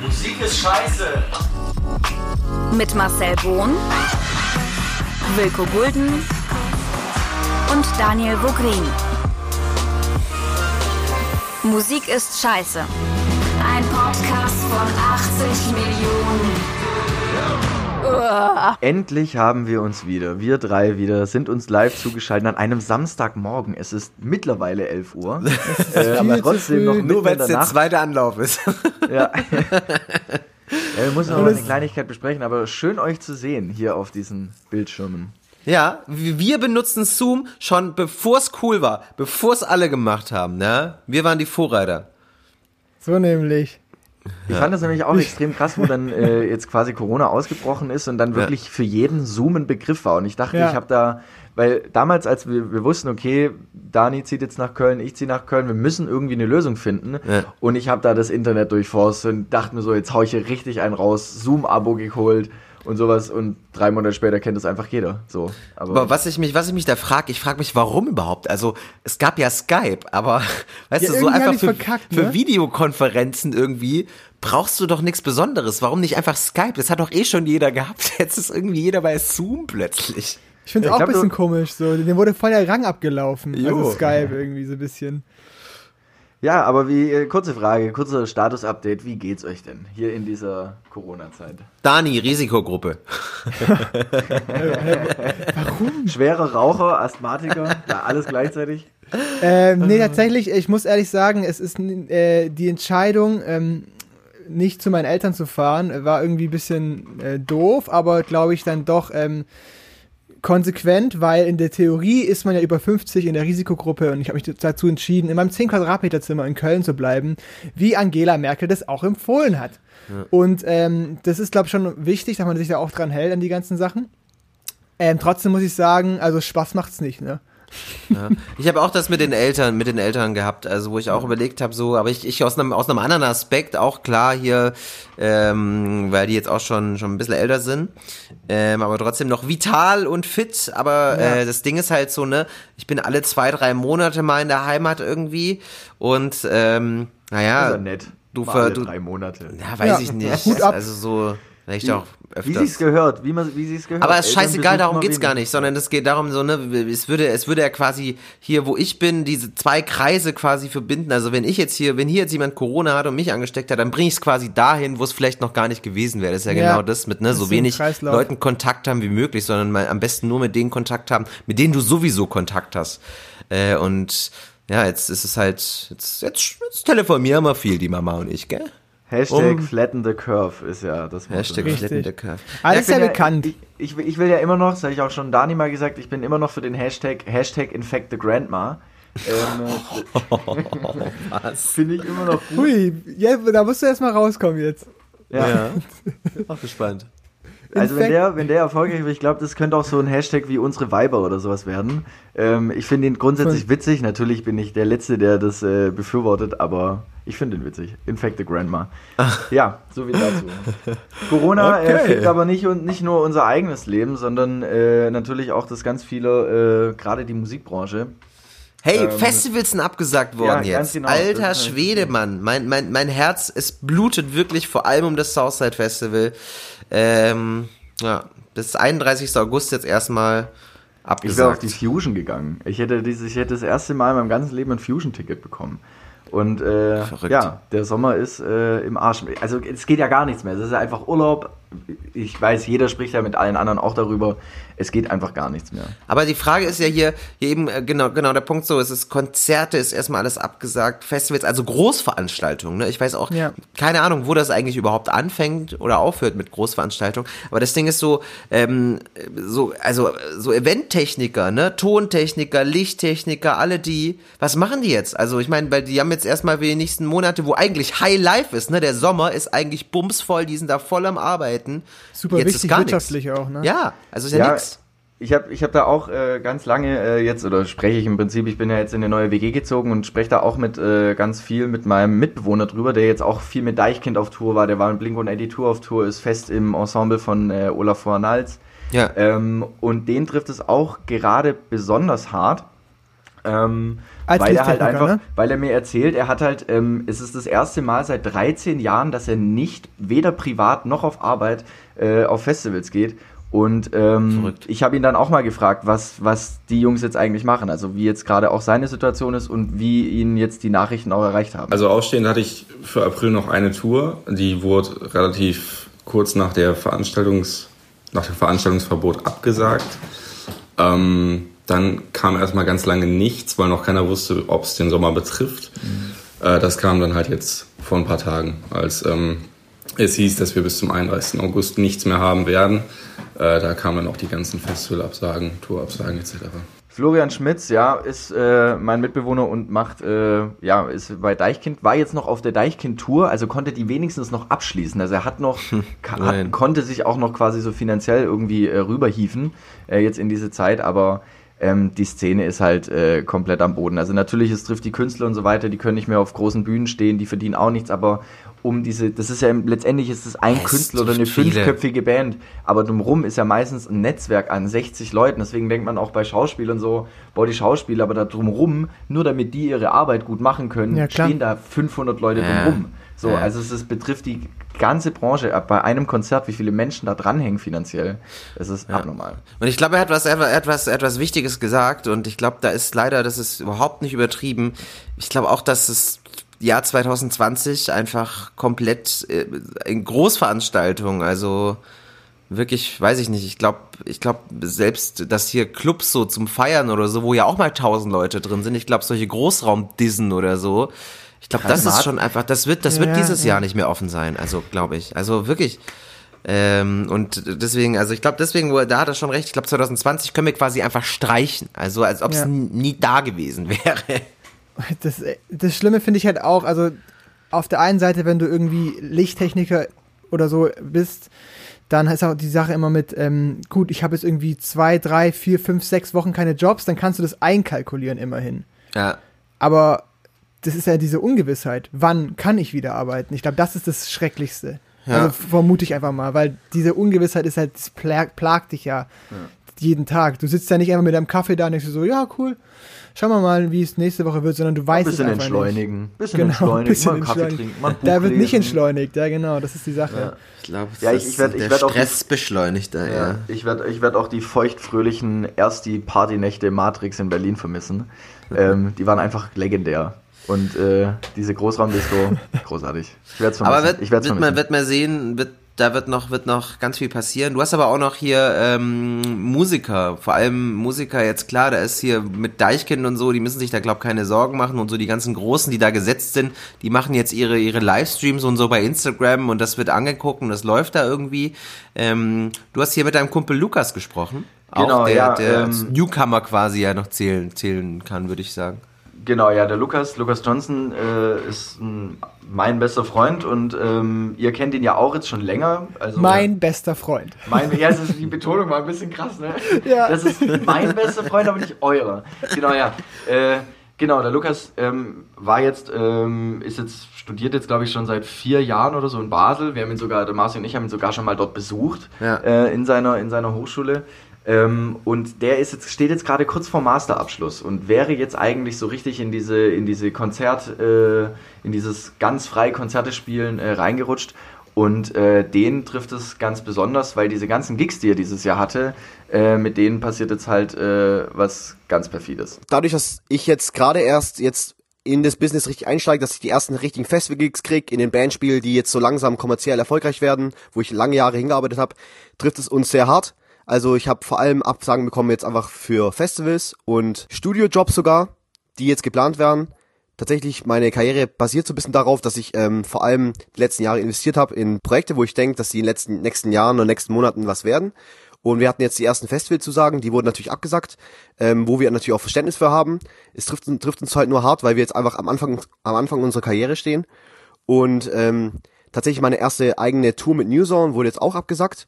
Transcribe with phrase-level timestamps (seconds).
[0.00, 1.22] Musik ist scheiße.
[2.72, 3.76] Mit Marcel Bohn,
[5.36, 6.26] Wilko Gulden
[7.70, 8.82] und Daniel Vogrin.
[11.62, 12.80] Musik ist scheiße.
[12.80, 14.88] Ein Podcast von
[15.48, 16.79] 80 Millionen.
[18.80, 23.74] Endlich haben wir uns wieder, wir drei wieder, sind uns live zugeschaltet an einem Samstagmorgen.
[23.74, 25.42] Es ist mittlerweile 11 Uhr.
[25.94, 28.60] äh, aber trotzdem noch Nur weil es der zweite Anlauf ist.
[29.10, 29.30] Ja.
[29.32, 29.32] ja,
[30.96, 34.52] wir müssen noch mal eine Kleinigkeit besprechen, aber schön euch zu sehen hier auf diesen
[34.70, 35.32] Bildschirmen.
[35.64, 40.56] ja, wir benutzen Zoom schon bevor es cool war, bevor es alle gemacht haben.
[40.56, 40.98] Ne?
[41.06, 42.10] Wir waren die Vorreiter.
[43.00, 43.80] So nämlich.
[44.48, 48.06] Ich fand das nämlich auch extrem krass, wo dann äh, jetzt quasi Corona ausgebrochen ist
[48.08, 50.16] und dann wirklich für jeden Zoom ein Begriff war.
[50.16, 50.68] Und ich dachte, Ja.
[50.68, 51.22] ich habe da,
[51.54, 55.46] weil damals, als wir, wir wussten, okay, Dani zieht jetzt nach Köln, ich ziehe nach
[55.46, 57.14] Köln, wir müssen irgendwie eine Lösung finden.
[57.26, 57.44] Ja.
[57.60, 60.48] Und ich habe da das Internet durchforstet und dachte mir so, jetzt hau ich hier
[60.48, 62.50] richtig einen raus, Zoom-Abo geholt
[62.84, 63.30] und sowas.
[63.30, 65.20] Und drei Monate später kennt das einfach jeder.
[65.28, 65.50] So.
[65.76, 68.48] Aber, Aber was ich mich, was ich mich da frage, ich frage mich, warum überhaupt?
[68.48, 70.42] Also es gab ja Skype, aber
[70.90, 72.32] weißt Ja, du, so einfach für, verkackt, für ne?
[72.34, 74.06] Videokonferenzen irgendwie
[74.40, 75.82] brauchst du doch nichts Besonderes.
[75.82, 76.72] Warum nicht einfach Skype?
[76.76, 78.12] Das hat doch eh schon jeder gehabt.
[78.18, 80.38] Jetzt ist irgendwie jeder bei Zoom plötzlich.
[80.66, 81.72] Ich finde es auch ein bisschen komisch.
[81.72, 81.96] So.
[81.96, 83.54] Dem wurde voll der Rang abgelaufen.
[83.54, 83.76] Jo.
[83.78, 85.24] Also Skype irgendwie so ein bisschen.
[86.42, 90.78] Ja, aber wie, äh, kurze Frage, kurzer Status-Update, wie geht's euch denn hier in dieser
[90.90, 91.56] Corona-Zeit?
[91.82, 92.98] Dani, Risikogruppe.
[96.06, 98.90] Schwerer Raucher, Asthmatiker, ja, alles gleichzeitig.
[99.42, 103.84] Ähm, nee, tatsächlich, ich muss ehrlich sagen, es ist äh, die Entscheidung, ähm,
[104.48, 108.64] nicht zu meinen Eltern zu fahren, war irgendwie ein bisschen äh, doof, aber glaube ich
[108.64, 109.44] dann doch ähm,
[110.42, 114.28] konsequent, weil in der Theorie ist man ja über 50 in der Risikogruppe und ich
[114.28, 117.36] habe mich dazu entschieden, in meinem 10 Quadratmeter Zimmer in Köln zu bleiben,
[117.74, 119.72] wie Angela Merkel das auch empfohlen hat.
[120.30, 123.32] Und ähm, das ist, glaube ich, schon wichtig, dass man sich da auch dran hält
[123.32, 124.08] an die ganzen Sachen.
[124.98, 127.40] Ähm, trotzdem muss ich sagen, also Spaß macht's nicht, ne?
[128.08, 128.28] Ja.
[128.58, 131.22] Ich habe auch das mit den Eltern, mit den Eltern gehabt, also wo ich auch
[131.24, 134.72] überlegt habe, so, aber ich, ich aus einem aus einem anderen Aspekt auch klar hier,
[135.18, 137.90] ähm, weil die jetzt auch schon schon ein bisschen älter sind,
[138.48, 140.72] ähm, aber trotzdem noch vital und fit.
[140.74, 144.42] Aber äh, das Ding ist halt so, ne, ich bin alle zwei drei Monate mal
[144.42, 145.60] in der Heimat irgendwie
[145.98, 148.06] und ähm, naja, ja nett.
[148.34, 149.50] du ver- du- drei Monate.
[149.58, 150.74] ja, weiß Ja, ich nicht, ab.
[150.74, 152.58] also so vielleicht auch Wie öfters.
[152.62, 154.04] sich's gehört, wie man, wie sich's gehört.
[154.04, 155.42] Aber es ist scheißegal, darum geht's gar wenig.
[155.42, 156.54] nicht, sondern es geht darum, so, ne,
[156.88, 161.10] es würde, es würde ja quasi hier, wo ich bin, diese zwei Kreise quasi verbinden.
[161.10, 163.80] Also wenn ich jetzt hier, wenn hier jetzt jemand Corona hat und mich angesteckt hat,
[163.80, 166.32] dann bringe ich es quasi dahin, wo es vielleicht noch gar nicht gewesen wäre.
[166.32, 166.70] Das ist ja, Ja.
[166.70, 168.14] genau das mit, ne, so wenig Kreislauf.
[168.14, 171.58] Leuten Kontakt haben wie möglich, sondern mal am besten nur mit denen Kontakt haben, mit
[171.58, 173.00] denen du sowieso Kontakt hast.
[173.48, 174.30] Äh, und
[174.70, 175.56] ja, jetzt ist es halt,
[175.90, 178.70] jetzt, jetzt, jetzt telefonieren wir viel, die Mama und ich, gell?
[179.10, 181.40] Hashtag Um- flatten the curve ist ja das Motto.
[181.40, 181.88] Hashtag Richtig.
[181.88, 182.38] Flatten the Curve.
[182.62, 183.46] Alles ich ja bin bekannt.
[183.46, 185.70] Ich, ich, will- ich will ja immer noch, das habe ich auch schon Dani mal
[185.70, 188.80] gesagt, ich bin immer noch für den Hashtag, Hashtag infect the grandma.
[189.26, 189.66] Ähm,
[191.30, 191.66] Was?
[191.72, 192.58] Finde ich immer noch gut.
[192.58, 194.86] Hui, ja, da musst du erst mal rauskommen jetzt.
[195.30, 195.48] Ja.
[195.48, 195.70] Ja.
[196.48, 197.06] Auch gespannt.
[197.74, 200.48] Also wenn der, wenn der erfolgreich wird, ich glaube, das könnte auch so ein Hashtag
[200.48, 202.04] wie unsere Weiber oder sowas werden.
[202.34, 204.02] Ähm, ich finde ihn grundsätzlich witzig.
[204.02, 207.96] Natürlich bin ich der Letzte, der das äh, befürwortet, aber ich finde ihn witzig.
[208.06, 208.88] Infect the Grandma.
[209.50, 210.46] Ja, so viel dazu.
[211.28, 212.06] Corona äh, Okay.
[212.06, 216.02] fickt aber nicht, und nicht nur unser eigenes Leben, sondern äh, natürlich auch das ganz
[216.02, 218.08] viele, äh, gerade die Musikbranche.
[218.82, 220.94] Hey, Ähm, Festivals sind abgesagt worden ja, jetzt.
[220.94, 221.08] genau.
[221.08, 222.40] Alter Schwede, Mann.
[222.42, 226.32] Mein, mein, mein Herz, es blutet wirklich vor allem um das Southside Festival.
[226.90, 227.68] Ähm,
[228.00, 228.24] ja,
[228.54, 229.36] bis 31.
[229.36, 230.48] August jetzt erstmal
[231.22, 231.62] Ich wäre auf abgesagt.
[231.62, 232.60] die Fusion gegangen.
[232.64, 235.80] Ich hätte, dieses, ich hätte das erste Mal in meinem ganzen Leben ein Fusion-Ticket bekommen.
[236.30, 239.24] Und äh, ja, der Sommer ist äh, im Arsch.
[239.40, 240.54] Also es geht ja gar nichts mehr.
[240.54, 241.50] Es ist ja einfach Urlaub.
[242.14, 244.36] Ich weiß, jeder spricht ja mit allen anderen auch darüber.
[244.76, 245.84] Es geht einfach gar nichts mehr.
[246.08, 248.90] Aber die Frage ist ja hier, hier eben, äh, genau, genau der Punkt so, es
[248.90, 252.88] ist Konzerte, ist erstmal alles abgesagt, Festivals, also Großveranstaltungen, ne?
[252.88, 253.52] Ich weiß auch, Ja.
[253.76, 257.28] keine Ahnung, wo das eigentlich überhaupt anfängt oder aufhört mit Großveranstaltungen.
[257.50, 259.00] Aber das Ding ist so, ähm,
[259.36, 265.16] so, also so Eventtechniker, ne, Tontechniker, Lichttechniker, alle die, was machen die jetzt?
[265.18, 268.18] Also ich meine, weil die haben jetzt erstmal für die nächsten Monate, wo eigentlich High
[268.18, 268.80] Life ist, ne?
[268.80, 271.59] Der Sommer ist eigentlich bumsvoll, die sind da voll am Arbeiten.
[272.12, 272.92] Super Jetzt ist wichtig gar nix.
[272.92, 273.62] wirtschaftlich auch, ne?
[273.64, 274.78] Ja, also ist ja, Ja, nix.
[275.22, 278.16] Ich habe ich hab da auch äh, ganz lange äh, jetzt, oder spreche ich im
[278.16, 280.78] Prinzip, ich bin ja jetzt in eine neue WG gezogen und spreche da auch mit
[280.78, 284.54] äh, ganz viel mit meinem Mitbewohner drüber, der jetzt auch viel mit Deichkind auf Tour
[284.54, 287.50] war, der war in Blink und Eddie Tour auf Tour, ist fest im Ensemble von
[287.50, 288.60] äh, Olaf Vornals.
[288.92, 289.10] Ja.
[289.14, 292.64] Ähm, und den trifft es auch gerade besonders hart.
[293.44, 293.98] Ähm,
[294.38, 295.20] weil er halt einfach, ne?
[295.34, 298.78] weil er mir erzählt, er hat halt, ähm, es ist das erste Mal seit 13
[298.78, 301.64] Jahren, dass er nicht weder privat noch auf Arbeit
[301.96, 303.16] äh, auf Festivals geht.
[303.50, 307.42] Und ähm, ich habe ihn dann auch mal gefragt, was, was die Jungs jetzt eigentlich
[307.42, 311.10] machen, also wie jetzt gerade auch seine Situation ist und wie ihn jetzt die Nachrichten
[311.10, 311.72] auch erreicht haben.
[311.72, 316.76] Also ausstehend hatte ich für April noch eine Tour, die wurde relativ kurz nach der
[316.76, 317.68] Veranstaltungs,
[318.12, 319.98] nach dem Veranstaltungsverbot abgesagt.
[320.78, 325.12] Ähm, dann kam erstmal ganz lange nichts, weil noch keiner wusste, ob es den Sommer
[325.12, 325.70] betrifft.
[325.82, 326.46] Mhm.
[326.46, 329.38] Äh, das kam dann halt jetzt vor ein paar Tagen, als ähm,
[329.96, 331.40] es hieß, dass wir bis zum 31.
[331.40, 332.82] August nichts mehr haben werden.
[333.34, 336.34] Äh, da kamen dann auch die ganzen Festivalabsagen, Tourabsagen etc.
[336.88, 341.94] Florian Schmitz, ja, ist äh, mein Mitbewohner und macht, äh, ja, ist bei Deichkind, war
[341.94, 345.00] jetzt noch auf der Deichkind-Tour, also konnte die wenigstens noch abschließen.
[345.00, 345.60] Also er hat noch,
[346.02, 349.52] hat, konnte sich auch noch quasi so finanziell irgendwie äh, rüberhieven,
[349.86, 351.22] äh, jetzt in diese Zeit, aber
[351.60, 353.98] ähm, die Szene ist halt äh, komplett am Boden.
[353.98, 356.64] Also natürlich, es trifft die Künstler und so weiter, die können nicht mehr auf großen
[356.64, 358.20] Bühnen stehen, die verdienen auch nichts, aber
[358.62, 361.52] um diese, das ist ja letztendlich ist es ein es Künstler oder eine viele.
[361.52, 365.40] fünfköpfige Band, aber drumherum ist ja meistens ein Netzwerk an 60 Leuten.
[365.40, 369.54] Deswegen denkt man auch bei Schauspielern so, boah, die Schauspieler, aber da drumrum, nur damit
[369.54, 372.64] die ihre Arbeit gut machen können, ja, stehen da 500 Leute ja.
[372.64, 372.86] drumrum.
[373.20, 373.36] So, ja.
[373.36, 375.52] also es ist, betrifft die ganze Branche.
[375.68, 378.16] Bei einem Konzert, wie viele Menschen da dranhängen finanziell,
[378.56, 378.96] das ist ja.
[378.96, 379.36] abnormal.
[379.58, 382.94] Und ich glaube, er hat was, etwas, etwas Wichtiges gesagt und ich glaube, da ist
[382.94, 384.72] leider, das ist überhaupt nicht übertrieben.
[385.18, 386.20] Ich glaube auch, dass es
[386.60, 389.44] Jahr 2020 einfach komplett äh,
[389.84, 391.76] in Großveranstaltungen, also
[392.48, 396.88] wirklich, weiß ich nicht, ich glaube, ich glaube selbst, dass hier Clubs so zum Feiern
[396.88, 400.56] oder so, wo ja auch mal tausend Leute drin sind, ich glaube solche Großraumdissen oder
[400.56, 400.90] so,
[401.40, 403.50] ich glaube, das ist schon einfach, das wird, das wird ja, dieses ja.
[403.54, 405.78] Jahr nicht mehr offen sein, also glaube ich, also wirklich.
[406.42, 410.32] Ähm, und deswegen, also ich glaube, deswegen, da hat er schon recht, ich glaube 2020
[410.32, 412.46] können wir quasi einfach streichen, also als ob es ja.
[412.46, 414.22] nie da gewesen wäre
[415.00, 416.90] das, das Schlimme finde ich halt auch, also
[417.50, 419.86] auf der einen Seite, wenn du irgendwie Lichttechniker
[420.30, 421.30] oder so bist,
[421.88, 425.32] dann ist auch die Sache immer mit, ähm, gut, ich habe jetzt irgendwie zwei, drei,
[425.32, 428.64] vier, fünf, sechs Wochen keine Jobs, dann kannst du das einkalkulieren immerhin.
[428.94, 429.18] Ja.
[429.58, 430.04] Aber
[430.62, 431.88] das ist ja diese Ungewissheit.
[431.92, 433.34] Wann kann ich wieder arbeiten?
[433.34, 434.80] Ich glaube, das ist das Schrecklichste.
[435.06, 435.22] Ja.
[435.22, 439.06] Also vermute ich einfach mal, weil diese Ungewissheit ist halt, das plagt, plagt dich ja,
[439.30, 439.36] ja,
[439.78, 440.38] jeden Tag.
[440.38, 442.56] Du sitzt ja nicht einfach mit deinem Kaffee da und denkst so, ja, cool,
[443.14, 446.02] schauen wir mal, wie es nächste Woche wird, sondern du weißt es einfach entschleunigen.
[446.02, 446.18] nicht.
[446.18, 449.74] Bisschen genau, entschleunigen, bisschen mal Kaffee trinken, mal Da wird nicht entschleunigt, ja genau, das
[449.74, 450.20] ist die Sache.
[450.20, 450.36] Ja.
[450.58, 453.12] Ich glaube, ja, ich, ich werd, ich der Stress beschleunigt da, ja.
[453.12, 453.38] ja.
[453.48, 458.10] Ich werde ich werd auch die feuchtfröhlichen erst die Partynächte Matrix in Berlin vermissen.
[458.54, 460.14] ähm, die waren einfach legendär.
[460.50, 463.06] Und äh, diese Großraumdisco, großartig.
[463.34, 463.78] Ich werde es vermissen.
[463.78, 466.98] Aber wird, ich wird, man, wird man sehen, wird da wird noch, wird noch ganz
[466.98, 467.54] viel passieren.
[467.54, 472.00] Du hast aber auch noch hier ähm, Musiker, vor allem Musiker jetzt klar, da ist
[472.00, 474.98] hier mit Deichkind und so, die müssen sich da glaub keine Sorgen machen und so
[474.98, 476.52] die ganzen Großen, die da gesetzt sind,
[476.82, 480.50] die machen jetzt ihre ihre Livestreams und so bei Instagram und das wird angeguckt und
[480.50, 481.54] das läuft da irgendwie.
[481.94, 484.44] Ähm, du hast hier mit deinem Kumpel Lukas gesprochen,
[484.74, 488.52] genau, auch der, ja, der ähm, Newcomer quasi ja noch zählen zählen kann, würde ich
[488.52, 488.82] sagen.
[489.24, 492.18] Genau, ja, der Lukas, Lukas Johnson äh, ist ein,
[492.50, 495.88] mein bester Freund und ähm, ihr kennt ihn ja auch jetzt schon länger.
[495.98, 497.36] Also, mein bester Freund.
[497.48, 499.54] Mein, ja, das ist, die Betonung war ein bisschen krass, ne?
[499.84, 500.08] Ja.
[500.08, 502.24] Das ist mein bester Freund, aber nicht eurer.
[502.54, 502.94] Genau, ja.
[503.28, 503.58] Äh,
[503.98, 508.24] genau, der Lukas ähm, war jetzt, ähm, ist jetzt, studiert jetzt, glaube ich, schon seit
[508.24, 509.74] vier Jahren oder so in Basel.
[509.74, 512.08] Wir haben ihn sogar, der Marci und ich haben ihn sogar schon mal dort besucht,
[512.20, 512.36] ja.
[512.36, 514.04] äh, in, seiner, in seiner Hochschule.
[514.46, 518.78] Ähm, und der ist jetzt, steht jetzt gerade kurz vor Masterabschluss und wäre jetzt eigentlich
[518.78, 521.24] so richtig in diese, in diese Konzert, äh,
[521.62, 524.34] in dieses ganz freie Konzerte spielen äh, reingerutscht.
[524.72, 528.58] Und äh, den trifft es ganz besonders, weil diese ganzen Gigs, die er dieses Jahr
[528.58, 528.94] hatte,
[529.30, 532.60] äh, mit denen passiert jetzt halt äh, was ganz perfides.
[532.68, 536.50] Dadurch, dass ich jetzt gerade erst jetzt in das Business richtig einsteige, dass ich die
[536.50, 540.80] ersten richtigen Festival-Gigs krieg, in den Bandspielen, die jetzt so langsam kommerziell erfolgreich werden, wo
[540.80, 541.96] ich lange Jahre hingearbeitet habe,
[542.38, 543.34] trifft es uns sehr hart.
[543.70, 548.36] Also ich habe vor allem Absagen bekommen jetzt einfach für Festivals und Studiojobs sogar,
[548.80, 549.68] die jetzt geplant werden.
[550.16, 553.84] Tatsächlich, meine Karriere basiert so ein bisschen darauf, dass ich ähm, vor allem die letzten
[553.84, 556.78] Jahre investiert habe in Projekte, wo ich denke, dass die in den letzten, nächsten Jahren
[556.78, 557.92] oder nächsten Monaten was werden.
[558.42, 560.96] Und wir hatten jetzt die ersten Festivalzusagen, die wurden natürlich abgesagt,
[561.38, 562.98] ähm, wo wir natürlich auch Verständnis für haben.
[563.34, 566.24] Es trifft, trifft uns halt nur hart, weil wir jetzt einfach am Anfang, am Anfang
[566.24, 567.06] unserer Karriere stehen.
[567.66, 568.54] Und ähm,
[568.90, 571.86] tatsächlich meine erste eigene Tour mit New Zone wurde jetzt auch abgesagt.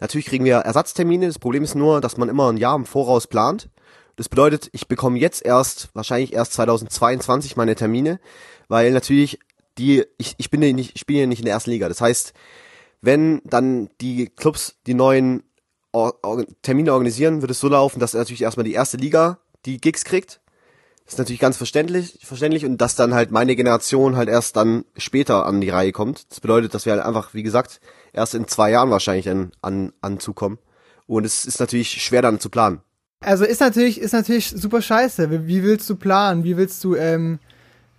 [0.00, 1.26] Natürlich kriegen wir Ersatztermine.
[1.26, 3.68] Das Problem ist nur, dass man immer ein Jahr im Voraus plant.
[4.16, 8.20] Das bedeutet, ich bekomme jetzt erst, wahrscheinlich erst 2022 meine Termine,
[8.66, 9.38] weil natürlich
[9.78, 11.88] die, ich, ich bin ja nicht, ich spiele ja nicht in der ersten Liga.
[11.88, 12.32] Das heißt,
[13.00, 15.44] wenn dann die Clubs die neuen
[15.92, 19.80] Or Or Termine organisieren, wird es so laufen, dass natürlich erstmal die erste Liga die
[19.80, 20.40] Gigs kriegt
[21.08, 25.46] ist natürlich ganz verständlich, verständlich und dass dann halt meine Generation halt erst dann später
[25.46, 26.30] an die Reihe kommt.
[26.30, 27.80] Das bedeutet, dass wir halt einfach, wie gesagt,
[28.12, 30.58] erst in zwei Jahren wahrscheinlich dann an, anzukommen.
[31.06, 32.82] Und es ist natürlich schwer dann zu planen.
[33.20, 35.30] Also ist natürlich, ist natürlich super scheiße.
[35.30, 36.44] Wie, wie willst du planen?
[36.44, 37.38] Wie willst du ähm,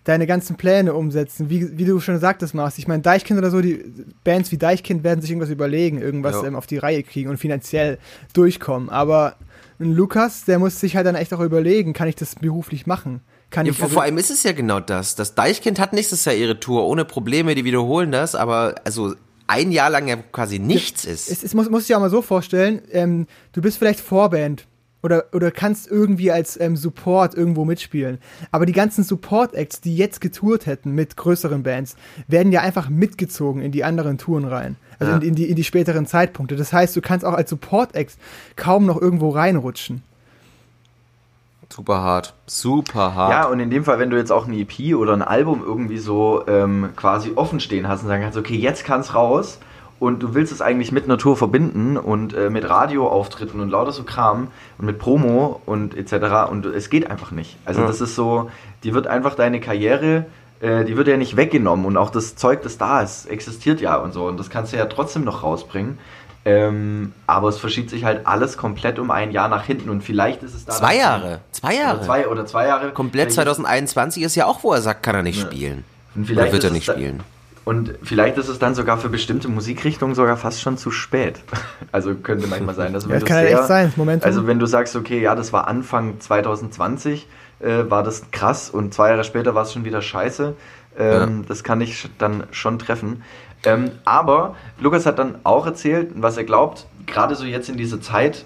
[0.04, 1.50] deine ganzen Pläne umsetzen?
[1.50, 2.78] Wie, wie du schon sagtest, Mars.
[2.78, 3.84] Ich meine, Deichkind oder so, die
[4.24, 6.46] Bands wie Deichkind werden sich irgendwas überlegen, irgendwas Ja.
[6.46, 7.98] ähm, auf die Reihe kriegen und finanziell
[8.34, 8.90] durchkommen.
[8.90, 9.36] Aber
[9.80, 13.22] ein Lukas, der muss sich halt dann echt auch überlegen, kann ich das beruflich machen?
[13.50, 15.16] Kann Ja, ich vor, also- vor allem ist es ja genau das.
[15.16, 19.16] Das Deichkind hat nächstes Jahr ihre Tour ohne Probleme, die wiederholen das, aber also
[19.48, 21.32] ein Jahr lang ja quasi nichts ist.
[21.32, 24.68] es, es muss, muss dir auch mal so vorstellen, ähm, du bist vielleicht Vorband
[25.02, 28.18] oder, oder kannst irgendwie als ähm, Support irgendwo mitspielen.
[28.52, 31.96] Aber die ganzen Support-Acts, die jetzt getourt hätten mit größeren Bands,
[32.28, 34.76] werden ja einfach mitgezogen in die anderen Touren rein.
[35.00, 35.18] Also Ja.
[35.20, 36.56] in, in, die, in die späteren Zeitpunkte.
[36.58, 38.18] Das heißt, du kannst auch als Support-Act
[38.58, 40.04] kaum noch irgendwo reinrutschen.
[41.72, 42.34] Super hart.
[42.48, 43.32] Super hart.
[43.32, 46.00] Ja, und in dem Fall, wenn du jetzt auch ein EP oder ein Album irgendwie
[46.00, 49.60] so ähm, quasi offen stehen hast und sagen kannst, okay, jetzt kann's raus
[50.00, 54.04] und du willst es eigentlich mit Natur verbinden und äh, mit Radioauftritten und lauter so
[54.04, 56.50] Kram und mit Promo und etc.
[56.50, 57.58] und es geht einfach nicht.
[57.66, 57.88] Also Ja.
[57.88, 58.50] das ist so,
[58.84, 60.26] die wird einfach deine Karriere,
[60.62, 63.98] äh, die wird ja nicht weggenommen und auch das Zeug, das da ist, existiert ja
[63.98, 65.98] und so und das kannst du ja trotzdem noch rausbringen.
[66.46, 70.42] Ähm, aber es verschiebt sich halt alles komplett um ein Jahr nach hinten und vielleicht
[70.42, 71.42] ist es da Zwei Jahre.
[71.52, 71.98] Zwei Jahre.
[71.98, 72.92] Oder zwei, oder zwei Jahre.
[72.92, 75.46] Komplett Vielleicht- 2021 ist ja auch, wo er sagt, kann er nicht Ja.
[75.48, 75.84] spielen.
[76.16, 77.20] Und Oder vielleicht wird ist er nicht da- spielen.
[77.70, 81.40] Und vielleicht ist es dann sogar für bestimmte Musikrichtungen sogar fast schon zu spät.
[81.92, 83.98] Also könnte manchmal sein, dass Ja, wenn das du kann ja sehr, echt sein, das
[83.98, 84.26] Momentum.
[84.28, 87.28] Also wenn du sagst, okay, ja, das war Anfang 2020,
[87.60, 90.56] äh, war das krass und zwei Jahre später war es schon wieder scheiße.
[90.98, 93.22] Ähm, Das kann ich dann schon treffen.
[93.64, 98.02] Ähm, aber Lukas hat dann auch erzählt, was er glaubt, gerade so jetzt in dieser
[98.02, 98.46] Zeit,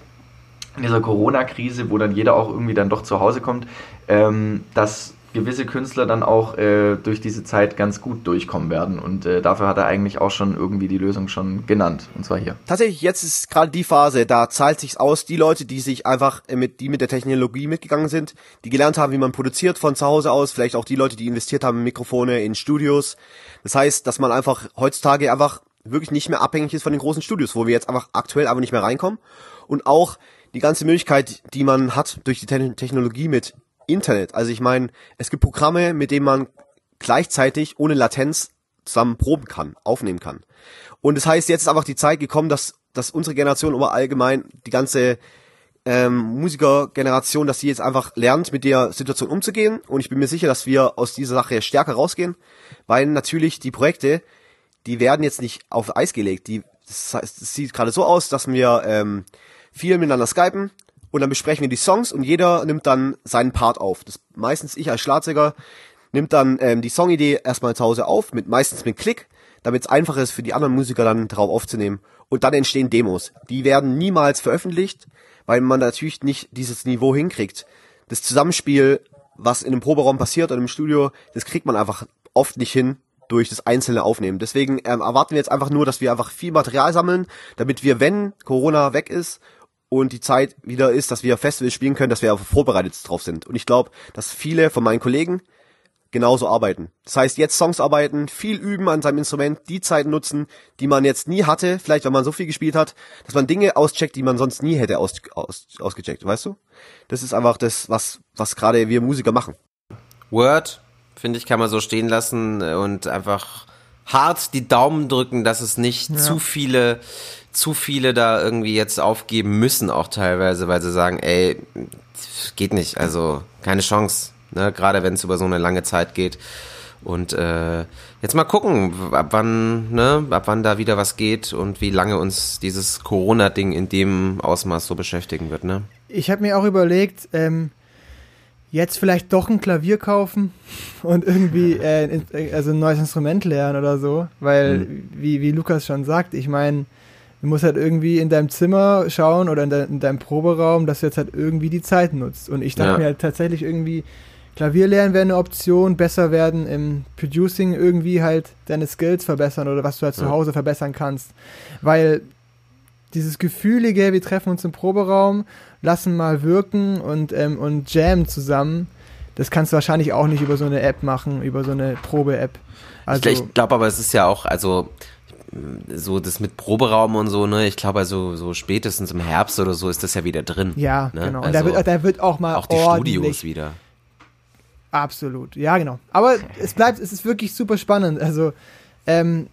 [0.76, 3.66] in dieser Corona-Krise, wo dann jeder auch irgendwie dann doch zu Hause kommt,
[4.06, 8.98] ähm, dass gewisse Künstler dann auch äh, durch diese Zeit ganz gut durchkommen werden.
[8.98, 12.08] Und äh, dafür hat er eigentlich auch schon irgendwie die Lösung schon genannt.
[12.14, 12.56] Und zwar hier.
[12.66, 16.42] Tatsächlich, jetzt ist gerade die Phase, da zahlt sich's aus, die Leute, die sich einfach
[16.46, 19.96] äh, mit, die mit der Technologie mitgegangen sind, die gelernt haben, wie man produziert von
[19.96, 23.16] zu Hause aus, vielleicht auch die Leute, die investiert haben in Mikrofone, in Studios.
[23.64, 27.22] Das heißt, dass man einfach heutzutage einfach wirklich nicht mehr abhängig ist von den großen
[27.22, 29.18] Studios, wo wir jetzt einfach aktuell einfach nicht mehr reinkommen.
[29.66, 30.16] Und auch
[30.54, 33.54] die ganze Möglichkeit, die man hat durch die Te Technologie mit
[33.86, 34.34] Internet.
[34.34, 34.88] Also ich meine,
[35.18, 36.48] es gibt Programme, mit denen man
[36.98, 38.50] gleichzeitig ohne Latenz
[38.84, 40.40] zusammen proben kann, aufnehmen kann.
[41.00, 44.44] Und das heißt, jetzt ist einfach die Zeit gekommen, dass, dass unsere Generation, aber allgemein
[44.66, 45.18] die ganze
[45.84, 49.80] ähm, Musikergeneration, dass sie jetzt einfach lernt, mit der Situation umzugehen.
[49.86, 52.36] Und ich bin mir sicher, dass wir aus dieser Sache stärker rausgehen,
[52.86, 54.22] weil natürlich die Projekte,
[54.86, 56.46] die werden jetzt nicht auf Eis gelegt.
[56.46, 59.24] Die, das, heißt, es sieht gerade so aus, dass wir ähm,
[59.72, 60.70] viel miteinander skypen
[61.14, 64.02] und dann besprechen wir die Songs und jeder nimmt dann seinen Part auf.
[64.02, 65.54] Das meistens ich als Schlagzeuger
[66.10, 69.28] nimmt dann ähm, die Songidee erstmal zu Hause auf, mit meistens mit Klick,
[69.62, 72.00] damit es einfach ist für die anderen Musiker dann darauf aufzunehmen.
[72.30, 73.32] Und dann entstehen Demos.
[73.48, 75.06] Die werden niemals veröffentlicht,
[75.46, 77.64] weil man natürlich nicht dieses Niveau hinkriegt.
[78.08, 79.00] Das Zusammenspiel,
[79.36, 82.96] was in einem Proberaum passiert oder im Studio, das kriegt man einfach oft nicht hin
[83.28, 84.40] durch das einzelne Aufnehmen.
[84.40, 88.00] Deswegen ähm, erwarten wir jetzt einfach nur, dass wir einfach viel Material sammeln, damit wir,
[88.00, 89.40] wenn Corona weg ist
[89.88, 93.22] und die Zeit wieder ist, dass wir Festivals spielen können, dass wir einfach vorbereitet drauf
[93.22, 93.46] sind.
[93.46, 95.42] Und ich glaube, dass viele von meinen Kollegen
[96.14, 96.90] genauso arbeiten.
[97.04, 100.46] Das heißt, jetzt Songs arbeiten, viel üben an seinem Instrument, die Zeit nutzen,
[100.78, 102.94] die man jetzt nie hatte, vielleicht weil man so viel gespielt hat,
[103.26, 106.56] dass man Dinge auscheckt, die man sonst nie hätte aus, aus, ausgecheckt, weißt du?
[107.08, 109.56] Das ist einfach das, was, was gerade wir Musiker machen.
[110.30, 110.80] Word,
[111.16, 113.66] finde ich, kann man so stehen lassen und einfach
[114.06, 117.00] hart die Daumen drücken, dass es nicht zu viele,
[117.54, 121.56] zu viele da irgendwie jetzt aufgeben müssen, auch teilweise, weil sie sagen, ey,
[122.56, 124.72] geht nicht, also keine Chance, ne?
[124.72, 126.38] gerade wenn es über so eine lange Zeit geht.
[127.02, 127.84] Und äh,
[128.22, 132.18] jetzt mal gucken, ab wann, ne, ab wann da wieder was geht und wie lange
[132.18, 135.82] uns dieses Corona-Ding in dem Ausmaß so beschäftigen wird, ne?
[136.08, 137.70] Ich habe mir auch überlegt, ähm,
[138.72, 140.52] jetzt vielleicht doch ein Klavier kaufen
[141.02, 145.84] und irgendwie äh, in- also ein neues Instrument lernen oder so, weil wie, wie Lukas
[145.84, 146.86] schon sagt, ich meine,
[147.44, 151.00] du musst halt irgendwie in deinem Zimmer schauen oder in, de in deinem Proberaum, dass
[151.00, 152.48] du jetzt halt irgendwie die Zeit nutzt.
[152.48, 152.96] Und ich dachte Ja.
[152.98, 154.02] mir halt tatsächlich irgendwie,
[154.56, 159.84] Klavier lernen wäre eine Option, besser werden im Producing, irgendwie halt deine Skills verbessern oder
[159.84, 160.30] was du halt zu Ja.
[160.30, 161.32] Hause verbessern kannst.
[161.82, 162.22] Weil
[163.12, 165.44] dieses Gefühlige, wir treffen uns im Proberaum,
[165.82, 168.86] lassen mal wirken und, ähm, und jammen zusammen,
[169.34, 172.52] das kannst du wahrscheinlich auch nicht über so eine App machen, über so eine Probe-App.
[173.04, 174.88] Also, ich ich glaube aber, es ist ja auch, also
[175.94, 177.66] so das mit Proberaum und so, ne?
[177.66, 180.72] Ich glaube, also so spätestens im Herbst oder so ist das ja wieder drin.
[180.76, 181.26] ja, ne?
[181.26, 181.38] genau.
[181.40, 183.72] Und Also da, wird, da wird auch mal auch die Studios wieder.
[184.90, 185.98] Absolut, ja genau.
[186.12, 188.20] Aber es bleibt, es ist wirklich super spannend.
[188.20, 188.52] Also
[189.06, 189.48] ähm,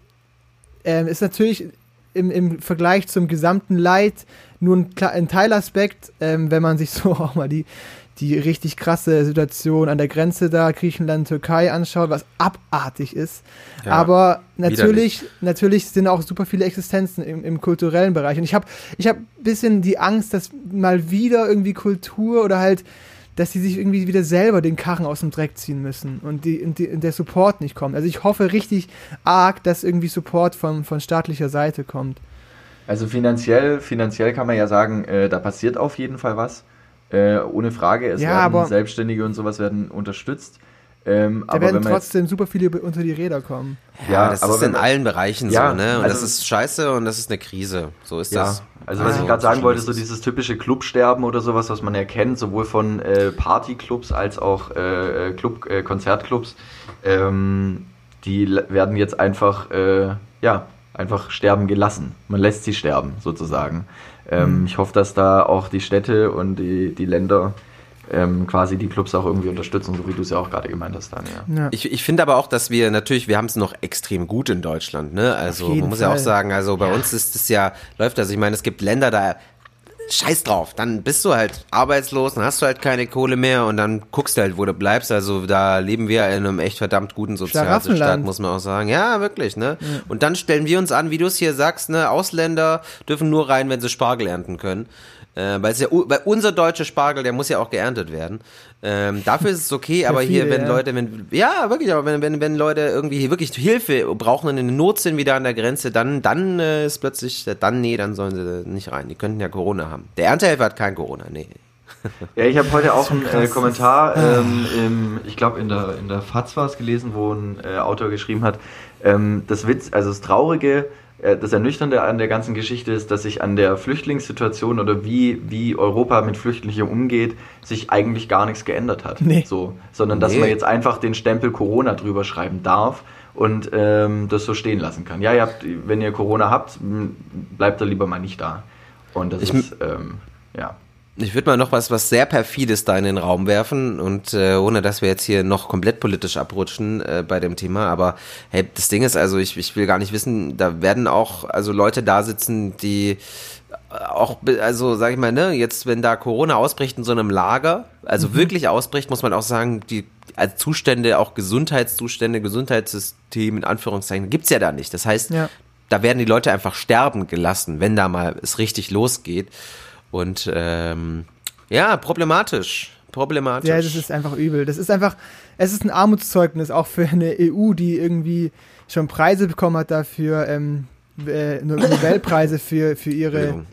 [0.83, 1.65] ähm, ist natürlich
[2.13, 4.25] im, im Vergleich zum gesamten Leid
[4.59, 7.65] nur ein, ein Teilaspekt, ähm, wenn man sich so auch mal die,
[8.21, 13.43] die richtig krasse Situation an der Grenze da, Griechenland, Türkei anschaut, was abartig ist.
[13.83, 15.41] Ja, Aber natürlich, widerlich.
[15.41, 18.37] natürlich sind auch super viele Existenzen im, im kulturellen Bereich.
[18.37, 18.65] Und ich habe
[18.97, 22.83] ich hab ein bisschen die Angst, dass mal wieder irgendwie Kultur oder halt
[23.37, 26.61] dass sie sich irgendwie wieder selber den Karren aus dem Dreck ziehen müssen und, die,
[26.61, 27.95] und, die, und der Support nicht kommt.
[27.95, 28.89] Also ich hoffe richtig
[29.23, 32.19] arg, dass irgendwie Support von, von staatlicher Seite kommt.
[32.87, 36.65] Also finanziell, finanziell kann man ja sagen, äh, da passiert auf jeden Fall was.
[37.11, 38.09] Äh, ohne Frage.
[38.11, 40.59] Es Ja, werden aber- Selbstständige und sowas werden unterstützt.
[41.03, 43.77] Ähm, Da aber werden wenn man jetzt- trotzdem super viele unter die Räder kommen.
[44.07, 45.97] Ja, Ja, das aber ist in allen Bereichen Ja, so, ne?
[45.97, 47.89] Und also- das ist scheiße und das ist eine Krise.
[48.03, 48.61] So ist Ja, das.
[48.85, 49.97] also was Also, ich gerade so sagen wollte, so es.
[49.97, 55.33] dieses typische Clubsterben oder sowas, was man erkennt, sowohl von äh, Partyclubs als auch äh,
[55.35, 56.55] Club, äh, Konzertclubs,
[57.03, 57.87] ähm,
[58.25, 62.13] die werden jetzt einfach, äh, ja, einfach sterben gelassen.
[62.27, 63.85] Man lässt sie sterben, sozusagen.
[64.31, 67.53] Ähm, Ich hoffe, dass da auch die Städte und die, die Länder
[68.11, 70.95] ähm, quasi die Clubs auch irgendwie unterstützen, so wie du es ja auch gerade gemeint
[70.95, 71.33] hast, Daniel.
[71.47, 71.67] Ja.
[71.71, 74.61] Ich, ich finde aber auch, dass wir natürlich, wir haben es noch extrem gut in
[74.61, 75.35] Deutschland, ne?
[75.35, 76.19] Also man muss ja auch Fall.
[76.19, 78.29] sagen, also bei uns ist es ja, läuft das.
[78.29, 79.35] Ich meine, es gibt Länder, da
[80.11, 83.77] scheiß drauf, dann bist du halt arbeitslos, dann hast du halt keine Kohle mehr und
[83.77, 85.11] dann guckst du halt, wo du bleibst.
[85.11, 88.89] Also da leben wir in einem echt verdammt guten Sozialstaat, muss man auch sagen.
[88.89, 89.77] Ja, wirklich, ne?
[90.07, 93.49] Und dann stellen wir uns an, wie du es hier sagst, ne, Ausländer dürfen nur
[93.49, 94.87] rein, wenn sie Spargel ernten können.
[95.33, 98.41] Äh, weil, es ja, weil unser deutscher Spargel, der muss ja auch geerntet werden.
[98.83, 100.67] Ähm, dafür ist es okay, aber hier, viele, wenn ja.
[100.67, 104.57] Leute, wenn, ja, wirklich, aber wenn, wenn, wenn Leute irgendwie hier wirklich Hilfe brauchen und
[104.57, 108.13] in Not sind wieder an der Grenze, dann, dann äh, ist plötzlich, dann, nee, dann
[108.15, 109.07] sollen sie nicht rein.
[109.07, 110.09] Die könnten ja Corona haben.
[110.17, 111.47] Der Erntehelfer hat kein Corona, nee.
[112.35, 116.07] Ja, ich habe heute auch einen äh, Kommentar, ähm, im, ich glaube in der, in
[116.07, 118.59] der FAZ war es gelesen, wo ein äh, Autor geschrieben hat,
[119.03, 120.87] ähm, das Witz, also das Traurige,
[121.21, 125.75] das Ernüchternde an der ganzen Geschichte ist, dass sich an der Flüchtlingssituation oder wie, wie
[125.75, 129.21] Europa mit Flüchtlingen umgeht, sich eigentlich gar nichts geändert hat.
[129.21, 129.43] Nee.
[129.45, 130.39] So, sondern dass Nee.
[130.39, 133.03] man jetzt einfach den Stempel Corona drüber schreiben darf
[133.35, 135.21] und ähm, das so stehen lassen kann.
[135.21, 136.79] Ja, ihr habt, wenn ihr Corona habt,
[137.57, 138.63] bleibt da lieber mal nicht da.
[139.13, 140.15] Und das Ich- ist, ähm,
[140.57, 140.75] ja.
[141.17, 144.55] Ich würde mal noch was, was sehr perfides da in den Raum werfen und äh,
[144.55, 148.15] ohne, dass wir jetzt hier noch komplett politisch abrutschen äh, bei dem Thema, aber
[148.49, 151.73] hey, das Ding ist also, ich, ich will gar nicht wissen, da werden auch also
[151.73, 153.17] Leute da sitzen, die
[153.91, 157.29] äh, auch, also sag ich mal, ne, jetzt wenn da Corona ausbricht in so einem
[157.29, 160.05] Lager, also wirklich ausbricht, muss man auch sagen, die
[160.37, 164.93] als Zustände, auch Gesundheitszustände, Gesundheitssystem in Anführungszeichen, gibt's ja da nicht.
[164.93, 165.49] Das heißt, Ja.
[165.89, 169.49] da werden die Leute einfach sterben gelassen, wenn da mal es richtig losgeht.
[170.11, 171.25] Und ähm,
[171.69, 172.91] ja, problematisch.
[173.11, 173.69] Problematisch.
[173.69, 174.65] Ja, das ist einfach übel.
[174.65, 175.15] Das ist einfach,
[175.57, 178.51] es ist ein Armutszeugnis auch für eine EU, die irgendwie
[178.87, 180.87] schon Preise bekommen hat dafür, ähm,
[181.27, 183.65] äh, No- Nobelpreise für, für ihre,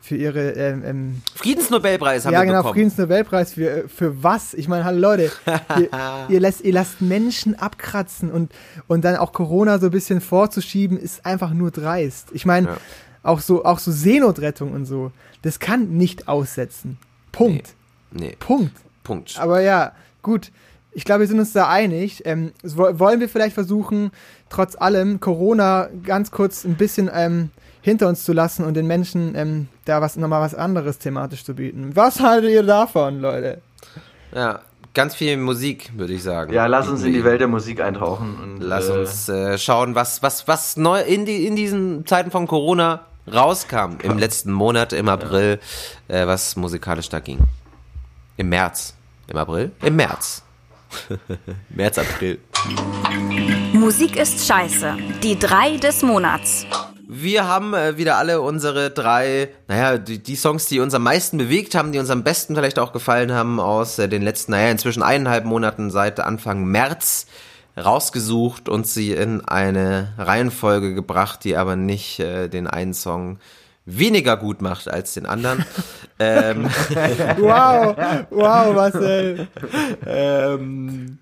[0.00, 2.74] für ihre, ähm, ähm, Friedensnobelpreis haben ja wir genau, bekommen.
[2.74, 4.54] Friedensnobelpreis für, äh, für was?
[4.54, 5.32] Ich meine, hallo Leute,
[5.78, 5.88] ihr,
[6.28, 8.52] ihr, lasst, ihr lasst Menschen abkratzen und,
[8.86, 12.28] und dann auch Corona so ein bisschen vorzuschieben, ist einfach nur dreist.
[12.32, 12.76] Ich meine, Ja.
[13.24, 15.10] auch so, auch so Seenotrettung und so,
[15.44, 16.96] das kann nicht aussetzen.
[17.30, 17.74] Punkt.
[18.10, 18.72] Nee, Punkt.
[19.02, 19.38] Punkt.
[19.38, 20.50] Aber ja, gut.
[20.92, 22.22] Ich glaube, wir sind uns da einig.
[22.24, 24.10] Ähm, wollen wir vielleicht versuchen,
[24.48, 27.50] trotz allem Corona ganz kurz ein bisschen ähm,
[27.82, 31.54] hinter uns zu lassen und den Menschen ähm, da was nochmal was anderes thematisch zu
[31.54, 31.94] bieten.
[31.94, 33.60] Was haltet ihr davon, Leute?
[34.32, 34.60] Ja,
[34.94, 36.54] ganz viel Musik, würde ich sagen.
[36.54, 38.38] Ja, lass uns in die Welt der Musik eintauchen.
[38.42, 42.30] Und, Lass äh, uns äh, schauen, was, was, was neu in, die, in diesen Zeiten
[42.30, 45.60] von Corona rauskam im letzten Monat, im April,
[46.08, 47.38] äh, was musikalisch da ging.
[48.36, 48.94] Im März.
[49.28, 49.72] Im April?
[49.82, 50.42] Im März.
[51.70, 52.38] März, April.
[53.72, 54.96] Musik ist scheiße.
[55.22, 56.66] Die drei des Monats.
[57.06, 61.36] Wir haben äh, wieder alle unsere drei, naja, die, die Songs, die uns am meisten
[61.36, 64.70] bewegt haben, die uns am besten vielleicht auch gefallen haben aus äh, den letzten, naja,
[64.70, 67.26] inzwischen eineinhalb Monaten seit Anfang März
[67.76, 73.38] rausgesucht und sie in eine Reihenfolge gebracht, die aber nicht äh, den einen Song
[73.86, 75.64] weniger gut macht als den anderen.
[76.18, 76.64] ähm,
[77.38, 77.96] Wow,
[78.30, 79.48] wow, Marcel.
[80.06, 81.18] ähm,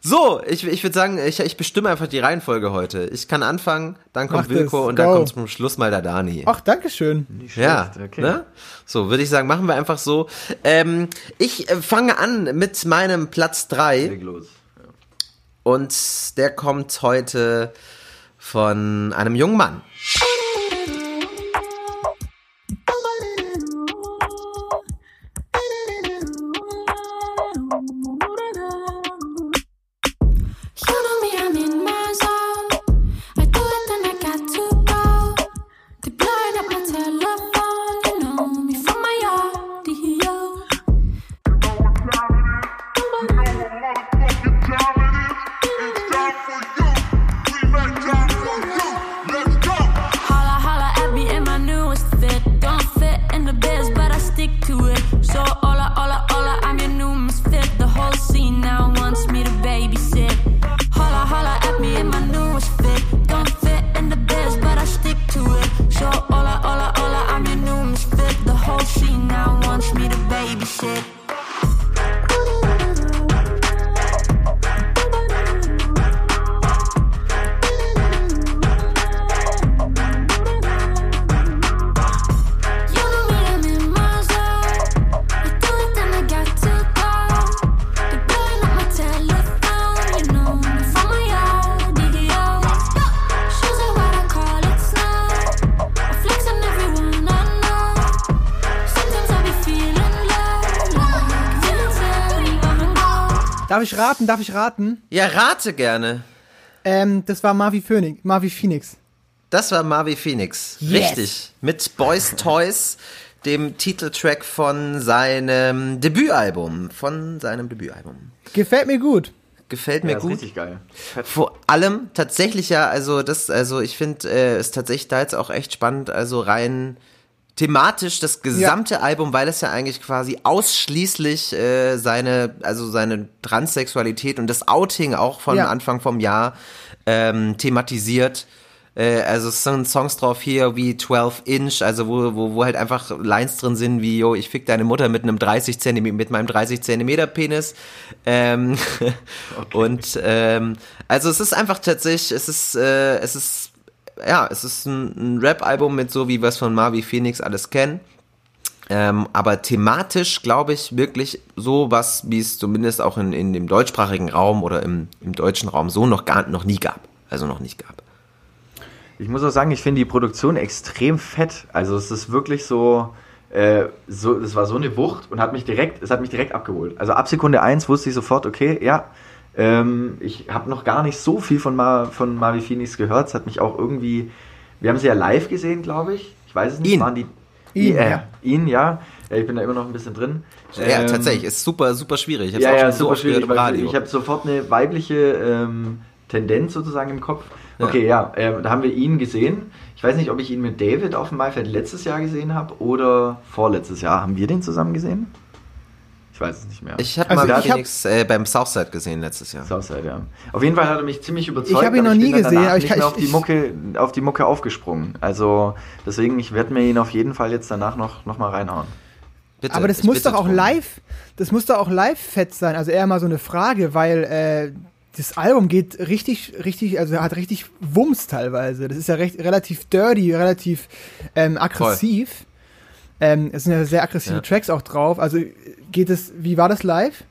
[0.00, 3.06] so, ich, ich würde sagen, ich, ich bestimme einfach die Reihenfolge heute.
[3.12, 6.02] Ich kann anfangen, dann kommt Mach Wilko das, und dann kommt zum Schluss mal der
[6.02, 6.44] Dani.
[6.46, 7.26] Ach, Dankeschön.
[7.28, 8.20] Nicht Ja, schlecht, okay.
[8.20, 8.46] ne?
[8.86, 10.28] So, würde ich sagen, machen wir einfach so.
[10.64, 14.46] Ähm, ich äh, fange an mit meinem Platz drei Leg los.
[15.68, 17.74] Und der kommt heute
[18.38, 19.82] von einem jungen Mann.
[103.78, 104.26] Darf ich raten?
[104.26, 105.02] Darf ich raten?
[105.08, 106.22] Ja, rate gerne.
[106.84, 108.18] Ähm, das war Marvi Phoenix.
[108.24, 108.96] Marvi Phoenix.
[109.50, 110.78] Das war Marvi Phoenix.
[110.80, 111.10] Yes.
[111.10, 111.52] Richtig.
[111.60, 112.96] Mit Boys Toys,
[113.44, 116.90] dem Titeltrack von seinem Debütalbum.
[116.90, 118.32] Von seinem Debütalbum.
[118.52, 119.32] Gefällt mir gut.
[119.68, 120.32] Gefällt mir Ja, ist gut.
[120.32, 120.80] richtig geil.
[121.22, 125.50] Vor allem tatsächlich ja, also das, also ich finde äh, ist tatsächlich da jetzt auch
[125.50, 126.96] echt spannend, also rein
[127.58, 134.38] thematisch das gesamte Album, weil es ja eigentlich quasi ausschließlich äh, seine, also seine Transsexualität
[134.38, 135.66] und das Outing auch von Ja.
[135.66, 136.54] Anfang vom Jahr
[137.04, 138.46] ähm, thematisiert.
[138.94, 142.76] Äh, also es sind Songs drauf hier wie 12 Inch, also wo, wo, wo halt
[142.76, 146.30] einfach Lines drin sind wie, yo, ich fick deine Mutter mit einem 30 Zentimeter, mit
[146.30, 147.74] meinem 30 Zentimeter Penis.
[148.24, 148.78] Ähm,
[149.72, 150.76] Und ähm,
[151.08, 153.67] also es ist einfach tatsächlich, es ist, äh, es ist,
[154.26, 157.70] ja, es ist ein, ein Rap-Album mit so, wie wir es von Marvi Phoenix alles
[157.70, 158.00] kennen.
[158.90, 163.68] Ähm, aber thematisch glaube ich wirklich so was, wie es zumindest auch in, in dem
[163.68, 167.00] deutschsprachigen Raum oder im, im deutschen Raum so noch gar noch nie gab.
[167.28, 168.02] Also noch nicht gab.
[169.18, 171.66] Ich muss auch sagen, ich finde die Produktion extrem fett.
[171.72, 173.14] Also es ist wirklich so,
[173.50, 176.52] äh, so, es war so eine Wucht und hat mich direkt, es hat mich direkt
[176.52, 176.98] abgeholt.
[176.98, 179.04] Also ab Sekunde 1 wusste ich sofort, okay, ja,
[179.58, 183.28] ähm, ich habe noch gar nicht so viel von, Ma, von Marvi Phoenix gehört.
[183.28, 184.30] Es hat mich auch irgendwie,
[184.80, 186.34] wir haben sie ja live gesehen, glaube ich.
[186.46, 187.00] Ich weiß es nicht, Ihn.
[187.00, 187.26] waren die
[187.74, 188.22] Ihn, äh, ja.
[188.42, 189.00] ihn, ja.
[189.28, 190.42] Ja, Ich bin da immer noch ein bisschen drin.
[190.74, 192.48] ja, Ähm, tatsächlich, ist super, super schwierig.
[192.48, 193.86] Ich hab's ja, auch ja, schon so oft gehört schwierig, im Radio.
[193.86, 197.44] ich habe sofort eine weibliche ähm, Tendenz sozusagen im Kopf.
[197.80, 199.70] Okay, ja, ähm, da haben wir ihn gesehen.
[199.96, 202.80] Ich weiß nicht, ob ich ihn mit David auf dem Maifeld letztes Jahr gesehen habe
[202.80, 204.22] oder vorletztes Jahr.
[204.22, 205.26] Haben wir den zusammen gesehen?
[206.38, 206.94] Ich weiß es nicht mehr.
[206.98, 209.64] ich habe Also mal ich hab- äh, beim Southside gesehen letztes Jahr.
[209.64, 210.20] Southside, ja.
[210.52, 211.76] Auf jeden Fall hat er mich ziemlich überzeugt.
[211.80, 214.12] Ich hab ihn noch nie bin gesehen, aber ich ich- auf die ich- Mucke, auf
[214.12, 215.14] die Mucke aufgesprungen.
[215.20, 215.74] Also
[216.06, 218.86] deswegen, ich werde mir ihn auf jeden Fall jetzt danach noch, noch mal reinhauen.
[219.60, 220.54] Bitte, Aber das muss doch auch drum.
[220.54, 221.00] live,
[221.34, 222.76] das muss doch auch live fett sein.
[222.76, 224.72] Also eher mal so eine Frage, weil äh,
[225.16, 228.86] das Album geht richtig, richtig, also hat richtig Wumms teilweise.
[228.86, 230.86] Das ist ja recht, relativ dirty, relativ
[231.34, 232.44] ähm, aggressiv.
[233.20, 234.40] Ähm, es sind ja sehr aggressive Ja.
[234.40, 235.18] Tracks auch drauf.
[235.18, 235.38] Also
[235.90, 237.24] geht es, wie war das live?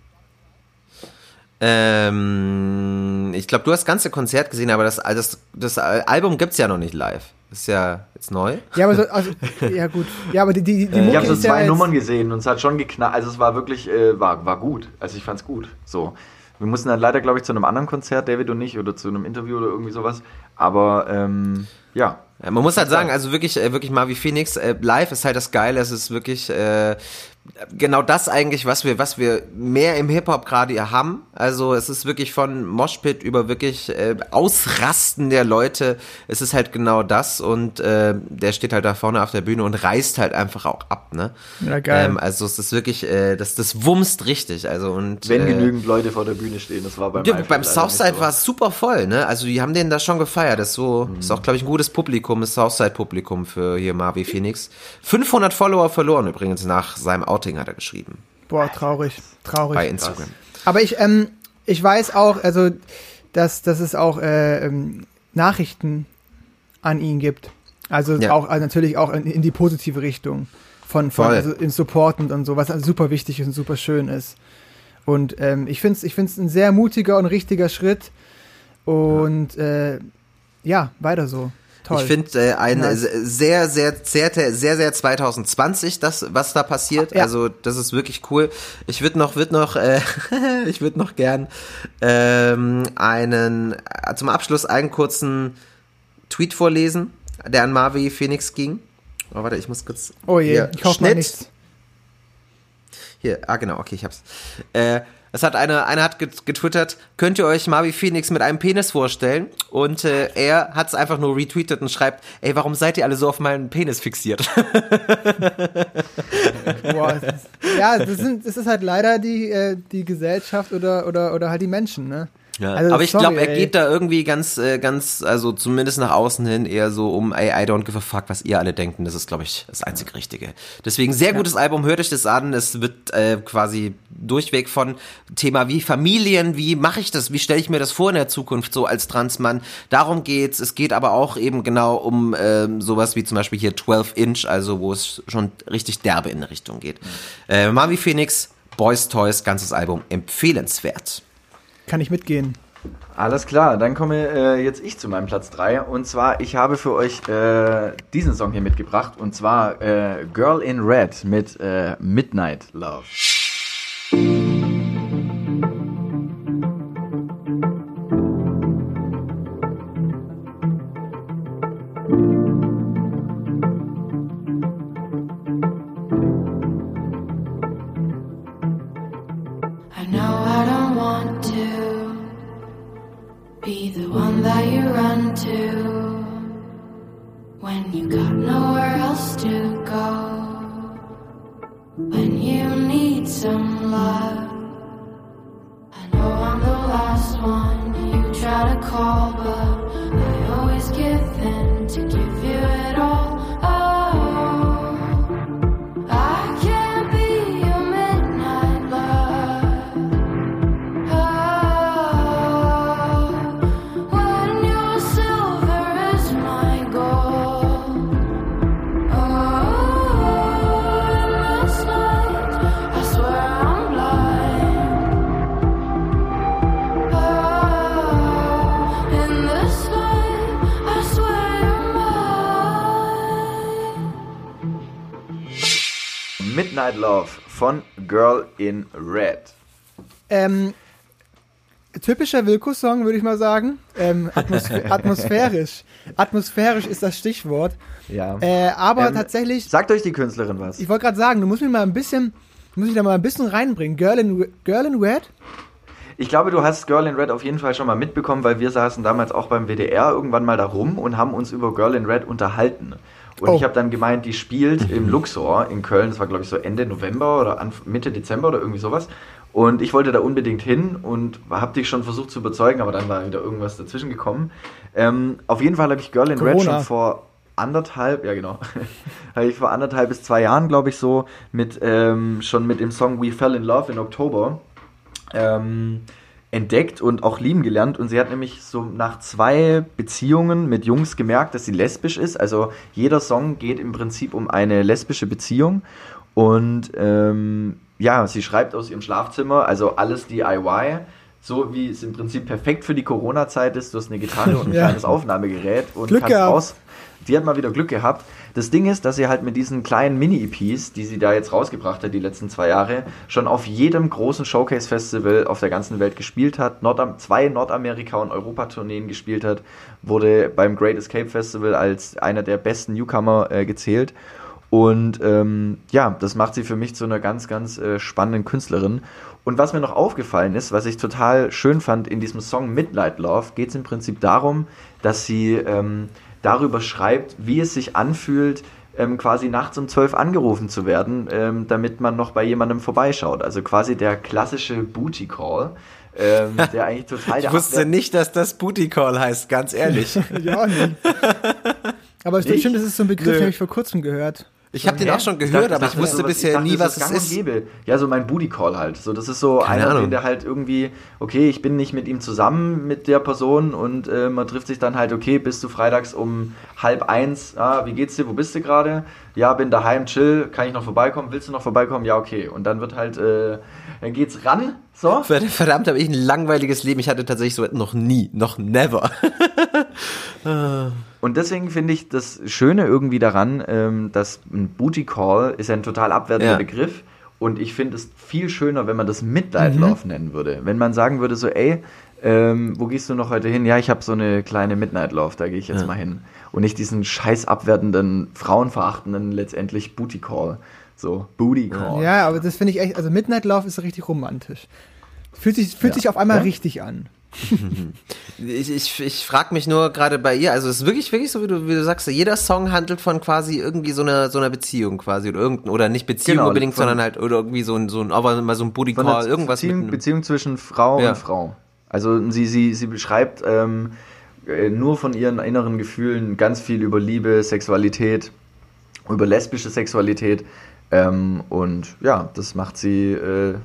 [1.60, 6.58] Ähm, ich glaube, du hast das ganze Konzert gesehen, aber das, das, das Album gibt's
[6.58, 7.24] ja noch nicht live.
[7.50, 8.58] Ist ja jetzt neu.
[8.76, 9.32] Ja, aber so, also,
[9.74, 10.06] ja gut.
[10.34, 12.40] Ja, aber die, die, die Ich Mucke habe so ja zwei jetzt, Nummern gesehen und
[12.40, 13.14] es hat schon geknallt.
[13.16, 14.90] Also es war wirklich, äh, war, war gut.
[15.00, 15.70] Also ich fand's gut.
[15.86, 16.14] So.
[16.60, 19.08] Wir mussten dann leider, glaube ich, zu einem anderen Konzert, David und ich, oder zu
[19.08, 20.24] einem Interview oder irgendwie sowas.
[20.56, 22.20] Aber ähm, ja.
[22.44, 25.26] Ja, man muss halt sagen, also wirklich, äh, wirklich mal wie Phoenix, äh, live ist
[25.26, 26.96] halt das Geile, es ist wirklich äh,
[27.78, 31.24] genau das eigentlich, was wir, was wir mehr im Hip-Hop gerade hier haben.
[31.34, 36.72] Also es ist wirklich von Moshpit über wirklich äh, Ausrasten der Leute, es ist halt
[36.72, 40.34] genau das und äh, der steht halt da vorne auf der Bühne und reißt halt
[40.34, 41.32] einfach auch ab, ne?
[41.66, 42.06] Ja, geil.
[42.06, 45.86] Ähm, also es ist wirklich, äh, das, das wumst richtig, also und Wenn äh, genügend
[45.86, 49.08] Leute vor der Bühne stehen, das war beim ja, beim Southside war es super voll,
[49.08, 49.28] ne?
[49.28, 50.60] Also die haben den da schon gefeiert.
[50.60, 51.20] Das ist so, Mhm.
[51.20, 54.70] ist auch, glaube ich, ein gutes Publikum, das Southside-Publikum für hier Marvi Phoenix.
[55.04, 58.18] 500 Follower verloren übrigens nach seinem Outing, hat er geschrieben.
[58.50, 59.76] boah, traurig, traurig.
[59.76, 60.30] Bei Instagram.
[60.66, 61.30] Aber ich, ähm,
[61.66, 62.70] ich weiß auch, also,
[63.34, 66.06] dass, dass es auch äh, ähm, Nachrichten
[66.82, 67.52] an ihn gibt.
[67.90, 68.32] Also Ja.
[68.34, 70.48] auch also natürlich auch in, in die positive Richtung
[70.86, 71.36] von, von Voll.
[71.36, 74.38] also in Supportend und so, was also super wichtig und super schön ist.
[75.06, 78.12] Und ähm, ich finde es ich find's ein sehr mutiger und richtiger Schritt.
[78.86, 80.00] Und äh,
[80.64, 81.52] ja, weiter so.
[81.88, 82.02] Toll.
[82.02, 83.00] Ich finde äh, ein Nice.
[83.00, 87.16] sehr, sehr, sehr, sehr, sehr 2020, das, was da passiert.
[87.16, 87.22] Ja.
[87.22, 88.50] Also das ist wirklich cool.
[88.88, 90.02] Ich würde noch, würde noch, äh,
[90.66, 91.48] ich würde noch gern
[92.02, 95.56] ähm, einen äh, zum Abschluss einen kurzen
[96.28, 97.14] Tweet vorlesen,
[97.48, 98.80] der an Marvi Phoenix ging.
[99.34, 100.14] Oh, warte, ich muss kurz.
[100.26, 101.48] oh je, hier, ich hoffe mal nichts.
[103.20, 104.24] Hier, ah genau, okay, ich hab's.
[104.74, 108.60] Äh, es hat eine, einer hat get- getwittert, könnt ihr euch Marvi Phoenix mit einem
[108.60, 109.48] Penis vorstellen?
[109.70, 113.28] Und äh, er hat's einfach nur retweetet und schreibt, ey, warum seid ihr alle so
[113.30, 114.50] auf meinen Penis fixiert?
[116.92, 121.08] Boah, das ist, ja, das, sind, das ist halt leider die, äh, die Gesellschaft oder,
[121.08, 122.28] oder, oder halt die Menschen, ne?
[122.60, 126.46] Also, Aber ich glaube, er geht da irgendwie ganz, äh, ganz, also zumindest nach außen
[126.46, 129.06] hin eher so um, ey, I don't give a fuck, was ihr alle denken.
[129.06, 130.54] Das ist, glaube ich, das einzig Richtige.
[130.84, 132.54] Deswegen sehr gutes Album, hört euch das an.
[132.54, 134.96] Es wird äh, quasi durchweg von
[135.36, 138.28] Thema wie Familien, wie mache ich das, wie stelle ich mir das vor in der
[138.28, 139.62] Zukunft so als Transmann.
[139.90, 140.60] Darum geht's.
[140.60, 144.46] Es geht aber auch eben genau um ähm, sowas wie zum Beispiel hier 12 Inch,
[144.46, 147.00] also wo es schon richtig derbe in eine Richtung geht.
[147.48, 151.22] Äh, Marvi Phoenix, Boys Toys, ganzes Album, empfehlenswert.
[151.88, 152.54] Kann ich mitgehen.
[153.16, 155.82] Alles klar, dann komme äh, jetzt ich zu meinem Platz 3.
[155.82, 159.14] Und zwar, ich habe für euch äh, diesen Song hier mitgebracht.
[159.18, 163.06] Und zwar äh, Girl in Red mit äh, Midnight Love.
[236.88, 239.40] Midnight Love von Girl in Red.
[240.30, 240.74] Ähm,
[242.02, 243.80] typischer Wilco-Song, würde ich mal sagen.
[243.98, 245.84] Ähm, atmosphä atmosphärisch.
[246.16, 247.74] Atmosphärisch ist das Stichwort.
[248.08, 248.38] Ja.
[248.40, 250.80] Äh, aber Ähm, tatsächlich, Sagt euch die Künstlerin was?
[250.80, 252.34] ich wollte gerade sagen, du musst mich mal ein bisschen,
[252.74, 253.98] du musst mich da mal ein bisschen reinbringen.
[253.98, 255.30] Girl in, Girl in Red?
[256.16, 258.72] Ich glaube, du hast Girl in Red auf jeden Fall schon mal mitbekommen, weil wir
[258.72, 262.06] saßen damals auch beim WDR irgendwann mal da rum und haben uns über Girl in
[262.06, 262.96] Red unterhalten.
[263.40, 263.56] Und Oh.
[263.56, 266.56] ich habe dann gemeint, die spielt im Luxor in Köln, das war glaube ich so
[266.58, 269.08] Ende November oder Anf Mitte Dezember oder irgendwie sowas.
[269.54, 273.08] Und ich wollte da unbedingt hin und habe dich schon versucht zu überzeugen, aber dann
[273.10, 274.52] war wieder irgendwas dazwischen gekommen.
[274.96, 276.74] Ähm, auf jeden Fall habe ich Girl in Red Corona.
[276.78, 277.24] schon vor
[277.56, 278.60] anderthalb, ja genau,
[279.36, 282.92] habe ich vor anderthalb bis zwei Jahren, glaube ich, so mit ähm, schon mit dem
[282.92, 284.60] Song We Fell in Love in Oktober
[285.34, 286.02] ähm,
[286.52, 288.00] entdeckt und auch lieben gelernt.
[288.00, 292.40] Und sie hat nämlich so nach zwei Beziehungen mit Jungs gemerkt, dass sie lesbisch ist.
[292.40, 295.82] Also jeder Song geht im Prinzip um eine lesbische Beziehung.
[296.34, 301.00] Und ähm, ja, sie schreibt aus ihrem Schlafzimmer, also alles DIY.
[301.42, 303.94] So wie es im Prinzip perfekt für die Corona-Zeit ist.
[303.94, 304.86] Du hast eine Gitarre und ein Ja.
[304.86, 306.52] kleines Aufnahmegerät und Glück kannst gehabt.
[306.54, 306.76] raus.
[307.28, 308.26] Die hat mal wieder Glück gehabt.
[308.54, 312.04] Das Ding ist, dass sie halt mit diesen kleinen Mini-EPs, die sie da jetzt rausgebracht
[312.04, 316.58] hat, die letzten zwei Jahre, schon auf jedem großen Showcase-Festival auf der ganzen Welt gespielt
[316.60, 319.62] hat, Nordam zwei Nordamerika- und Europatourneen gespielt hat,
[320.02, 324.14] wurde beim Great Escape Festival als einer der besten Newcomer äh, gezählt.
[324.70, 329.02] Und ähm, ja, das macht sie für mich zu einer ganz, ganz äh, spannenden Künstlerin.
[329.46, 333.18] Und was mir noch aufgefallen ist, was ich total schön fand in diesem Song Midnight
[333.18, 334.68] Love, geht es im Prinzip darum,
[335.02, 336.10] dass sie ähm,
[336.42, 338.64] darüber schreibt, wie es sich anfühlt,
[338.98, 343.44] ähm, quasi nachts um zwölf angerufen zu werden, ähm, damit man noch bei jemandem vorbeischaut.
[343.44, 345.76] Also quasi der klassische Booty Call,
[346.18, 350.20] ähm, der eigentlich total Ich wusste nicht, dass das Booty Call heißt, ganz ehrlich.
[350.42, 350.96] Ja, nicht.
[352.24, 352.60] Aber es Nicht?
[352.60, 354.50] stimmt, das ist so ein Begriff, den habe ich vor kurzem gehört.
[354.74, 356.68] Ich habe den auch schon Ich gehört, dachte- aber ich dachte, wusste sowas- bisher dachte,
[356.68, 357.30] nie, was es ist.
[357.32, 357.64] gäbe.
[357.86, 358.98] Ja, so mein Booty Call halt.
[358.98, 360.04] So, das ist so Keine einer, Ahnung.
[360.04, 364.08] den der halt irgendwie, okay, ich bin nicht mit ihm zusammen mit der Person und
[364.10, 367.94] äh, man trifft sich dann halt, okay, bist du freitags um halb eins, ah, wie
[367.94, 369.04] geht's dir, wo bist du gerade?
[369.36, 371.30] Ja, bin daheim, chill, kann ich noch vorbeikommen?
[371.32, 372.04] Willst du noch vorbeikommen?
[372.06, 372.48] Ja, okay.
[372.50, 373.60] Und dann wird halt, äh,
[374.02, 375.24] dann geht's ran, so.
[375.24, 377.00] Verdammt, habe ich ein langweiliges Leben.
[377.00, 379.10] Ich hatte tatsächlich so noch nie, noch never.
[381.22, 385.76] Und deswegen finde ich das Schöne irgendwie daran, ähm, dass ein Booty Call ist ja
[385.76, 386.58] ein total abwertender Ja.
[386.58, 387.04] Begriff.
[387.40, 390.62] Und ich finde es viel schöner, wenn man das Midnight Love nennen würde.
[390.64, 391.84] Wenn man sagen würde, so, ey,
[392.24, 393.64] ähm, wo gehst du noch heute hin?
[393.66, 396.22] Ja, ich habe so eine kleine Midnight Love, da gehe ich jetzt mal hin.
[396.52, 400.58] Und nicht diesen scheiß abwertenden, frauenverachtenden letztendlich Booty Call.
[400.96, 402.02] So, Booty Call.
[402.02, 404.68] Ja, aber das finde ich echt, also Midnight Love ist richtig romantisch.
[405.32, 406.44] Fühlt sich, fühlt sich auf einmal Ja?
[406.44, 407.06] richtig an.
[408.40, 411.42] Ich, ich, ich frage mich nur gerade bei ihr, also es ist wirklich, wirklich so,
[411.42, 414.52] wie du, wie du sagst, jeder Song handelt von quasi irgendwie so einer so einer
[414.52, 417.76] Beziehung quasi oder irgendein, oder nicht Beziehung Genau, unbedingt, von- sondern halt oder irgendwie so
[417.76, 420.58] ein, so ein, aber mal so ein Booty Call, irgendwas mit Beziehung, einem- Beziehung zwischen
[420.58, 421.10] Frau Ja.
[421.10, 421.56] und Frau.
[421.90, 423.94] Also sie, sie, sie beschreibt ähm,
[424.48, 428.32] äh, nur von ihren inneren Gefühlen ganz viel über Liebe, Sexualität,
[429.10, 430.46] über lesbische Sexualität.
[430.92, 433.56] Ähm, und ja, das macht sie, äh,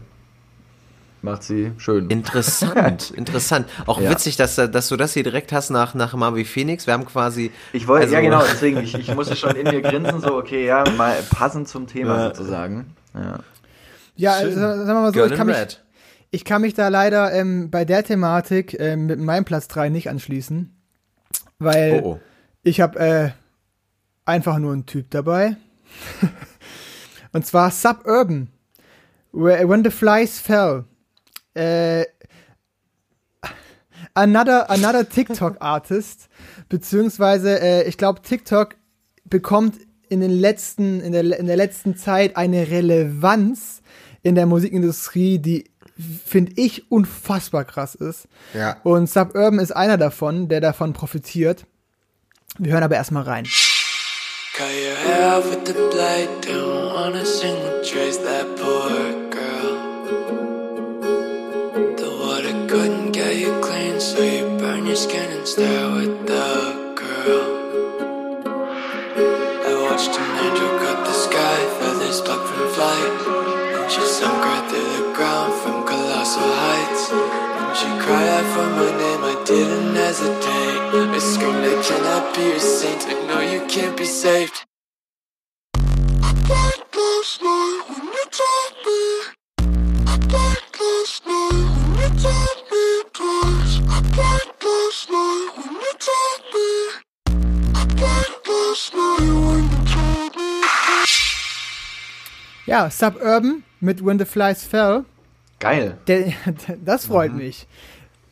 [1.22, 2.10] macht sie schön.
[2.10, 3.66] Interessant, interessant.
[3.86, 4.10] Auch Ja.
[4.10, 6.86] witzig, dass, dass du das hier direkt hast nach, nach Marvin Phoenix.
[6.86, 7.50] Wir haben quasi.
[7.72, 10.66] Ich wollte, also- ja genau, deswegen, ich, ich musste schon in mir grinsen, so, okay,
[10.66, 12.24] ja, mal passend zum Thema Ja.
[12.34, 12.94] sozusagen.
[13.14, 13.38] Ja.
[14.16, 14.46] Ja, Schön.
[14.48, 15.82] also, sagen wir mal so, Girl ich kann, mich, Red.
[16.30, 20.10] ich kann mich da leider ähm, bei der Thematik ähm, mit meinem Platz 3 nicht
[20.10, 20.76] anschließen.
[21.58, 22.20] Weil Oh, oh.
[22.62, 23.30] ich habe äh,
[24.26, 25.56] einfach nur einen Typ dabei.
[27.32, 28.48] Und zwar Suburban.
[29.32, 30.84] Where- When the Flies Fell.
[31.54, 32.04] Äh,
[34.14, 36.28] another, another TikTok-Artist,
[36.68, 38.76] beziehungsweise äh, ich glaube, TikTok
[39.24, 39.76] bekommt
[40.08, 43.82] in den letzten, in der, in der letzten Zeit eine Relevanz
[44.22, 45.70] in der Musikindustrie, die
[46.24, 48.28] finde ich unfassbar krass ist.
[48.54, 48.76] Ja.
[48.82, 51.66] Und Suburban ist einer davon, der davon profitiert.
[52.58, 53.46] Wir hören aber erstmal rein.
[54.54, 56.28] Cut your hair off with the blade.
[56.42, 59.31] Don't wanna sing with trace that poor
[64.24, 66.48] you burn your skin and stare with the
[66.94, 67.44] girl.
[69.68, 73.12] I watched an angel cut the sky, feathers plucked from flight.
[73.76, 77.10] And she sunk right through the ground from colossal heights.
[77.10, 80.80] And she cried out for my name, I didn't hesitate.
[81.16, 83.02] I screamed, I cannot be your saint.
[83.08, 84.66] I know you can't be saved.
[102.66, 105.04] Ja, Suburban mit When the Flies Fell.
[105.60, 105.98] Geil.
[106.06, 106.32] Der,
[106.84, 107.66] das freut mich.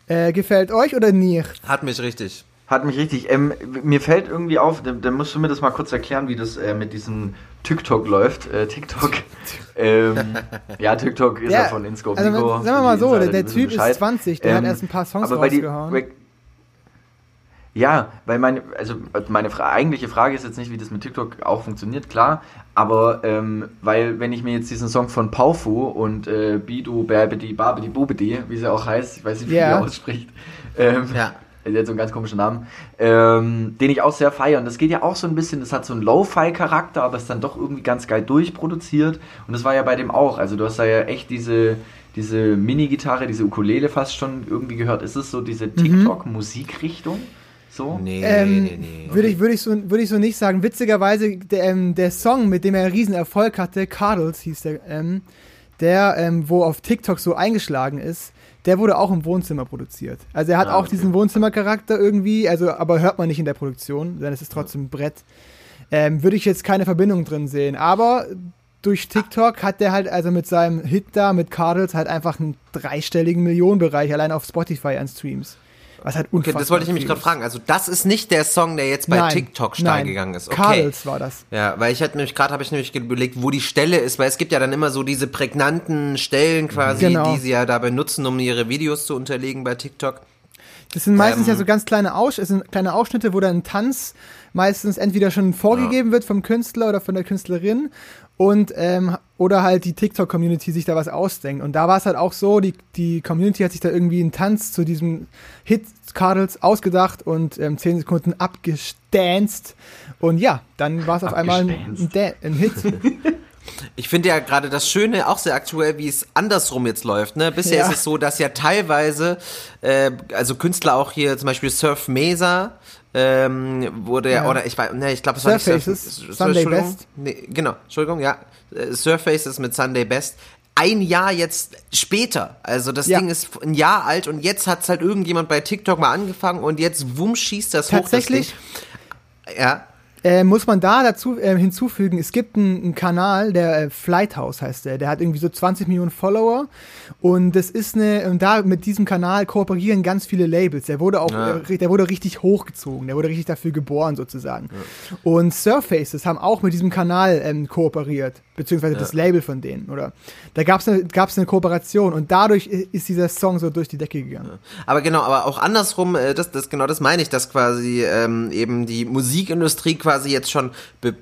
[0.07, 1.63] Äh, gefällt euch oder nicht?
[1.67, 2.45] Hat mich richtig.
[2.67, 3.31] Hat mich richtig.
[3.31, 6.37] Ähm, mir fällt irgendwie auf, dann, dann musst du mir das mal kurz erklären, wie
[6.37, 8.47] das äh, mit diesem TikTok läuft.
[8.53, 9.11] Äh, TikTok.
[9.77, 10.17] ähm,
[10.79, 12.19] ja, TikTok ist ja, von Inscope.
[12.21, 13.91] Also, sagen wir mal die so, Insider, der, die der Typ Bescheid.
[13.93, 15.93] ist 20, der hat Ähm, erst ein paar Songs aber die- rausgehauen.
[15.93, 16.11] weil-
[17.73, 18.95] Ja, weil meine, also
[19.29, 22.43] meine Fra eigentliche Frage ist jetzt nicht, wie das mit TikTok auch funktioniert, klar,
[22.75, 27.53] aber ähm, weil wenn ich mir jetzt diesen Song von Paufu und äh, Bidu Babidi
[27.53, 29.79] Babidi Bubidi, wie sie auch heißt, ich weiß nicht, wie Ja.
[29.79, 30.29] die ausspricht,
[30.77, 31.35] ähm, Ja.
[31.65, 32.67] der hat so einen ganz komischen Namen,
[32.99, 34.59] ähm, den ich auch sehr feiere.
[34.59, 37.29] Und das geht ja auch so ein bisschen, das hat so einen Lo-Fi-Charakter, aber ist
[37.31, 39.21] dann doch irgendwie ganz geil durchproduziert.
[39.47, 40.39] Und das war ja bei dem auch.
[40.39, 41.77] Also du hast da ja echt diese,
[42.17, 45.03] diese Mini-Gitarre, diese Ukulele fast schon irgendwie gehört.
[45.03, 45.73] Ist es so diese Mhm.
[47.81, 47.99] So?
[48.03, 49.09] Nee, Ähm, nee, nee.
[49.11, 50.63] Würde ich, würde, ich so, würde ich so nicht sagen.
[50.63, 54.81] Witzigerweise, der, ähm, der Song, mit dem er einen riesen Erfolg hatte, Cardles hieß der,
[54.89, 55.23] ähm,
[55.81, 58.33] der, ähm, wo auf TikTok so eingeschlagen ist,
[58.67, 60.19] der wurde auch im Wohnzimmer produziert.
[60.35, 60.91] Also er hat Ah, auch okay.
[60.91, 64.83] diesen Wohnzimmercharakter irgendwie, also aber hört man nicht in der Produktion, denn es ist trotzdem
[64.85, 65.25] ein Brett.
[65.91, 67.75] Ähm, würde ich jetzt keine Verbindung drin sehen.
[67.77, 68.27] Aber
[68.83, 72.57] durch TikTok hat der halt also mit seinem Hit da, mit Cardles, halt einfach einen
[72.73, 75.57] dreistelligen Millionenbereich allein auf Spotify an Streams.
[76.03, 77.43] Was halt Okay, unfassbar das wollte ich nämlich gerade fragen.
[77.43, 80.07] Also das ist nicht der Song, der jetzt bei Nein, TikTok steil nein.
[80.07, 80.49] gegangen ist.
[80.49, 80.57] Okay.
[80.57, 81.45] Cardles war das.
[81.51, 84.29] Ja, weil ich hatte nämlich gerade habe ich nämlich überlegt, wo die Stelle ist, weil
[84.29, 87.33] es gibt ja dann immer so diese prägnanten Stellen quasi, Genau.
[87.35, 90.21] die sie ja dabei nutzen, um ihre Videos zu unterlegen bei TikTok.
[90.93, 94.15] Das sind meistens Ähm, ja so ganz kleine, Aus kleine Ausschnitte, wo dann ein Tanz
[94.53, 97.91] meistens entweder schon vorgegeben wird vom Künstler oder von der Künstlerin
[98.37, 101.63] und ähm, oder halt die TikTok-Community sich da was ausdenkt.
[101.63, 104.33] Und da war es halt auch so, die, die Community hat sich da irgendwie einen
[104.33, 105.27] Tanz zu diesem
[105.65, 105.85] Hit
[106.15, 109.75] Cardles ausgedacht und ähm, 10 Sekunden abgestanzt.
[110.21, 112.73] Und ja, dann war es auf einmal ein, ein, ein Hit.
[113.95, 117.37] Ich finde ja gerade das Schöne auch sehr aktuell, wie es andersrum jetzt läuft.
[117.37, 117.53] Ne?
[117.53, 117.87] Bisher Ja.
[117.87, 119.39] ist es so, dass ja teilweise,
[119.81, 122.79] äh, also Künstler auch hier, zum Beispiel Surf Mesa,
[123.15, 126.37] ähm, wurde ja, oder ich weiß, ne, ich glaube, es war nicht Surf, Surfaces, Surf-
[126.37, 126.65] Sunday.
[126.65, 127.07] Best.
[127.17, 128.39] Nee, genau, Entschuldigung, ja.
[128.75, 130.37] Äh, Surfaces mit Sunday Best.
[130.77, 132.57] Ein Jahr jetzt später.
[132.63, 133.19] Also das Ja.
[133.19, 136.79] Ding ist ein Jahr alt und jetzt hat's halt irgendjemand bei TikTok mal angefangen und
[136.81, 139.49] jetzt wumm schießt das Tatsächlich hoch.
[139.49, 139.57] Ding.
[139.59, 139.85] Ja.
[140.23, 144.85] Äh, muss man da dazu äh, hinzufügen, es gibt einen, Kanal, der äh, Flighthouse heißt
[144.85, 146.67] der, der hat irgendwie so 20 Millionen Follower
[147.21, 150.87] und das ist eine, und da mit diesem Kanal kooperieren ganz viele Labels.
[150.87, 151.57] Der wurde auch, Ja.
[151.69, 154.69] äh, der wurde richtig hochgezogen, der wurde richtig dafür geboren sozusagen.
[155.25, 160.13] Und Surfaces haben auch mit diesem Kanal ähm, kooperiert, beziehungsweise das Label von denen, oder?
[160.53, 163.97] Da gab es eine, gab's eine Kooperation und dadurch ist dieser Song so durch die
[163.97, 164.59] Decke gegangen.
[164.85, 168.53] Aber genau, aber auch andersrum, äh, das, das genau das meine ich, dass quasi ähm,
[168.53, 171.15] eben die Musikindustrie quasi jetzt schon be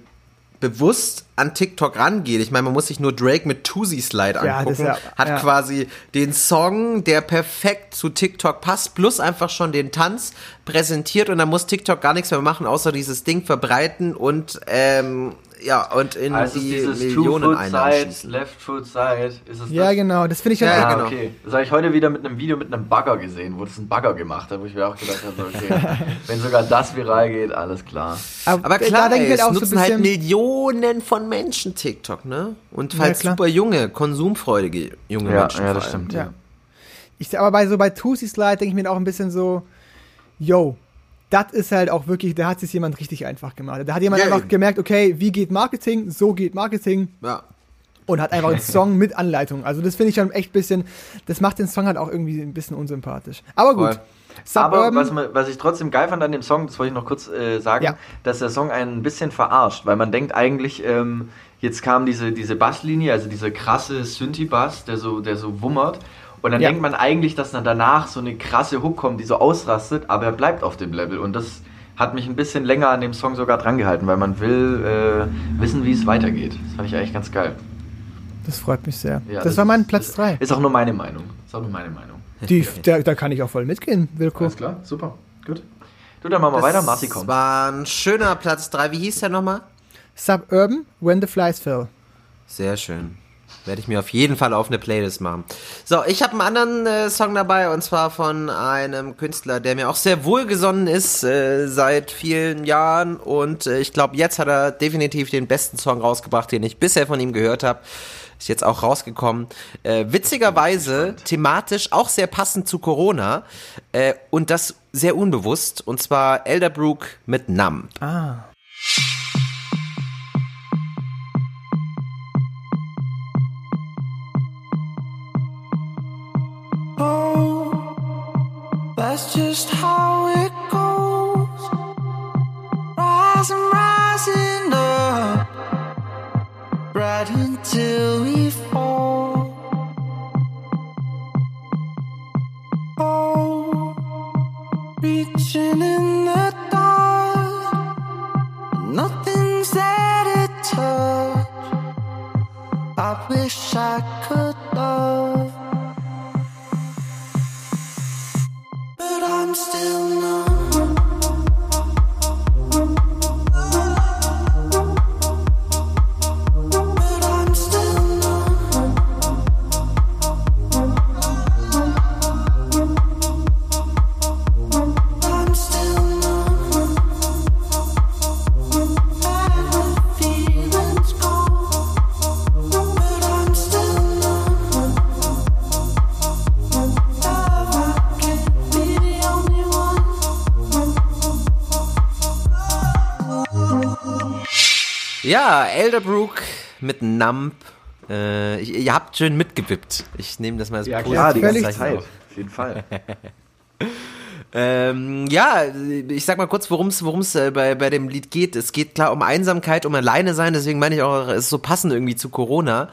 [0.58, 2.40] bewusst an TikTok rangeht.
[2.40, 4.72] Ich meine, man muss sich nur Drake mit Tusi Slide Ja, angucken.
[4.72, 5.38] ist ja- hat ja.
[5.38, 10.32] quasi den Song, der perfekt zu TikTok passt, plus einfach schon den Tanz
[10.64, 15.32] präsentiert und dann muss TikTok gar nichts mehr machen, außer dieses Ding verbreiten und ähm,
[15.62, 18.14] ja und in Also die Millionen Einnahmen.
[18.24, 19.94] Left Foot Side, ist es Ja, das?
[19.94, 21.06] genau, das finde ich dann Ja, Ah, genau.
[21.06, 21.30] okay.
[21.44, 23.88] Das habe ich heute wieder mit einem Video mit einem Bagger gesehen, wo das ein
[23.88, 27.50] Bagger gemacht hat, wo ich mir auch gedacht habe, okay, wenn sogar das viral geht,
[27.52, 28.18] alles klar.
[28.44, 31.27] Aber klar, da denke ey, ich es halt auch so ein nutzen halt Millionen von
[31.28, 32.56] Menschen TikTok, ne?
[32.70, 33.34] Und Ja, halt klar.
[33.34, 35.64] super junge, konsumfreudige junge Ja, Menschen.
[35.64, 36.12] ja, das stimmt.
[36.12, 36.32] Ja.
[37.18, 39.62] Ich, aber bei so bei Tusi Slide denke ich mir auch ein bisschen so,
[40.38, 40.76] yo,
[41.30, 43.82] das ist halt auch wirklich, da hat sich jemand richtig einfach gemacht.
[43.86, 44.48] Da hat jemand Ja, einfach eben.
[44.48, 46.10] gemerkt, okay, wie geht Marketing?
[46.10, 47.08] So geht Marketing.
[47.22, 47.42] Ja.
[48.06, 49.64] und hat einfach einen Song mit Anleitung.
[49.64, 50.84] Also das finde ich schon echt ein bisschen,
[51.26, 53.42] das macht den Song halt auch irgendwie ein bisschen unsympathisch.
[53.54, 53.94] Aber gut.
[53.96, 54.00] Voll.
[54.54, 57.28] Aber was, was ich trotzdem geil fand an dem Song, das wollte ich noch kurz
[57.28, 57.94] äh, sagen, Ja.
[58.22, 61.28] dass der Song einen ein bisschen verarscht, weil man denkt eigentlich, ähm,
[61.60, 65.98] jetzt kam diese, diese Basslinie, also dieser krasse Synthi-Bass, der so, der so wummert.
[66.40, 66.68] Und dann Ja.
[66.68, 70.26] denkt man eigentlich, dass dann danach so eine krasse Hook kommt, die so ausrastet, aber
[70.26, 71.18] er bleibt auf dem Level.
[71.18, 71.62] Und das
[71.96, 75.84] hat mich ein bisschen länger an dem Song sogar drangehalten, weil man will äh, wissen,
[75.84, 76.52] wie es weitergeht.
[76.66, 77.56] Das fand ich eigentlich ganz geil.
[78.46, 79.20] das freut mich sehr.
[79.28, 80.36] Ja, das, war mein Platz 3.
[80.38, 81.24] Ist auch nur meine Meinung.
[81.44, 82.17] Ist auch nur meine Meinung.
[82.42, 84.44] Die, da, da kann ich auch voll mitgehen, Wilko.
[84.44, 85.14] Alles klar, super,
[85.46, 85.62] gut.
[86.22, 87.28] Du, dann machen wir weiter, Marci Das kommt.
[87.28, 88.90] war ein schöner Platz 3.
[88.90, 89.60] Wie hieß der nochmal?
[90.16, 91.86] Suburban, When the Flies Fell.
[92.48, 93.16] Sehr schön.
[93.64, 95.44] Werde ich mir auf jeden Fall auf eine Playlist machen.
[95.84, 99.88] So, ich habe einen anderen äh, Song dabei und zwar von einem Künstler, der mir
[99.88, 104.70] auch sehr wohlgesonnen ist äh, seit vielen Jahren und äh, ich glaube, jetzt hat er
[104.70, 107.80] definitiv den besten Song rausgebracht, den ich bisher von ihm gehört habe.
[108.38, 109.48] Ist jetzt auch rausgekommen.
[109.82, 113.42] Äh, witzigerweise thematisch auch sehr passend zu Corona
[113.92, 117.88] äh, und das sehr unbewusst und zwar Elderbrook mit Nam.
[118.00, 118.47] Ah.
[159.58, 160.37] still know.
[195.28, 196.40] Ja, Elderbrook
[196.80, 197.52] mit Nump.
[198.08, 200.04] Äh, ich- ihr habt schön mitgewippt.
[200.16, 201.98] Ich nehme das mal als Ja, klar, die ganze Zeit.
[201.98, 202.06] Auf
[202.36, 202.84] jeden Fall.
[204.54, 205.64] Ähm, ja,
[206.08, 208.56] ich sag mal kurz, worum es äh, bei, bei dem Lied geht.
[208.56, 211.58] Es geht klar um Einsamkeit, um alleine sein, deswegen meine ich auch, es ist so
[211.58, 212.88] passend irgendwie zu Corona.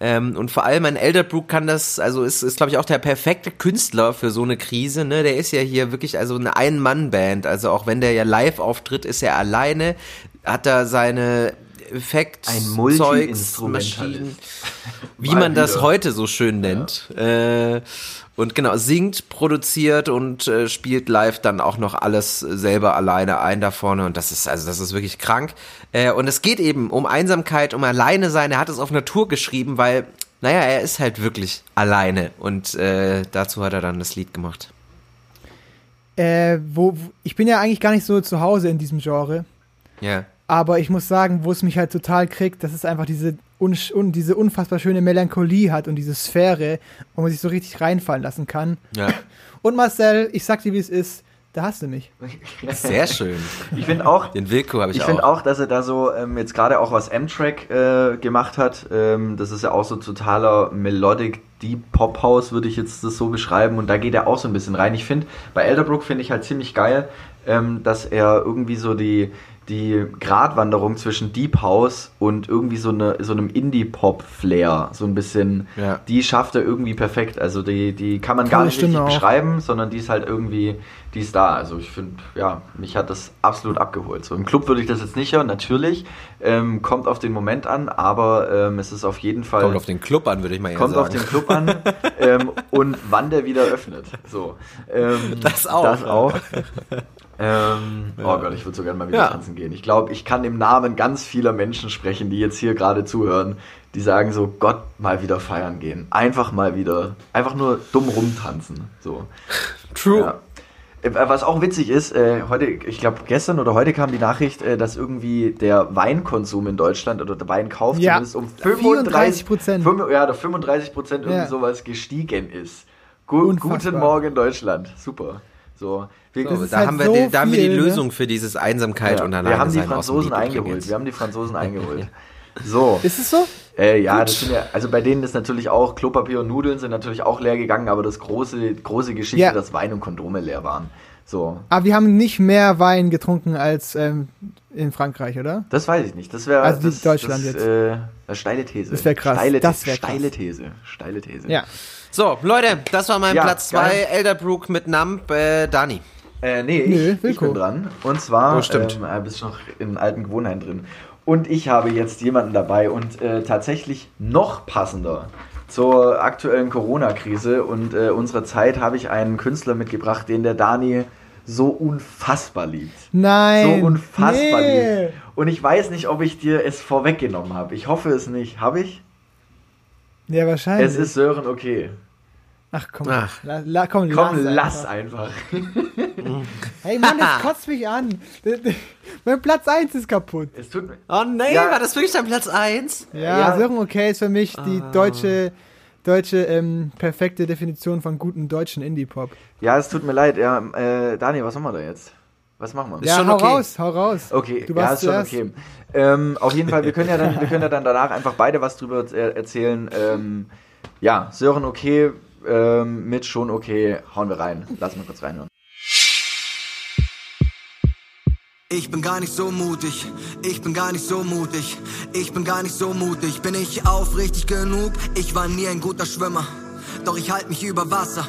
[0.00, 2.96] Ähm, und vor allem ein Elderbrook kann das, also ist, ist glaube ich auch der
[2.98, 5.22] perfekte Künstler für so eine Krise, ne?
[5.22, 9.04] Der ist ja hier wirklich also eine Ein-Mann-Band, also auch wenn der ja live auftritt,
[9.04, 9.96] ist er alleine,
[10.42, 11.52] hat da seine
[11.94, 13.58] Effekt, Ein Zeugs.
[13.60, 14.36] Maschinen,
[15.18, 17.10] wie man das heute so schön nennt.
[17.16, 17.80] Äh,
[18.36, 23.60] und genau, singt, produziert und äh, spielt live dann auch noch alles selber alleine ein
[23.60, 24.04] da vorne.
[24.04, 25.54] Und das ist, also das ist wirklich krank.
[25.92, 28.50] Äh, und es geht eben um Einsamkeit, um alleine sein.
[28.50, 30.04] Er hat es auf Natur geschrieben, weil,
[30.40, 32.32] naja, er ist halt wirklich alleine.
[32.40, 34.70] Und äh, dazu hat er dann das Lied gemacht.
[36.16, 39.44] Äh, wo, wo, ich bin ja eigentlich gar nicht so zu Hause in diesem Genre.
[40.00, 40.24] Ja.
[40.46, 43.76] Aber ich muss sagen, wo es mich halt total kriegt, dass es einfach diese, un,
[43.94, 46.78] un, diese unfassbar schöne Melancholie hat und diese Sphäre,
[47.14, 48.76] wo man sich so richtig reinfallen lassen kann.
[48.94, 49.08] Ja.
[49.62, 51.24] Und Marcel, ich sag dir, wie es ist,
[51.54, 52.10] da hast du mich.
[52.68, 53.36] Sehr schön.
[53.76, 55.06] Ich finde auch, Den Wilko habe ich, Ich auch.
[55.06, 58.86] finde auch, dass er da so ähm, jetzt gerade auch was M-Track äh, gemacht hat.
[58.92, 63.16] Ähm, das ist ja auch so totaler Melodic Deep Pop House, würde ich jetzt das
[63.16, 63.78] so beschreiben.
[63.78, 64.94] Und da geht er auch so ein bisschen rein.
[64.94, 67.08] Ich finde, bei Elderbrook finde ich halt ziemlich geil,
[67.46, 69.30] ähm, dass er irgendwie so die,
[69.68, 75.66] die Gratwanderung zwischen Deep House und irgendwie so, eine, so einem Indie-Pop-Flair, so ein bisschen,
[75.76, 76.00] Ja.
[76.08, 77.38] die schafft er irgendwie perfekt.
[77.38, 79.06] Also die, die kann man gar Tolle nicht richtig auch.
[79.06, 80.76] beschreiben, sondern die ist halt irgendwie,
[81.14, 81.54] die ist da.
[81.54, 84.24] Also ich finde, ja, mich hat das absolut abgeholt.
[84.24, 86.04] So im Club würde ich das jetzt nicht hören, natürlich.
[86.40, 89.62] Ähm, kommt auf den Moment an, aber ähm, es ist auf jeden Fall.
[89.62, 91.06] Kommt auf den Club an, würde ich mal eher kommt sagen.
[91.06, 91.74] auf den Club an
[92.20, 94.04] ähm, und wann der wieder öffnet.
[94.30, 94.56] So.
[94.92, 95.82] Ähm, Das auch.
[95.84, 96.34] Das auch.
[97.38, 99.28] Ähm, Oh Gott, ich würde so gerne mal wieder Ja.
[99.28, 99.72] tanzen gehen.
[99.72, 103.56] Ich glaube, ich kann im Namen ganz vieler Menschen sprechen, die jetzt hier gerade zuhören,
[103.94, 106.06] die sagen so, Gott, mal wieder feiern gehen.
[106.10, 108.88] Einfach mal wieder, einfach nur dumm rumtanzen.
[109.00, 109.24] So.
[109.94, 110.20] True.
[110.20, 110.34] Ja.
[111.02, 114.62] Äh, Was auch witzig ist, äh, heute, ich glaube gestern oder heute kam die Nachricht,
[114.62, 119.82] äh, dass irgendwie der Weinkonsum in Deutschland oder der Weinkauf Ja, zumindest um 35 34%.
[119.82, 121.46] fünf- Ja, der 35 Prozent irgendwie Ja.
[121.48, 122.86] sowas gestiegen ist.
[123.26, 123.78] Gu Unfassbar.
[123.78, 125.40] guten Morgen Deutschland, super.
[125.76, 127.74] So, wir, So, da, halt haben wir so die, da haben wir die ne?
[127.76, 130.86] Lösung für dieses Einsamkeit ja, und wir alleine haben die Franzosen eingeholt.
[130.88, 132.06] Wir haben die Franzosen eingeholt.
[132.64, 133.00] So.
[133.02, 133.46] Ist es so?
[133.76, 136.92] Äh, ja, das sind ja, also bei denen ist natürlich auch Klopapier und Nudeln sind
[136.92, 139.52] natürlich auch leer gegangen, aber das große, große Geschichte, Ja.
[139.52, 140.88] dass Wein und Kondome leer waren.
[141.26, 141.58] So.
[141.70, 144.28] Aber wir haben nicht mehr Wein getrunken als ähm,
[144.72, 145.64] in Frankreich, oder?
[145.70, 146.32] Das weiß ich nicht.
[146.32, 147.66] Das wäre Also das, Deutschland das, jetzt.
[147.66, 148.90] Äh, steile These.
[148.92, 149.38] Das wär krass.
[149.38, 150.10] Steile, Das wär krass.
[150.10, 150.64] steile These.
[150.84, 151.48] Steile These.
[151.50, 151.64] Ja.
[152.14, 153.76] So, Leute, das war mein Ja, Platz 2.
[153.88, 154.06] geil.
[154.08, 156.00] Elderbrook mit Nump, äh, Dani.
[156.42, 157.88] Äh, nee, ich, Nö, ich bin dran.
[158.04, 159.00] Und zwar, Oh, stimmt.
[159.02, 160.86] ähm, äh, bist noch in alten Gewohnheiten drin.
[161.24, 165.26] Und ich habe jetzt jemanden dabei und äh, tatsächlich noch passender
[165.66, 171.06] zur aktuellen Corona-Krise und äh, unserer Zeit habe ich einen Künstler mitgebracht, den der Dani
[171.46, 172.94] so unfassbar liebt.
[173.10, 173.80] Nein.
[173.80, 175.00] So unfassbar nee.
[175.06, 175.14] liebt.
[175.34, 177.74] Und ich weiß nicht, ob ich dir es vorweggenommen habe.
[177.74, 178.60] Ich hoffe es nicht.
[178.60, 179.02] Habe ich?
[180.28, 180.86] Ja, wahrscheinlich.
[180.88, 181.90] Es ist Sören okay.
[182.72, 183.30] Ach komm, Ach.
[183.44, 185.30] La, la, komm, Komm, lass lass einfach.
[185.52, 186.42] einfach.
[186.82, 188.18] Hey Mann, das kotzt mich an.
[189.24, 190.48] mein Platz 1 ist kaputt.
[190.56, 190.96] Es tut mir.
[191.08, 191.70] Oh nee, Ja.
[191.70, 193.08] war das wirklich dein Platz 1?
[193.12, 193.56] Ja, Ja.
[193.56, 194.90] Sören okay ist für mich die Ah.
[194.90, 195.52] deutsche,
[196.02, 199.30] deutsche ähm, perfekte Definition von guten deutschen Indie-Pop.
[199.60, 200.36] Ja, es tut mir leid.
[200.36, 202.12] Ja, äh, Dani, was machen wir da jetzt?
[202.58, 203.02] Was machen wir?
[203.02, 203.44] Ist Ja, schon hau okay.
[203.46, 204.20] raus, hau raus.
[204.30, 205.50] Okay, Du ja, warst ist schon okay.
[205.92, 208.60] Ähm, auf jeden Fall, wir können ja dann, wir können ja dann danach einfach beide
[208.60, 209.90] was drüber er erzählen.
[209.92, 210.46] Ähm,
[211.00, 212.12] ja, Sören okay,
[212.46, 214.66] ähm, mit schon okay, hauen wir rein.
[214.80, 215.48] Lass mal kurz reinhören.
[218.70, 220.06] Ich bin gar nicht so mutig,
[220.42, 221.76] ich bin gar nicht so mutig,
[222.12, 223.40] ich bin gar nicht so mutig.
[223.40, 224.92] Bin ich aufrichtig genug?
[225.14, 226.44] Ich war nie ein guter Schwimmer,
[227.04, 228.26] doch ich halte mich über Wasser.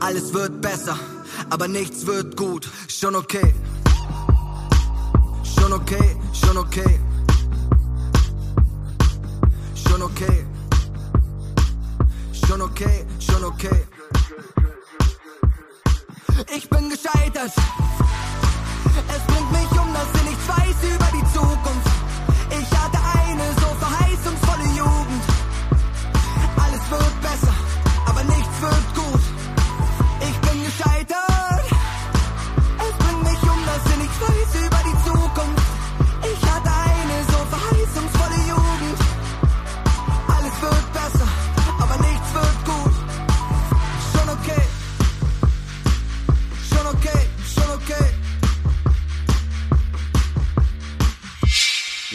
[0.00, 0.96] Alles wird besser,
[1.50, 2.68] aber nichts wird gut.
[2.88, 3.54] Schon okay,
[5.44, 7.00] schon okay, schon okay,
[9.74, 10.46] schon okay,
[12.32, 13.86] schon okay, schon okay.
[16.54, 17.52] Ich bin gescheitert.
[19.08, 22.05] Es bringt mich um, dass ich nichts weiß über die Zukunft.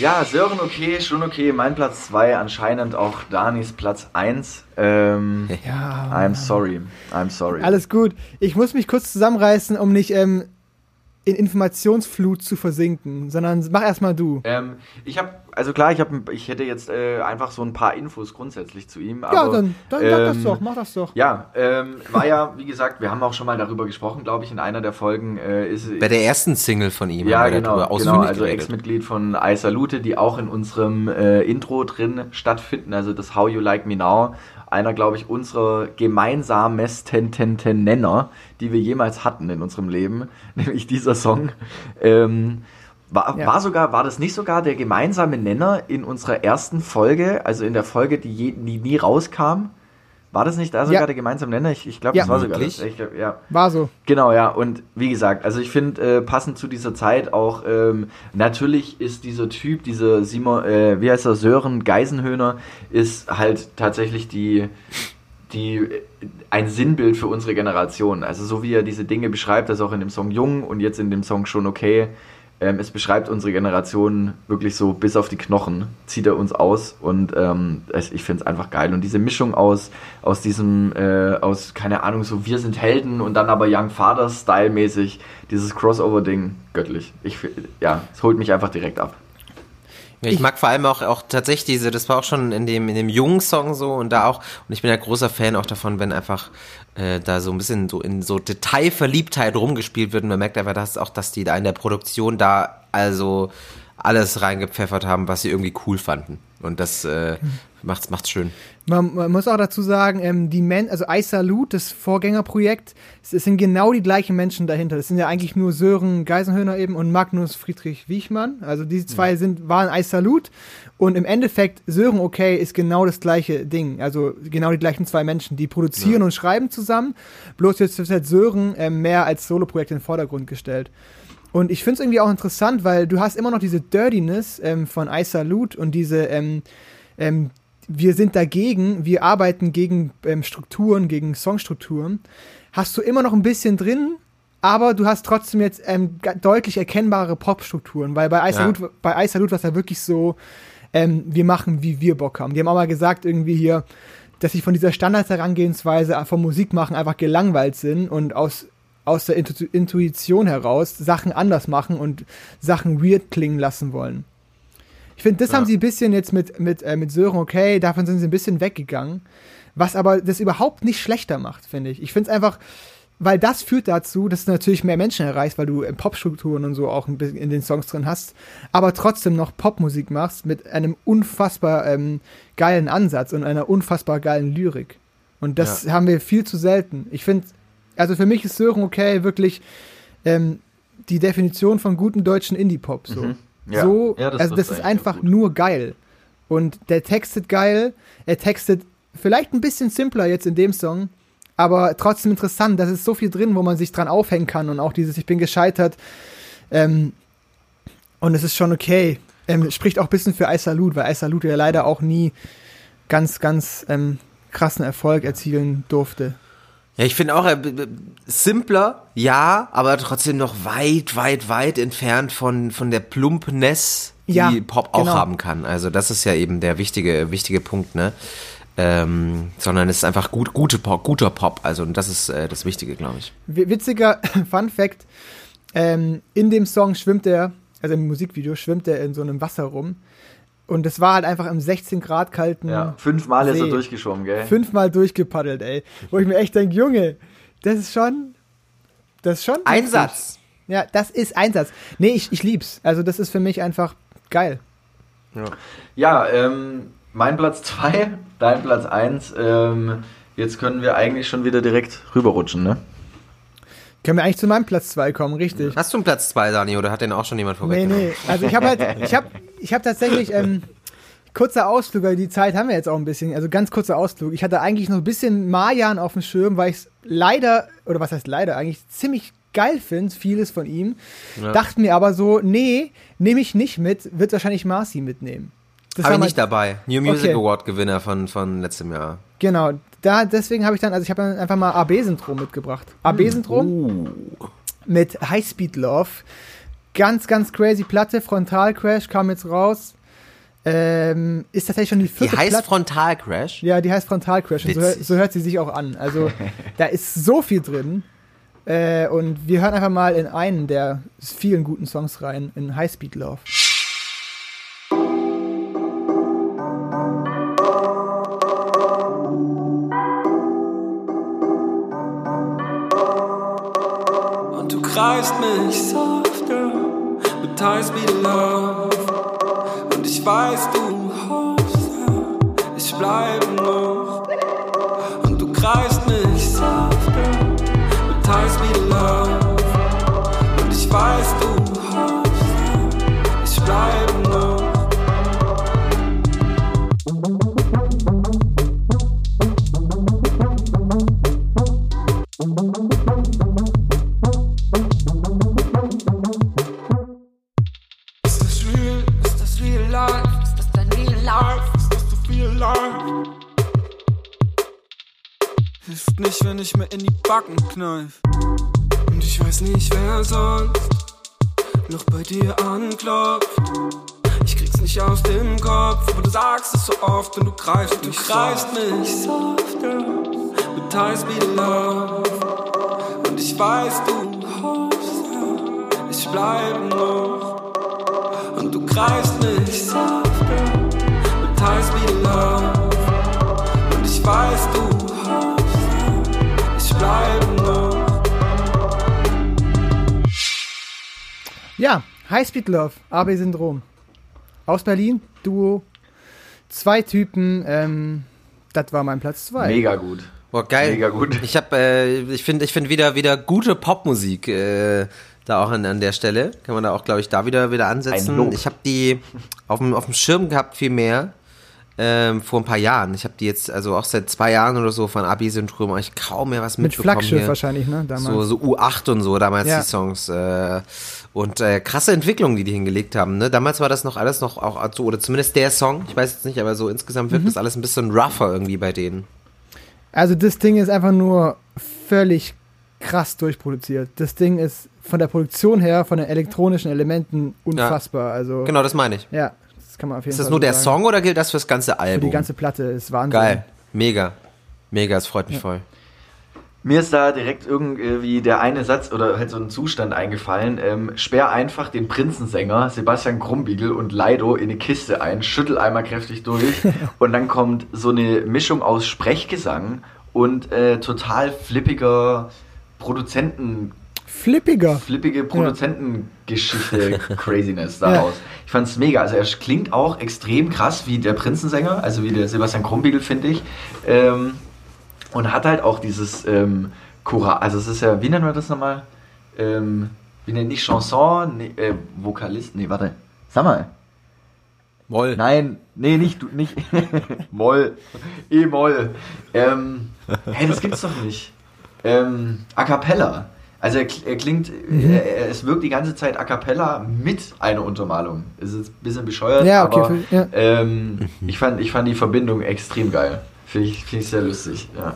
[0.02, 4.64] Ja, Sören okay, schon okay, mein Platz 2, anscheinend auch Danis Platz 1.
[4.76, 6.10] Ähm, Ja.
[6.12, 6.82] I'm sorry,
[7.14, 7.62] I'm sorry.
[7.62, 8.16] Alles gut.
[8.40, 10.46] Ich muss mich kurz zusammenreißen, um nicht ähm,
[11.24, 14.42] in Informationsflut zu versinken, sondern mach erstmal du.
[14.44, 17.94] Ähm, ich habe, also klar, ich, hab, ich hätte jetzt äh, einfach so ein paar
[17.94, 19.22] Infos grundsätzlich zu ihm.
[19.22, 21.16] ja, aber, dann, dann sag das ähm, doch, mach das doch.
[21.16, 24.52] Ja, ähm, war ja, wie gesagt, wir haben auch schon mal darüber gesprochen, glaube ich,
[24.52, 25.38] in einer der Folgen.
[25.38, 28.46] Äh, ist, Bei der ersten Single von ihm ja, genau, genau, ausführlich also.
[28.46, 33.48] Ex-Mitglied von I Salute, die auch in unserem äh, Intro drin stattfinden, also das How
[33.48, 34.34] You Like Me Now,
[34.72, 37.32] einer, glaube ich, unserer gemeinsamesten
[37.84, 41.50] Nenner, die wir jemals hatten in unserem Leben, nämlich dieser Song.
[42.02, 42.64] Ähm,
[43.10, 43.46] war, Ja.
[43.46, 47.74] war sogar, war das nicht sogar der gemeinsame Nenner in unserer ersten Folge, also in
[47.74, 49.70] der Folge, die, je, die nie rauskam?
[50.34, 51.06] War das nicht da sogar Ja.
[51.06, 51.72] der gemeinsame Nenner?
[51.72, 52.24] Ich, ich glaube, Ja.
[52.24, 52.80] das war sogar das.
[52.82, 53.38] Ich glaub, ja.
[53.50, 53.90] War so.
[54.06, 54.48] Genau, ja.
[54.48, 59.26] Und wie gesagt, also ich finde, äh, passend zu dieser Zeit auch, ähm, natürlich ist
[59.26, 62.58] dieser Typ, dieser Simon, äh, wie heißt er, Sören Geisenhöhner,
[62.92, 64.70] ist halt tatsächlich die,
[65.52, 66.02] die, äh,
[66.50, 68.24] ein Sinnbild für unsere Generation.
[68.24, 71.00] Also so wie er diese Dinge beschreibt, das auch in dem Song Jung und jetzt
[71.00, 72.08] in dem Song schon okay.
[72.62, 76.96] Ähm, es beschreibt unsere Generation wirklich so bis auf die Knochen, zieht er uns aus
[77.02, 78.94] und ähm, es, ich finde es einfach geil.
[78.94, 79.90] Und diese Mischung aus,
[80.22, 84.42] aus diesem, äh, aus, keine Ahnung, so wir sind Helden und dann aber Young Fathers
[84.42, 87.14] Style-mäßig, dieses Crossover-Ding, göttlich.
[87.24, 87.40] Ich,
[87.80, 89.16] ja, es holt mich einfach direkt ab.
[90.24, 92.88] Ja, ich, mag vor allem auch, auch tatsächlich diese, das war auch schon in dem,
[92.90, 95.66] in dem jungen Song so und da auch, und ich bin ja großer Fan auch
[95.66, 96.52] davon, wenn einfach
[96.96, 100.74] äh, da so ein bisschen so in so Detailverliebtheit rumgespielt wird und man merkt einfach,
[100.74, 103.52] dass auch, dass die da in der Produktion da also
[103.98, 106.40] alles reingepfeffert haben, was sie irgendwie cool fanden.
[106.62, 107.38] Und das äh,
[107.84, 108.52] macht's, macht's schön.
[108.88, 113.32] Man, man muss auch dazu sagen, ähm, die Men also I Salute, das Vorgängerprojekt, es,
[113.32, 114.96] es sind genau die gleichen Menschen dahinter.
[114.96, 118.58] Das sind ja eigentlich nur Sören Geisenhöhner eben und Magnus Friedrich Wiechmann.
[118.62, 120.50] Also diese zwei sind, waren I Salute
[120.98, 124.02] und im Endeffekt Sören Okay ist genau das gleiche Ding.
[124.02, 127.14] Also genau die gleichen zwei Menschen, die produzieren und schreiben zusammen.
[127.58, 130.90] Bloß jetzt wird halt Sören ähm, mehr als Soloprojekt in den Vordergrund gestellt.
[131.52, 134.88] Und ich finde es irgendwie auch interessant, weil du hast immer noch diese Dirtiness ähm,
[134.88, 136.64] von I Salute und diese ähm,
[137.18, 137.52] ähm,
[137.98, 142.20] wir sind dagegen, wir arbeiten gegen ähm, Strukturen, gegen Songstrukturen,
[142.72, 144.18] hast du immer noch ein bisschen drin,
[144.62, 149.24] aber du hast trotzdem jetzt ähm, deutlich erkennbare Popstrukturen, weil bei I Salute, bei war
[149.24, 150.36] es ja wirklich so,
[150.94, 152.54] ähm, wir machen, wie wir Bock haben.
[152.54, 153.84] Die haben auch mal gesagt, irgendwie hier,
[154.40, 158.68] dass sie von dieser Standards-Herangehensweise vom Musikmachen einfach gelangweilt sind und aus,
[159.06, 162.26] aus der Intu Intuition heraus Sachen anders machen und
[162.60, 164.26] Sachen weird klingen lassen wollen.
[165.22, 165.60] Ich finde, das Ja.
[165.60, 168.32] haben sie ein bisschen jetzt mit, mit, äh, mit Sören okay, davon sind sie ein
[168.32, 169.22] bisschen weggegangen.
[169.76, 172.02] Was aber das überhaupt nicht schlechter macht, finde ich.
[172.02, 172.58] Ich finde es einfach,
[173.20, 176.74] weil das führt dazu, dass du natürlich mehr Menschen erreichst, weil du äh, Popstrukturen und
[176.74, 178.34] so auch ein bisschen in den Songs drin hast,
[178.72, 182.20] aber trotzdem noch Popmusik machst mit einem unfassbar ähm,
[182.58, 184.98] geilen Ansatz und einer unfassbar geilen Lyrik.
[185.40, 187.06] Und das haben wir viel zu selten.
[187.12, 187.46] Ich finde,
[187.96, 189.62] also für mich ist Sören okay wirklich
[190.26, 190.62] ähm,
[191.10, 193.08] die Definition von guten deutschen Indie-Pop.
[193.08, 193.36] So, Mhm.
[193.66, 193.84] Ja.
[193.84, 195.96] so Ja, das also das ist einfach nur geil.
[196.48, 197.94] Und der textet geil,
[198.26, 198.82] er textet
[199.16, 201.10] vielleicht ein bisschen simpler jetzt in dem Song,
[201.56, 202.80] aber trotzdem interessant.
[202.80, 205.26] Da ist so viel drin, wo man sich dran aufhängen kann und auch dieses Ich
[205.26, 205.96] bin gescheitert.
[206.72, 207.14] Ähm,
[208.20, 209.20] und es ist schon okay.
[209.48, 212.32] Ähm, spricht auch ein bisschen für Isalud, weil Isalud ja leider auch nie
[213.10, 214.20] ganz, ganz ähm,
[214.52, 216.36] krassen Erfolg erzielen durfte.
[216.98, 217.58] Ja, ich finde auch äh,
[218.26, 224.52] simpler, ja, aber trotzdem noch weit, weit, weit entfernt von, von der Plumpness, die Ja,
[224.68, 225.14] Pop auch genau.
[225.14, 225.66] haben kann.
[225.66, 228.14] Also das ist ja eben der wichtige, wichtige Punkt, ne?
[228.78, 231.60] Ähm, sondern es ist einfach gut, gute Pop, guter Pop.
[231.64, 233.34] Also und das ist äh, das Wichtige, glaube ich.
[233.48, 235.06] Witziger Fun Fact:
[235.74, 239.64] ähm, In dem Song schwimmt er, also im Musikvideo schwimmt er in so einem Wasser
[239.64, 239.96] rum.
[240.72, 243.70] Und es war halt einfach im 16 Grad kalten, Ja, fünfmal ist er See.
[243.70, 244.46] durchgeschwommen, gell?
[244.46, 245.84] fünfmal durchgepaddelt, ey.
[246.12, 247.18] Wo ich mir echt denke, Junge,
[247.62, 248.36] das ist schon.
[249.22, 249.58] Das ist schon.
[249.66, 250.40] Einsatz.
[250.68, 251.74] Ja, das ist Einsatz.
[251.98, 252.80] Nee, ich, ich lieb's.
[252.84, 253.96] Also, das ist für mich einfach
[254.30, 254.60] geil.
[255.98, 259.34] Ja, ähm, mein Platz 2, dein Platz 1.
[259.38, 260.04] Ähm,
[260.38, 262.78] jetzt können wir eigentlich schon wieder direkt rüberrutschen, ne?
[264.06, 265.76] Können wir eigentlich zu meinem Platz 2 kommen, richtig?
[265.76, 268.06] Hast du einen Platz zwei, Dani, oder hat den auch schon jemand Nee, vorweggenommen?
[268.08, 268.14] nee.
[268.28, 269.28] Also ich habe halt, ich habe
[269.62, 270.64] ich hab tatsächlich, ähm,
[271.34, 274.34] kurzer Ausflug, weil die Zeit haben wir jetzt auch ein bisschen, also ganz kurzer Ausflug.
[274.34, 278.00] Ich hatte eigentlich noch ein bisschen Marjan auf dem Schirm, weil ich es leider, oder
[278.00, 280.96] was heißt leider, eigentlich ziemlich geil finde, vieles von ihm.
[281.42, 281.52] Ja.
[281.52, 285.52] Dachte mir aber so, nee, nehme ich nicht mit, wird wahrscheinlich Marcy mitnehmen.
[285.96, 286.78] Das Habe war ich nicht dabei.
[286.88, 287.34] New Music Okay.
[287.34, 289.20] Award Gewinner von, von letztem Jahr.
[289.40, 292.88] Genau, da, deswegen habe ich dann, also ich habe dann einfach mal AB-Syndrom mitgebracht.
[293.04, 294.10] AB-Syndrom
[294.86, 296.10] mit High Speed Love.
[296.94, 298.22] Ganz, ganz crazy Platte.
[298.22, 299.94] Frontal Crash kam jetzt raus.
[300.64, 302.68] Ähm, ist tatsächlich schon die Die vierte heißt Platte.
[302.68, 303.64] Frontal Crash.
[303.64, 304.66] Ja, die heißt Frontal Crash.
[304.66, 305.96] Und so, so hört sie sich auch an.
[305.96, 306.32] Also
[306.78, 308.04] da ist so viel drin.
[308.66, 312.92] Äh, und wir hören einfach mal in einen der vielen guten Songs rein, in High
[312.92, 313.40] Speed Love.
[324.60, 326.21] Und du greifst mich softer
[327.62, 328.90] mit Highspeed Love.
[329.96, 331.78] Und ich weiß, du hoffst,
[332.76, 334.28] ich bleibe noch.
[335.24, 337.30] Und du greifst mich softer
[338.08, 339.40] mit Highspeed Love.
[340.64, 341.50] Und ich weiß, du
[341.96, 342.46] hoffst,
[343.46, 344.51] ich bleibe noch.
[367.74, 368.20] Kneif.
[369.08, 370.90] Und ich weiß nicht, wer sonst
[371.88, 373.48] noch bei dir anklopft.
[374.44, 378.06] Ich krieg's nicht aus dem Kopf, aber du sagst es so oft und du greifst
[378.06, 379.96] mich, du greifst mich softer
[380.76, 382.24] mit Highspeed Love.
[383.30, 387.74] Und ich weiß, du hoffst, ja, ich bleib noch.
[388.58, 390.80] Und du greifst mich softer
[391.42, 392.90] mit Highspeed Love.
[393.96, 395.11] Und ich weiß, du
[397.02, 398.24] ich bleib noch.
[401.78, 403.82] Ja, High Speed Love, AB-Syndrom.
[404.66, 405.82] Aus Berlin, Duo.
[406.70, 408.24] Zwei Typen, ähm,
[408.74, 409.68] das war mein Platz zwei.
[409.68, 410.24] Mega gut.
[410.52, 410.92] Boah, geil.
[410.92, 411.42] Mega gut.
[411.44, 415.08] Ich habe, äh, ich finde, ich finde wieder wieder gute Popmusik äh,
[415.46, 416.52] da auch an, an der Stelle.
[416.64, 418.38] Kann man da auch, glaube ich, da wieder wieder Ein ansetzen.
[418.38, 418.54] Lob.
[418.54, 419.20] Ich habe die
[419.68, 421.34] auf dem auf dem Schirm gehabt viel mehr
[422.04, 423.14] ähm, vor ein paar Jahren.
[423.14, 426.50] Ich habe die jetzt also auch seit zwei Jahren oder so von Abi-Syndrom eigentlich kaum
[426.50, 427.04] mehr was Mit mitbekommen.
[427.20, 427.48] Flaggschiff hier.
[427.48, 428.06] wahrscheinlich, ne?
[428.08, 428.26] Damals.
[428.26, 429.80] So, so U8 und so, damals Ja.
[429.82, 430.28] die Songs.
[430.30, 430.82] Äh,
[431.34, 433.38] und äh, krasse Entwicklung, die die hingelegt haben.
[433.38, 433.50] Ne?
[433.52, 436.46] Damals war das noch alles noch auch so, oder zumindest der Song, ich weiß jetzt
[436.46, 437.36] nicht, aber so insgesamt Mhm.
[437.36, 439.26] wirkt das alles ein bisschen rougher irgendwie bei denen.
[440.12, 441.56] Also das Ding ist einfach nur
[442.08, 442.54] völlig
[443.00, 444.10] krass durchproduziert.
[444.18, 448.34] Das Ding ist von der Produktion her, von den elektronischen Elementen unfassbar.
[448.34, 449.28] Also Genau, das meine ich.
[449.32, 449.52] ja,
[450.02, 450.84] kann man auf jeden Ist Fall das nur so der sagen.
[450.84, 452.30] Song oder gilt das fürs ganze Für Album?
[452.30, 453.40] die ganze Platte ist Wahnsinn.
[453.40, 453.66] Geil.
[453.94, 454.34] Mega.
[454.90, 455.80] Mega, es freut mich voll.
[456.84, 460.80] Mir ist da direkt irgendwie der eine Satz oder halt so ein Zustand eingefallen.
[460.84, 466.04] Ähm, sperr einfach den Prinzensänger Sebastian Krumbiegel und Leido in eine Kiste ein, schüttel einmal
[466.04, 466.82] kräftig durch
[467.20, 470.02] und dann kommt so eine Mischung aus Sprechgesang
[470.34, 472.50] und äh, total flippiger
[472.98, 473.92] Produzenten,
[474.32, 474.98] Flippiger.
[474.98, 478.34] flippige Produzentengeschichte Craziness daraus.
[478.66, 479.22] Ich fand's mega.
[479.22, 483.50] Also er klingt auch extrem krass wie der Prinzensänger, also wie der Sebastian Krumbiegel, finde
[483.50, 483.62] ich.
[484.08, 484.56] Ähm,
[485.34, 486.92] und hat halt auch dieses ähm,
[487.24, 489.04] Chora, also es ist ja, wie nennen wir das nochmal?
[489.60, 490.10] Ähm,
[490.46, 493.12] wie nennt nicht Chanson, nee, äh, Vokalist, nee, warte.
[493.50, 493.90] Sag mal.
[495.08, 495.36] Moll.
[495.36, 496.74] Nein, nee, nicht du, nicht
[497.52, 497.98] Moll,
[498.50, 499.12] E-Moll.
[499.54, 500.10] Ähm,
[500.52, 501.52] hä, das gibt's doch nicht.
[502.04, 503.50] Ähm, A cappella.
[503.84, 507.42] Also er, kl- er klingt, er, er, es wirkt die ganze Zeit A cappella mit
[507.60, 508.44] einer Untermalung.
[508.62, 510.48] Es ist ein bisschen bescheuert, Ja, okay, aber für- ja.
[510.54, 511.18] ähm,
[511.48, 513.42] ich, fand, ich fand die Verbindung extrem geil.
[513.66, 514.88] Finde ich, find ich sehr lustig.
[514.96, 515.16] Ja.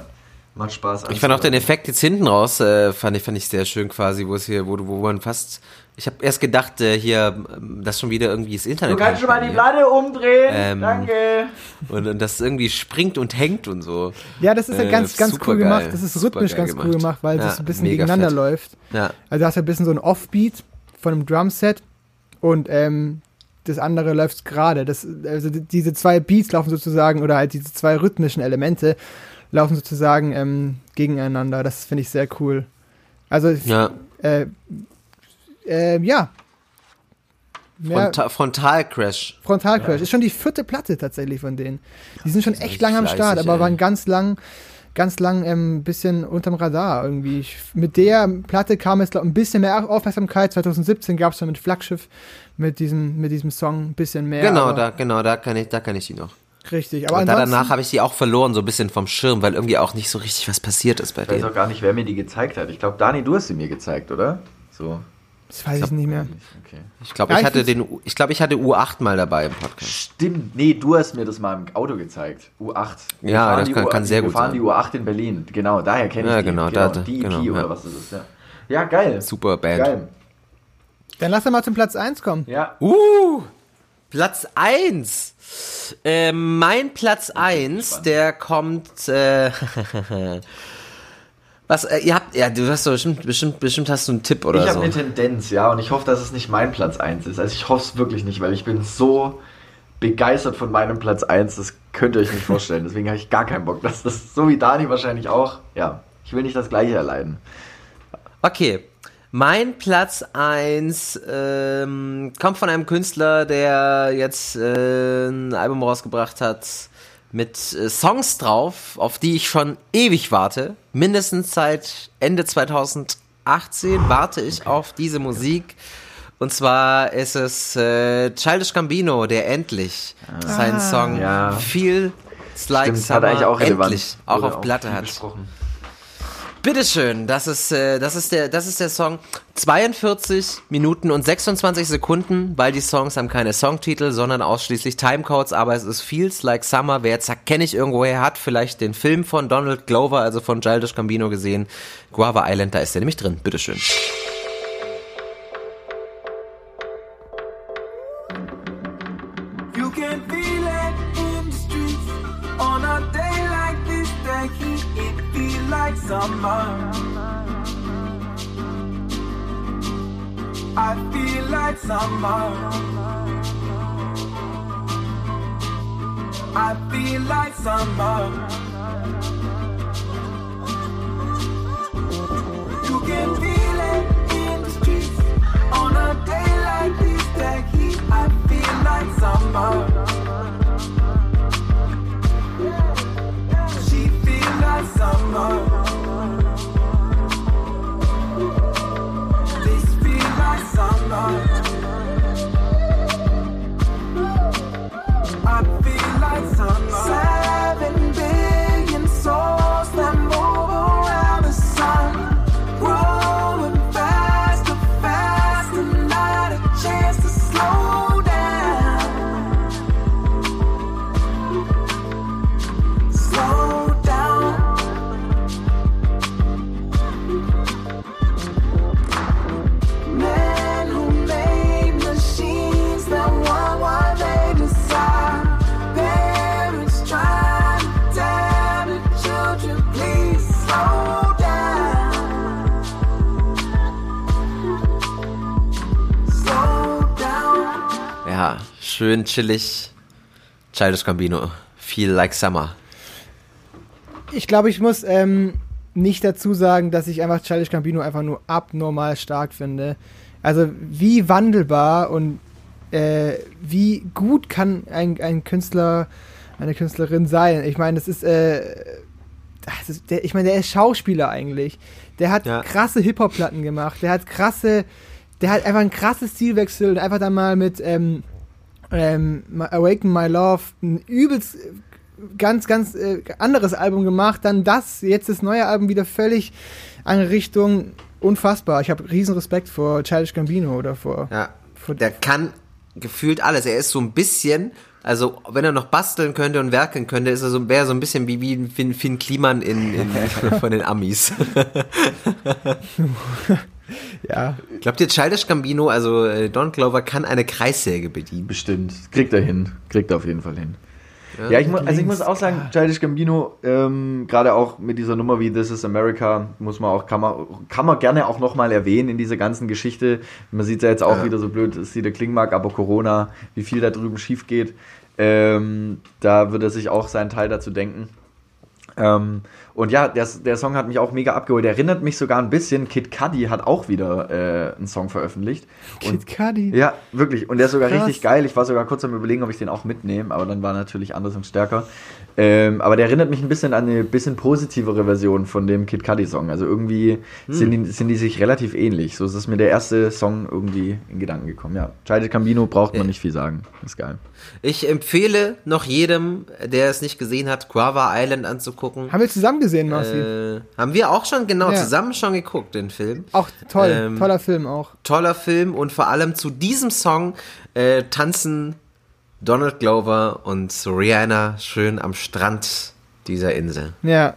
[0.57, 1.03] Macht Spaß.
[1.09, 1.53] Ich fand auch den.
[1.53, 4.65] Effekt jetzt hinten raus, äh, fand, ich, fand ich sehr schön quasi, wo es hier,
[4.65, 5.61] wo, wo man fast.
[5.97, 8.97] Ich habe erst gedacht, äh, hier, ähm, dass schon wieder irgendwie das Internet.
[8.97, 10.51] Du kannst schon mal die Platte umdrehen.
[10.53, 11.13] Ähm, Danke.
[11.89, 14.13] und, und das irgendwie springt und hängt und so.
[14.41, 15.57] Ja, das ist halt Äh, ganz, ganz cool geil.
[15.57, 15.85] gemacht.
[15.91, 16.97] Das ist rhythmisch ganz cool gemacht.
[16.99, 18.35] gemacht, weil Ja, das ein bisschen gegeneinander fett.
[18.35, 18.71] läuft.
[18.93, 19.11] Ja.
[19.29, 20.53] Also du hast ja ein bisschen so ein Offbeat
[21.01, 21.81] von einem Drumset
[22.41, 23.21] und ähm,
[23.65, 24.83] das andere läuft gerade.
[24.85, 28.95] Das, also die- diese zwei Beats laufen sozusagen, oder halt diese zwei rhythmischen Elemente
[29.51, 31.63] laufen sozusagen ähm, gegeneinander.
[31.63, 32.65] Das finde ich sehr cool.
[33.29, 33.91] Also, Ja.
[34.19, 34.45] äh,
[35.67, 36.29] äh, ja.
[37.83, 39.39] Fronta Frontalcrash.
[39.43, 40.01] Frontalcrash.
[40.01, 41.79] Ist schon die vierte Platte tatsächlich von denen.
[42.23, 43.59] Die sind schon echt richtig lang am Start, aber ey.
[43.59, 44.37] waren ganz lang,
[44.93, 47.39] ganz lang ein ähm, bisschen unterm Radar irgendwie.
[47.39, 50.53] Ich, mit der Platte kam es glaub, ein bisschen mehr Aufmerksamkeit.
[50.53, 52.07] 2017 gab es dann mit Flaggschiff
[52.55, 54.43] mit diesem, mit diesem Song ein bisschen mehr.
[54.43, 56.33] genau, da, genau, da kann ich, da kann ich die noch.
[56.71, 57.09] Richtig.
[57.09, 59.77] Aber Und danach habe ich die auch verloren, so ein bisschen vom Schirm, weil irgendwie
[59.77, 61.49] auch nicht so richtig was passiert ist bei Ich weiß denen.
[61.49, 62.69] auch gar nicht, wer mir die gezeigt hat.
[62.69, 64.39] Ich glaube, Dani, du hast sie mir gezeigt, oder?
[64.71, 64.99] So.
[65.47, 66.25] das weiß ich nicht mehr.
[66.65, 66.79] Okay.
[67.03, 69.53] Ich glaube, Ja, ich ich hatte den, ich glaube, ich hatte U8 mal dabei im
[69.53, 69.91] Podcast.
[69.91, 70.55] Stimmt.
[70.55, 72.49] Nee, du hast mir das mal im Auto gezeigt.
[72.59, 72.95] U8.
[73.21, 74.59] Wir Ja, fahren das kann- U8 kann sehr wir gut fahren sein.
[74.59, 75.45] die U8 in Berlin.
[75.53, 76.45] Genau, daher kenne ich Ja, die.
[76.49, 77.69] genau, da- da- die EP genau, oder ja.
[77.69, 78.25] was das ist, ja.
[78.69, 79.21] Ja, geil.
[79.21, 79.83] Super Band.
[79.83, 80.07] Geil.
[81.19, 82.43] Dann lass mal zum Platz 1 kommen.
[82.47, 82.75] Ja.
[82.81, 83.43] Uh,
[84.09, 85.34] Platz 1.
[86.03, 89.07] Äh, mein Platz 1, der kommt.
[89.07, 89.51] Äh,
[91.67, 94.45] was, äh, ihr habt, ja, du hast doch bestimmt, bestimmt, bestimmt hast du einen Tipp
[94.45, 94.83] oder ich habe so.
[94.83, 97.39] eine Tendenz, ja, und ich hoffe, dass es nicht mein Platz 1 ist.
[97.39, 99.41] Also ich hoffe es wirklich nicht, weil ich bin so
[99.99, 102.83] begeistert von meinem Platz 1, das könnt ihr euch nicht vorstellen.
[102.83, 106.33] Deswegen habe ich gar keinen Bock, dass das, so wie Dani wahrscheinlich auch, ja, ich
[106.33, 107.37] will nicht das gleiche erleiden.
[108.41, 108.83] Okay.
[109.37, 116.65] Mein Platz 1 ähm, kommt von einem Künstler, der jetzt äh, ein Album rausgebracht hat
[117.33, 120.77] mit äh, Songs drauf, auf die ich schon ewig warte.
[120.93, 123.17] Mindestens seit Ende 2018
[124.07, 125.75] warte ich auf diese Musik.
[126.39, 130.15] Und zwar ist es äh, Childish Gambino, der endlich
[130.47, 131.51] seinen Song Ja.
[131.51, 132.13] Feel
[132.69, 133.91] Like Summer hat eigentlich auch Relevanz.
[133.91, 135.09] endlich auch auf Platte hat.
[136.65, 139.19] Bitteschön, das ist, äh, das ist der, das ist der Song.
[139.53, 145.75] 42 Minuten und 26 Sekunden, weil die Songs haben keine Songtitel, sondern ausschließlich Timecodes, aber
[145.75, 147.03] es ist Feels Like Summer.
[147.03, 150.95] Wer jetzt kenne ich irgendwoher hat, vielleicht den Film von Donald Glover, also von Childish
[150.95, 151.67] Gambino gesehen.
[152.11, 153.39] Guava Island, da ist er nämlich drin.
[153.43, 153.79] Bitteschön.
[166.25, 166.91] Like summer.
[170.77, 172.45] I feel like summer.
[176.55, 178.21] I feel like summer.
[182.89, 185.19] You can feel it in the streets
[185.73, 187.23] on a day like this.
[187.37, 189.73] The heat I feel like summer.
[193.85, 195.74] She feel like summer.
[248.95, 249.91] Schön chillig.
[250.73, 251.51] Childish Gambino.
[251.75, 252.75] Feel like summer.
[254.31, 255.53] Ich glaube, ich muss ähm,
[255.93, 259.95] nicht dazu sagen, dass ich einfach Childish Gambino einfach nur abnormal stark finde.
[260.41, 262.39] Also wie wandelbar und
[262.91, 266.07] äh, wie gut kann ein, ein Künstler,
[266.59, 267.63] eine Künstlerin sein.
[267.65, 268.61] Ich meine, das ist, äh,
[269.65, 271.79] das ist der, ich meine, der ist Schauspieler eigentlich.
[272.19, 272.61] Der hat Ja.
[272.61, 273.97] krasse Hip-Hop-Platten gemacht.
[274.01, 274.85] Der hat krasse,
[275.41, 278.23] der hat einfach ein krasses Stilwechsel und einfach dann mal mit ähm,
[278.95, 281.57] ähm, Awaken My Love ein übelst
[282.37, 284.41] ganz, ganz äh, anderes Album gemacht.
[284.43, 286.53] Dann das, jetzt das neue Album wieder völlig
[287.03, 288.81] eine Richtung unfassbar.
[288.81, 291.27] Ich habe riesen Respekt vor Childish Gambino oder vor.
[291.31, 291.49] Ja.
[291.75, 292.53] vor Der kann
[292.95, 293.65] gefühlt alles.
[293.65, 294.71] Er ist so ein bisschen,
[295.03, 297.93] also wenn er noch basteln könnte und werkeln könnte, ist er so, wäre er so
[297.93, 300.09] ein bisschen wie, wie Finn, Finn Kliman in, in,
[300.59, 301.33] von den Amis.
[304.29, 304.57] ja.
[304.81, 308.47] Glaubt ihr, Childish Gambino, also äh, Don Glover, kann eine Kreissäge bedienen?
[308.47, 308.93] Bestimmt.
[309.11, 309.71] Kriegt er hin.
[309.89, 310.75] Kriegt er auf jeden Fall hin.
[311.49, 315.17] Ja, ich, mu also ich muss auch sagen, Childish Gambino, ähm, gerade auch mit dieser
[315.17, 317.35] Nummer wie This is America, muss man auch, kann man,
[317.67, 320.21] kann man gerne auch nochmal erwähnen in dieser ganzen Geschichte.
[320.51, 321.25] Man sieht ja jetzt auch Ja.
[321.25, 324.47] wieder so blöd, es sieht der klingen mag, aber Corona, wie viel da drüben schief
[324.47, 324.75] geht,
[325.17, 328.07] ähm, da wird er sich auch seinen Teil dazu denken.
[328.97, 329.41] Ähm,
[329.75, 331.65] und ja, der, der Song hat mich auch mega abgeholt.
[331.65, 332.87] Erinnert mich sogar ein bisschen.
[332.87, 335.67] Kid Cudi hat auch wieder äh, einen Song veröffentlicht.
[336.05, 336.73] Und Kid Cudi.
[336.73, 337.49] ja, wirklich.
[337.49, 338.07] Und der ist sogar Krass.
[338.07, 338.45] richtig geil.
[338.45, 341.13] Ich war sogar kurz am überlegen, ob ich den auch mitnehme, aber dann war natürlich
[341.13, 341.87] anders und stärker.
[342.37, 346.03] Ähm, aber der erinnert mich ein bisschen an eine bisschen positivere Version von dem Kid
[346.03, 346.49] Cudi Song.
[346.49, 349.15] Also irgendwie sind, die, sind die sich relativ ähnlich.
[349.15, 351.75] So ist es mir der erste Song irgendwie in Gedanken gekommen.
[351.75, 353.07] Ja, Childish Gambino braucht man Ja.
[353.07, 353.61] nicht viel sagen.
[353.85, 354.17] Ist geil.
[354.61, 359.11] Ich empfehle noch jedem, der es nicht gesehen hat, Guava Island anzugucken.
[359.13, 360.11] Haben wir zusammen gesehen, Marci?
[360.17, 361.77] Äh, haben wir auch schon, genau, Ja.
[361.77, 363.23] zusammen schon geguckt, den Film.
[363.31, 363.89] auch toll.
[363.91, 364.91] ähm, toller Film auch.
[365.03, 367.33] Toller Film und vor allem zu diesem Song
[367.75, 368.75] äh, tanzen
[369.41, 372.93] Donald Glover und Rihanna schön am Strand
[373.27, 373.93] dieser Insel.
[374.01, 374.33] Ja.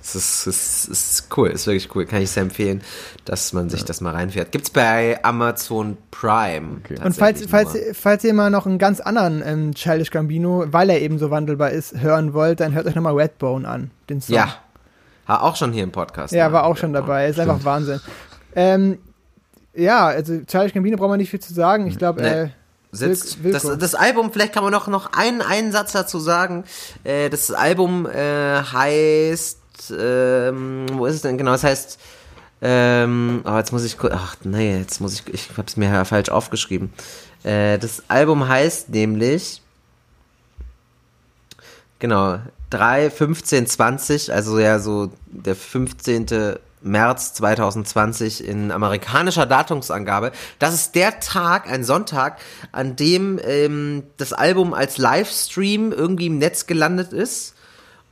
[0.00, 2.06] Es ist, es ist, es ist cool, ist wirklich cool.
[2.06, 2.82] Kann ich sehr empfehlen,
[3.24, 4.52] dass man sich das mal reinfährt.
[4.52, 6.78] Gibt's bei Amazon Prime.
[6.78, 6.98] Okay.
[7.04, 11.00] Und falls, falls, falls ihr mal noch einen ganz anderen ähm, Childish Gambino, weil er
[11.02, 14.36] eben so wandelbar ist, hören wollt, dann hört euch nochmal Redbone an, den Song.
[14.36, 14.54] Ja.
[15.26, 16.32] War auch schon hier im Podcast.
[16.32, 16.54] Ja, ne?
[16.54, 17.28] war auch schon dabei.
[17.28, 18.00] Ist einfach Wahnsinn.
[18.54, 18.98] Ähm,
[19.74, 21.86] ja, also Childish Gambino braucht man nicht viel zu sagen.
[21.86, 22.28] Ich glaube, Nee.
[22.28, 22.48] äh,
[22.90, 26.64] Sitzt, Wil- das, das Album, vielleicht kann man noch, noch einen, einen Satz dazu sagen.
[27.04, 29.58] Äh, das Album äh, heißt,
[29.98, 31.52] ähm, wo ist es denn genau?
[31.52, 31.98] Es heißt,
[32.62, 36.04] ähm, oh, jetzt muss ich, gu- ach nee, jetzt muss ich, ich hab's mir ja
[36.04, 36.92] falsch aufgeschrieben.
[37.44, 39.62] Äh, das Album heißt nämlich,
[41.98, 42.38] genau,
[42.70, 46.56] 3, 15, 20, also ja so der 15.
[46.82, 50.32] März 2020 in amerikanischer Datumsangabe.
[50.58, 52.38] Das ist der Tag, ein Sonntag,
[52.72, 57.54] an dem ähm, das Album als Livestream irgendwie im Netz gelandet ist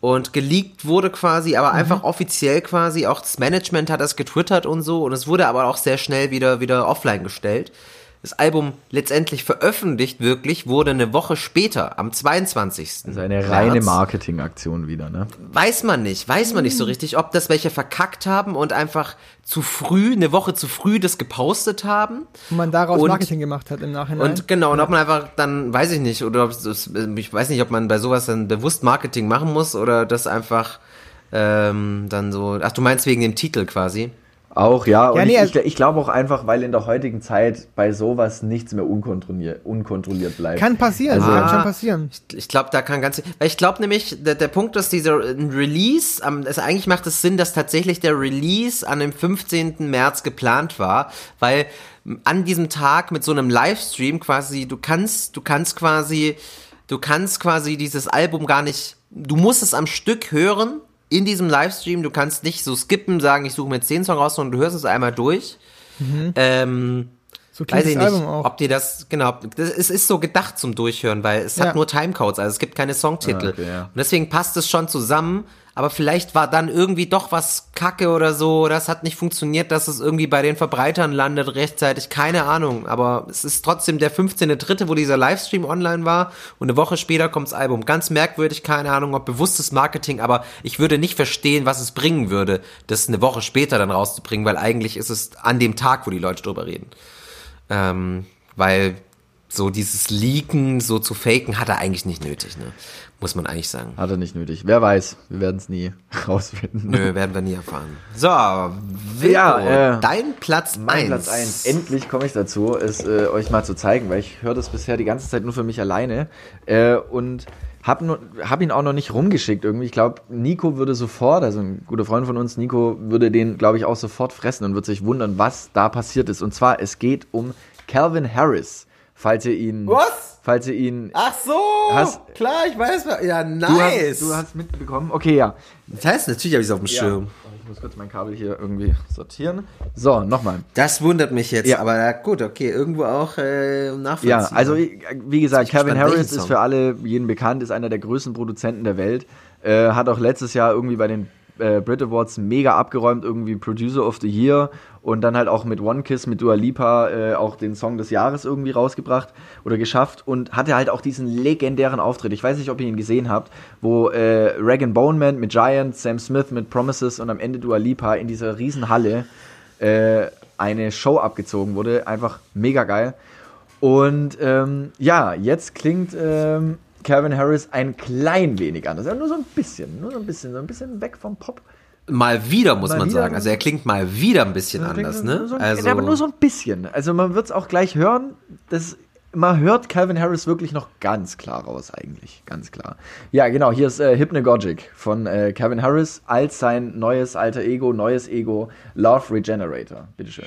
[0.01, 4.83] und geleakt wurde quasi, aber einfach offiziell quasi, auch das Management hat das getwittert und
[4.83, 7.73] so und es wurde aber auch sehr schnell wieder, wieder offline gestellt.
[8.27, 13.03] Das Album letztendlich veröffentlicht wirklich wurde eine Woche später, am 22.
[13.07, 13.81] Also eine reine.
[13.81, 15.29] Marketingaktion wieder, ne?
[15.53, 16.65] Weiß man nicht, weiß man Hm.
[16.65, 19.15] nicht so richtig, ob das welche verkackt haben und einfach
[19.45, 22.27] zu früh, eine Woche zu früh das gepostet haben.
[22.51, 24.29] wo man daraus Und- Marketing gemacht hat im Nachhinein.
[24.29, 27.49] Und genau, und ob man einfach dann, weiß ich nicht, oder ob es, ich weiß
[27.51, 30.81] nicht, ob man bei sowas dann bewusst Marketing machen muss oder das einfach
[31.31, 34.11] ähm, dann so, ach du meinst wegen dem Titel quasi?
[34.57, 35.11] Auch, ja.
[35.11, 37.69] Und Ja, nee, ich, also- ich, ich glaube auch einfach, weil in der heutigen Zeit
[37.77, 40.59] bei sowas nichts mehr unkontrolliert, unkontrolliert bleibt.
[40.59, 42.11] kann passieren, Also- kann schon passieren.
[42.31, 45.21] Ich, ich glaube, da kann ganz, weil ich glaube nämlich, der, der Punkt ist dieser
[45.21, 49.77] ein Release, also eigentlich macht es Sinn, dass tatsächlich der Release an dem 15.
[49.91, 51.67] März geplant war, weil
[52.25, 56.37] an diesem Tag mit so einem Livestream quasi, du kannst, du kannst quasi,
[56.87, 61.49] du kannst quasi dieses Album gar nicht, du musst es am Stück hören in diesem
[61.49, 64.53] Livestream, du kannst nicht so skippen, sagen, ich suche mir jetzt 10 Songs raus, sondern
[64.53, 65.59] du hörst es einmal durch.
[66.37, 67.09] Ähm,
[67.57, 70.59] So klingt Weiß ich das nicht, ob dir das, genau, das, es ist so gedacht
[70.59, 71.69] zum Durchhören, weil es Ja.
[71.69, 73.47] hat nur Timecodes, also es gibt keine Songtitel.
[73.47, 73.83] Ah, okay, ja.
[73.85, 75.45] Und deswegen passt es schon zusammen,
[75.75, 79.73] aber vielleicht war dann irgendwie doch was kacke oder so, oder es hat nicht funktioniert,
[79.73, 84.13] dass es irgendwie bei den Verbreitern landet rechtzeitig, keine Ahnung, aber es ist trotzdem der
[84.13, 87.87] 15.3., wo dieser Livestream online war und eine Woche später kommt das Album.
[87.87, 92.29] Ganz merkwürdig, keine Ahnung, ob bewusstes Marketing, aber ich würde nicht verstehen, was es bringen
[92.29, 96.11] würde, das eine Woche später dann rauszubringen, weil eigentlich ist es an dem Tag, wo
[96.11, 96.91] die Leute drüber reden.
[97.71, 98.97] Ähm, weil
[99.49, 102.73] So dieses Leaken, so zu faken, hat er eigentlich nicht nötig, ne?
[103.21, 103.95] Muss man eigentlich sagen.
[103.97, 104.63] Hat er nicht nötig.
[104.67, 105.93] Wer weiß, wir werden es nie
[106.29, 106.91] rausfinden.
[106.91, 107.97] Nö, werden wir nie erfahren.
[108.15, 111.07] So, Wilko, Ja, äh, dein Platz Mein 1.
[111.09, 111.67] Platz 1.
[111.67, 114.97] Endlich komme ich dazu, es äh, euch mal zu zeigen, weil ich höre das bisher
[114.97, 116.29] die ganze Zeit nur für mich alleine
[116.67, 117.47] äh, und
[117.87, 119.87] habe hab ihn auch noch nicht rumgeschickt irgendwie.
[119.87, 123.79] Ich glaube, Nico würde sofort, also ein guter Freund von uns, Nico, würde den, glaube
[123.79, 126.43] ich, auch sofort fressen und würde sich wundern, was da passiert ist.
[126.43, 127.55] Und zwar, es geht um
[127.87, 129.87] Calvin Harris, falls ihr ihn...
[129.89, 130.39] Was?
[130.43, 131.11] Falls ihr ihn...
[131.13, 131.59] Ach so,
[131.93, 133.05] Hast- klar, ich weiß.
[133.25, 134.11] Ja, Du nice.
[134.11, 135.11] hast, du hast mitbekommen?
[135.11, 135.57] Okay, ja.
[135.89, 137.27] das heißt, natürlich habe ich es auf dem Schirm.
[137.63, 139.67] Ich muss kurz mein Kabel hier irgendwie sortieren.
[139.97, 140.61] So, nochmal.
[140.75, 141.81] Das wundert mich jetzt, Ja.
[141.81, 144.51] aber ja, gut, okay, irgendwo auch äh, nachvollziehbar.
[144.53, 148.35] Ja, also wie gesagt, Kevin Harris ist für alle jeden bekannt, ist einer der größten
[148.35, 149.27] Produzenten der Welt.
[149.65, 154.07] Äh, hat auch letztes Jahr irgendwie bei den äh, Brit Awards mega abgeräumt, irgendwie Producer
[154.07, 154.71] of the Year
[155.07, 158.11] und dann halt auch mit One Kiss, mit Dua Lipa äh, auch den Song des
[158.11, 159.29] Jahres irgendwie rausgebracht
[159.65, 162.33] oder geschafft und hatte halt auch diesen legendären Auftritt.
[162.33, 164.55] Ich weiß nicht, ob ihr ihn gesehen habt, wo äh,
[164.89, 168.59] Bone Man mit Giant, Sam Smith mit Promises und am Ende Dua Lipa in dieser
[168.59, 169.27] riesen Halle
[169.79, 170.27] äh,
[170.59, 172.09] eine Show abgezogen wurde.
[172.09, 173.15] Einfach mega geil.
[173.79, 176.79] Und ähm, ja, jetzt klingt ähm,
[177.09, 179.07] Harris ein klein wenig anders.
[179.07, 181.61] Ja, nur so ein bisschen, nur so ein bisschen, so ein bisschen weg vom Pop.
[182.09, 183.21] Mal wieder, muss Mal man wieder.
[183.23, 183.35] sagen.
[183.35, 185.49] Also er klingt mal wieder ein bisschen anders, ne?
[185.49, 186.87] so ein, Also, ja, aber nur so ein bisschen.
[186.93, 188.35] Also man wird es auch gleich hören.
[188.69, 188.97] Das,
[189.33, 192.43] man hört Calvin Harris wirklich noch ganz klar raus, eigentlich.
[192.47, 192.97] Ganz klar.
[193.33, 193.73] Ja, genau.
[193.73, 198.69] Hier ist äh, Hypnagogic von äh, Calvin Harris als sein neues alter Ego, neues Ego,
[198.95, 200.07] Love Regenerator.
[200.17, 200.47] Bitteschön.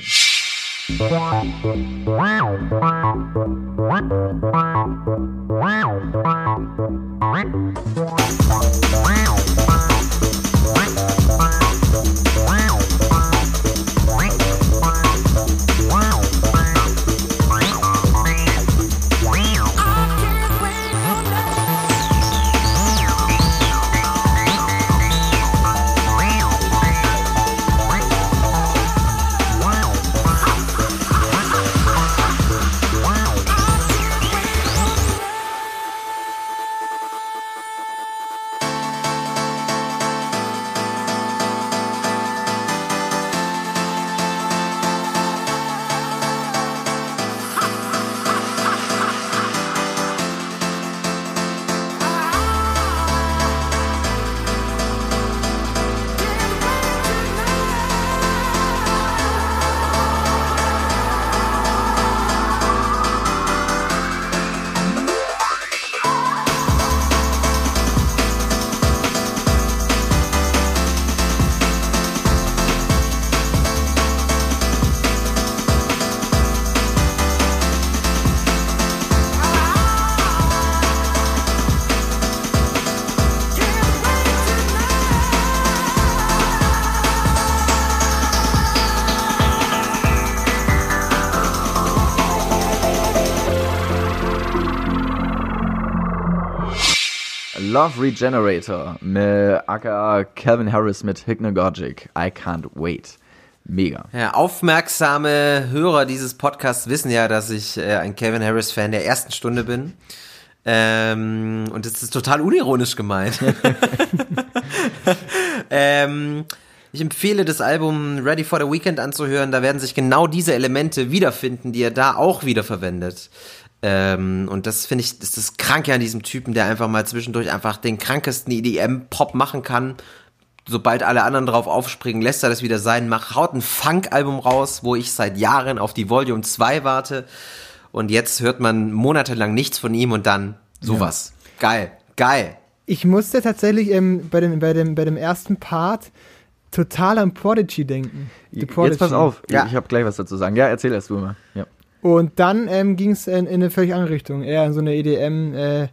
[97.80, 102.10] Love Regenerator mit aka Calvin Harris mit Hypnagogic.
[102.14, 103.18] I can't wait.
[103.64, 104.04] Mega.
[104.12, 109.32] ja, aufmerksame Hörer dieses Podcasts wissen ja, dass ich äh, ein Kevin Harris-Fan der ersten
[109.32, 109.94] Stunde bin.
[110.66, 113.40] Ähm, und das ist total unironisch gemeint.
[115.70, 116.44] ähm,
[116.92, 119.54] ich empfehle das Album Ready for the Weekend anzuhören.
[119.54, 123.30] Da werden sich genau diese Elemente wiederfinden, die er da auch wiederverwendet.
[123.82, 127.52] Ähm, und das finde ich, ist das Kranke an diesem Typen, der einfach mal zwischendurch
[127.52, 129.96] einfach den krankesten EDM-Pop machen kann.
[130.68, 134.84] Sobald alle anderen drauf aufspringen, lässt er das wieder sein, macht, haut ein Funk-Album raus,
[134.84, 137.26] wo ich seit Jahren auf die Volume 2 warte.
[137.92, 141.34] Und jetzt hört man monatelang nichts von ihm und dann sowas.
[141.60, 142.56] Geil, geil.
[142.86, 146.12] Ich musste tatsächlich ähm, bei, dem, bei, dem, bei dem ersten Part
[146.72, 148.30] total an Prodigy denken.
[148.68, 148.92] Prodigy.
[148.94, 149.66] Jetzt pass auf, Ja.
[149.66, 150.56] ich habe gleich was dazu sagen.
[150.56, 151.36] Ja, erzähl erst du mal.
[151.56, 151.66] Ja.
[152.02, 154.44] Und dann ähm, ging es in, in eine völlig andere Richtung.
[154.44, 155.84] Eher in so eine EDM, äh,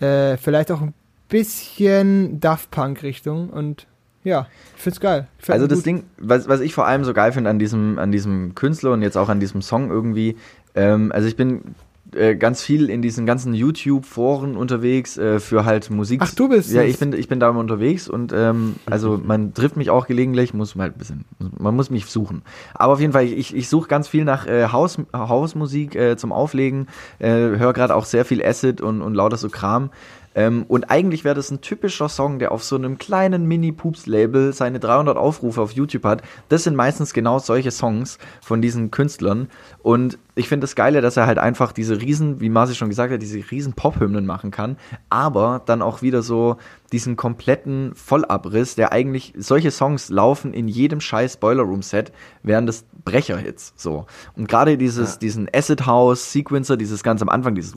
[0.00, 0.94] äh, vielleicht auch ein
[1.28, 3.50] bisschen Daft Punk Richtung.
[3.50, 3.86] Und
[4.24, 5.28] ja, ich find's geil.
[5.38, 5.86] Ich find Also das gut.
[5.86, 9.02] Ding, was, was ich vor allem so geil finde an diesem, an diesem Künstler und
[9.02, 10.36] jetzt auch an diesem Song irgendwie,
[10.74, 11.74] ähm, also ich bin
[12.14, 16.20] äh, ganz viel in diesen ganzen YouTube-Foren unterwegs äh, für halt Musik.
[16.22, 19.54] Ach, du bist Ja, ich bin, ich bin da immer unterwegs und ähm, also man
[19.54, 21.24] trifft mich auch gelegentlich, muss man halt ein bisschen,
[21.58, 22.42] man muss mich suchen.
[22.74, 26.32] Aber auf jeden Fall, ich, ich suche ganz viel nach äh, Haus, Hausmusik äh, zum
[26.32, 26.88] Auflegen,
[27.18, 29.90] äh, höre gerade auch sehr viel Acid und, und lauter so Kram.
[30.38, 34.78] Ähm, und eigentlich wäre das ein typischer Song, der auf so einem kleinen Mini-Pups-Label seine
[34.78, 36.22] 300 Aufrufe auf YouTube hat.
[36.48, 39.48] Das sind meistens genau solche Songs von diesen Künstlern.
[39.82, 43.12] Und ich finde das Geile, dass er halt einfach diese riesen, wie Marci schon gesagt
[43.12, 44.76] hat, diese riesen Pop-Hymnen machen kann,
[45.10, 46.56] aber dann auch wieder so
[46.92, 52.12] diesen kompletten Vollabriss, der eigentlich, solche Songs laufen in jedem scheiß Boiler Room Set,
[52.42, 54.06] wären das Brecherhits, so.
[54.36, 57.74] Und gerade dieses, diesen Acid House Sequencer, dieses ganz am Anfang, dieses,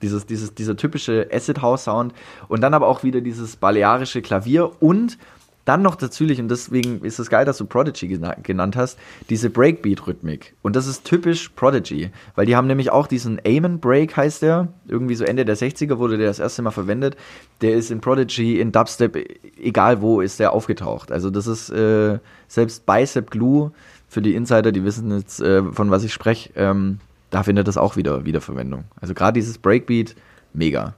[0.00, 2.14] dieses, dieses, dieser typische Acid House Sound
[2.48, 5.18] und dann aber auch wieder dieses balearische Klavier und
[5.66, 8.98] dann noch natürlich, und deswegen ist es geil, dass du Prodigy gena- genannt hast,
[9.28, 10.54] diese Breakbeat-Rhythmik.
[10.62, 14.68] Und das ist typisch Prodigy, weil die haben nämlich auch diesen Amen Break, heißt der.
[14.86, 17.16] Irgendwie so Ende der 60er wurde der das erste Mal verwendet.
[17.60, 19.16] Der ist in Prodigy, in Dubstep,
[19.60, 21.12] egal wo, ist der aufgetaucht.
[21.12, 23.72] Also das ist äh, selbst Bicep Glue,
[24.08, 27.00] für die Insider, die wissen jetzt, äh, von was ich spreche, ähm,
[27.30, 28.84] da findet das auch wieder Wiederverwendung.
[29.00, 30.14] Also gerade dieses Breakbeat,
[30.54, 30.94] mega.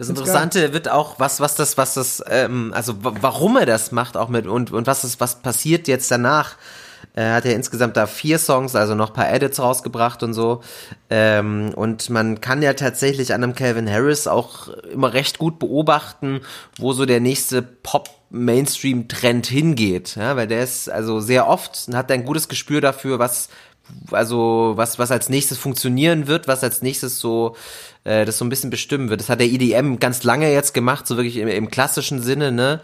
[0.00, 3.92] Das Interessante wird auch, was, was das, was das, ähm, also wa- warum er das
[3.92, 6.56] macht auch mit und, und was ist, was passiert jetzt danach.
[7.12, 10.62] Er hat ja insgesamt da vier Songs, also noch ein paar Edits rausgebracht und so.
[11.10, 16.40] Ähm, und man kann ja tatsächlich an einem Calvin Harris auch immer recht gut beobachten,
[16.78, 20.16] wo so der nächste Pop-Mainstream-Trend hingeht.
[20.16, 23.50] Ja, weil der ist also sehr oft, hat ein gutes Gespür dafür, was
[24.12, 27.56] also was, was als nächstes funktionieren wird, was als nächstes so
[28.04, 29.20] äh, das so ein bisschen bestimmen wird.
[29.20, 32.80] Das hat der EDM ganz lange jetzt gemacht, so wirklich im, im klassischen Sinne, ne?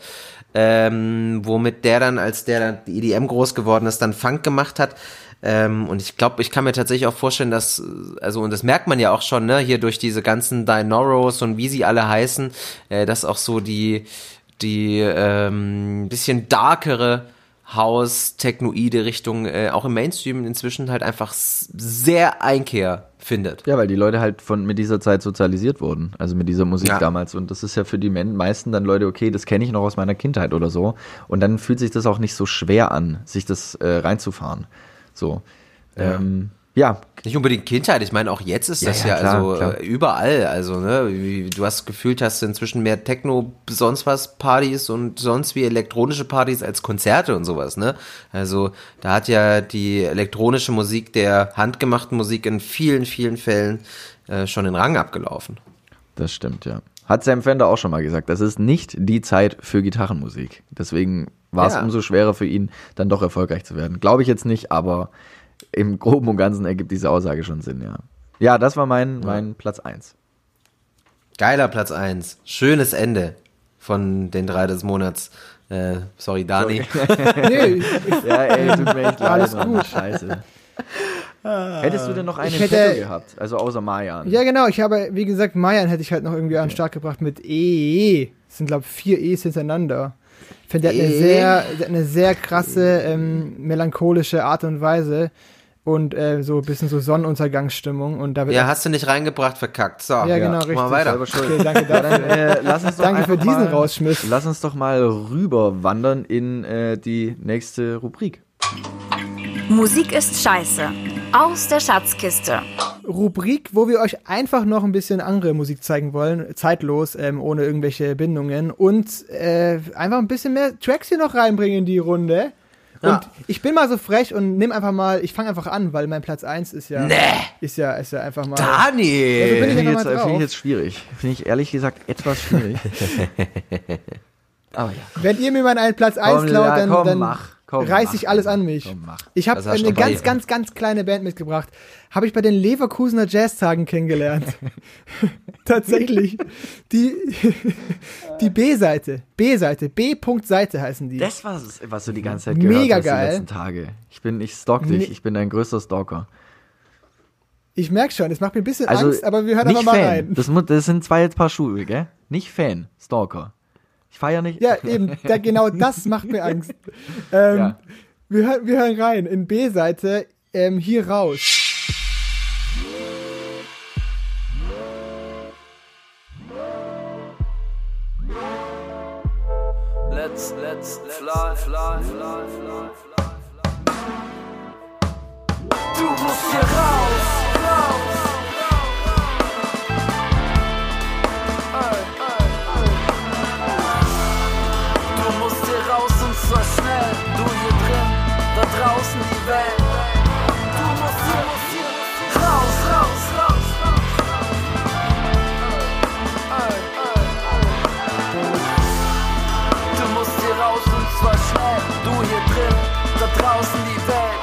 [0.54, 4.78] Ähm, womit der dann, als der dann die EDM groß geworden ist, dann Funk gemacht
[4.78, 4.96] hat.
[5.42, 7.82] Ähm, und ich glaube, ich kann mir tatsächlich auch vorstellen, dass,
[8.22, 11.58] also, und das merkt man ja auch schon, ne, hier durch diese ganzen Dinoros und
[11.58, 12.52] wie sie alle heißen,
[12.88, 14.06] äh, dass auch so die,
[14.62, 17.26] die ähm, bisschen darkere
[17.74, 23.66] House, Technoide Richtung äh, auch im Mainstream inzwischen halt einfach sehr Einkehr findet.
[23.66, 26.88] Ja, weil die Leute halt von mit dieser Zeit sozialisiert wurden, also mit dieser Musik
[26.90, 26.98] Ja.
[27.00, 27.34] damals.
[27.34, 29.96] Und das ist ja für die meisten dann Leute, okay, das kenne ich noch aus
[29.96, 30.94] meiner Kindheit oder so.
[31.26, 34.66] Und dann fühlt sich das auch nicht so schwer an, sich das äh, reinzufahren.
[35.12, 35.42] So.
[35.96, 36.14] Ja.
[36.14, 39.34] Ähm, ja, Nicht unbedingt Kindheit, ich meine auch jetzt ist Ja, das ja, ja, klar,
[39.34, 39.80] also klar.
[39.80, 44.36] äh, überall, also ne, wie, du hast gefühlt, hast du inzwischen mehr Techno sonst was
[44.36, 47.94] Partys und sonst wie elektronische Partys als Konzerte und sowas, ne?
[48.30, 48.70] Also
[49.00, 53.80] da hat ja die elektronische Musik der handgemachten Musik in vielen vielen Fällen
[54.28, 55.56] äh, schon den Rang abgelaufen.
[56.14, 56.82] das stimmt, ja.
[57.06, 60.62] Hat Sam Fender auch schon mal gesagt, das ist nicht die Zeit für Gitarrenmusik.
[60.70, 61.82] Deswegen war es Ja.
[61.82, 64.00] umso schwerer für ihn, dann doch erfolgreich zu werden.
[64.00, 65.10] Glaube ich jetzt nicht, aber
[65.76, 67.96] im Groben und Ganzen ergibt diese Aussage schon Sinn, ja.
[68.40, 70.14] Ja, das war mein, mein Platz 1.
[71.38, 73.34] Geiler Platz eins, schönes Ende
[73.78, 75.30] von den drei des Monats.
[75.68, 76.80] Äh, sorry, Dani.
[77.48, 77.82] Nee,
[78.26, 79.30] Ja, ey, tut mir echt leid.
[79.30, 79.68] Alles Mann.
[79.74, 79.86] gut.
[79.86, 80.42] Scheiße.
[81.42, 83.34] Hättest du denn noch im hätte- gehabt?
[83.38, 84.28] Also außer Mayan.
[84.30, 84.66] Ja, genau.
[84.66, 87.44] Ich habe, wie gesagt, Mayan hätte ich halt noch irgendwie an den Start gebracht mit
[87.44, 88.30] E.
[88.48, 90.14] Es sind, glaube ich, vier E's hintereinander.
[90.64, 91.18] Ich finde, der hat eine E.
[91.18, 95.30] sehr, der hat eine sehr krasse, ähm, melancholische Art und Weise
[95.86, 98.18] und äh, so ein bisschen so Sonnenuntergangsstimmung.
[98.18, 100.02] Und da wird Ja, hast du nicht reingebracht, verkackt.
[100.02, 100.58] So, ja, genau, ja.
[100.58, 100.74] richtig.
[100.74, 101.20] mal weiter.
[101.20, 102.26] Okay, danke dafür.
[102.26, 104.26] äh, lass uns doch Danke für diesen mal, Rausschmiss.
[104.28, 108.42] Lass uns doch mal rüber wandern in äh, die nächste Rubrik.
[109.68, 110.90] Musik ist scheiße.
[111.30, 112.62] Aus der Schatzkiste.
[113.06, 117.62] Rubrik, wo wir euch einfach noch ein bisschen andere Musik zeigen wollen, zeitlos, ähm, ohne
[117.62, 122.52] irgendwelche Bindungen und äh, einfach ein bisschen mehr Tracks hier noch reinbringen in die Runde.
[123.02, 123.20] Und Ja.
[123.46, 126.22] ich bin mal so frech und nimm einfach mal, ich fange einfach an, weil mein
[126.22, 127.14] Platz 1 ist ja, Nee.
[127.60, 128.56] ist ja, ist ja einfach mal.
[128.56, 129.02] Dani!
[129.02, 131.02] bin ich Finde ich, mal finde ich jetzt schwierig.
[131.18, 132.76] Finde ich ehrlich gesagt etwas schwierig.
[134.74, 134.96] Aber ja.
[135.22, 137.48] Wenn ihr mir meinen Platz 1 Komm, klaut, ja, dann, komm, dann mach.
[137.66, 138.84] Komm, reiß mach, ich alles an mich.
[138.84, 139.18] Komm, mach.
[139.34, 141.68] Ich habe du eine ganz, ganz, ganz kleine Band mitgebracht.
[142.16, 144.46] Habe ich bei den Leverkusener Jazztagen kennengelernt.
[145.66, 146.38] Tatsächlich.
[146.90, 147.14] Die,
[148.40, 149.22] die B-Seite.
[149.36, 149.90] B-Seite.
[149.90, 151.18] B-Punkt-Seite heißen die.
[151.18, 153.26] Das war es, was du die ganze Zeit Mega gehört hast geil.
[153.26, 153.88] die letzten Tage.
[154.08, 155.10] Ich bin, ich stalk dich.
[155.10, 156.26] Ich bin dein größter Stalker.
[157.74, 159.94] Ich merke schon, es macht mir ein bisschen Also, Angst, aber wir hören einfach mal
[159.96, 160.04] Fan.
[160.04, 160.34] rein.
[160.34, 162.06] Das, das sind zwei Paar Schuhe, gell?
[162.30, 163.52] Nicht Fan, Stalker.
[164.10, 164.62] Ich feiere nicht.
[164.62, 166.72] Ja, eben, da, genau das macht mir Angst.
[167.32, 167.78] Ähm, Ja.
[168.30, 171.65] wir, hören- wir hören rein in B-Seite, ähm, hier raus.
[180.36, 183.72] Let's, let's fly, fly, fly, fly, fly, fly.
[185.96, 187.35] Du musst hier raus.
[212.46, 212.74] Drin,
[213.20, 214.40] da draußen die Welt.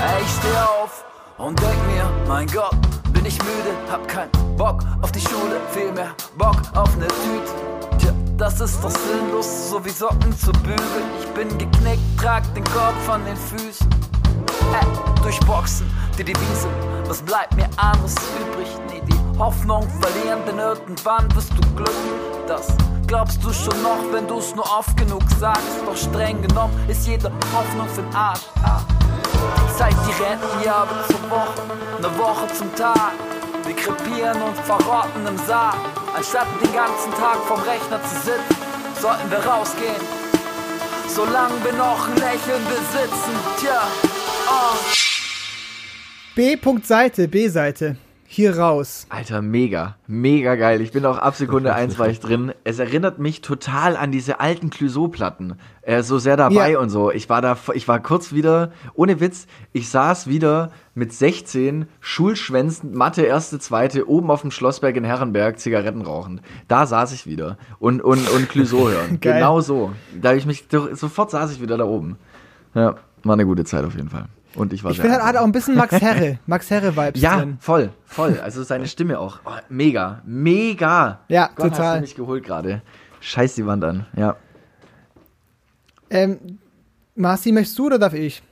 [0.00, 1.04] Ey, ich steh auf
[1.38, 2.76] und denk mir, mein Gott,
[3.12, 7.98] bin ich müde, hab keinen Bock auf die Schule, viel mehr Bock auf ne Tüte.
[7.98, 11.08] Tja, das ist doch sinnlos, so wie Socken zu bügeln.
[11.20, 13.88] Ich bin geknickt, trag den Kopf an den Füßen.
[14.72, 15.86] Äh, durchboxen,
[16.18, 16.68] die Devise,
[17.06, 18.68] was bleibt mir anderes übrig?
[18.88, 21.96] Nee, die Hoffnung verlieren, denn irgendwann wirst du glücklich.
[22.46, 22.68] Das
[23.12, 25.76] glaubst du schon noch, wenn du's nur oft genug sagst.
[25.84, 28.40] Doch streng genommen ist jede Hoffnung Arsch.
[28.62, 28.80] Ah.
[29.28, 31.60] Die Zeit, die rennt Jahre zur Woche,
[32.00, 33.12] ne Woche zum Tag.
[33.66, 35.76] Wir krepieren und verrotten im Sarg.
[36.16, 38.56] Anstatt den ganzen Tag vom Rechner zu sitzen,
[38.98, 40.02] sollten wir rausgehen.
[41.06, 43.82] Solange wir noch ein Lächeln besitzen, tja,
[44.48, 44.74] oh.
[46.34, 47.96] B-Seite, B-Seite.
[48.34, 49.04] Hier raus.
[49.10, 49.96] Alter, mega.
[50.06, 50.80] Mega geil.
[50.80, 52.54] Ich bin auch ab Sekunde 1 war ich drin.
[52.64, 55.56] Es erinnert mich total an diese alten Clouseau-Platten.
[55.82, 56.78] Äh, so sehr dabei Ja.
[56.78, 57.10] und so.
[57.10, 62.94] Ich war da, ich war kurz wieder, ohne Witz, ich saß wieder mit 16, schulschwänzend,
[62.94, 66.40] Mathe, erste, zweite, oben auf dem Schlossberg in Herrenberg, Zigaretten rauchend.
[66.68, 67.58] Da saß ich wieder.
[67.80, 69.18] Und, und, und Clouseau hören.
[69.20, 69.34] Geil.
[69.40, 69.92] genau so.
[70.18, 70.64] Da habe ich mich,
[70.94, 72.16] sofort saß ich wieder da oben.
[72.74, 72.94] Ja,
[73.24, 74.24] war eine gute Zeit auf jeden Fall.
[74.54, 75.42] Und ich war Ich sehr finde, hat einsam.
[75.42, 77.56] auch ein bisschen Max Herre, Max Herre-Vibes Ja, drin.
[77.60, 78.38] voll, voll.
[78.40, 79.40] Also seine Stimme auch.
[79.44, 81.20] Oh, mega, mega.
[81.28, 81.94] Ja, Gott, hast total.
[81.96, 82.82] du mich geholt gerade.
[83.20, 84.06] Scheiß die Wand an.
[84.16, 84.36] Ja.
[86.10, 86.58] Ähm,
[87.14, 88.42] Marci, möchtest du oder darf ich?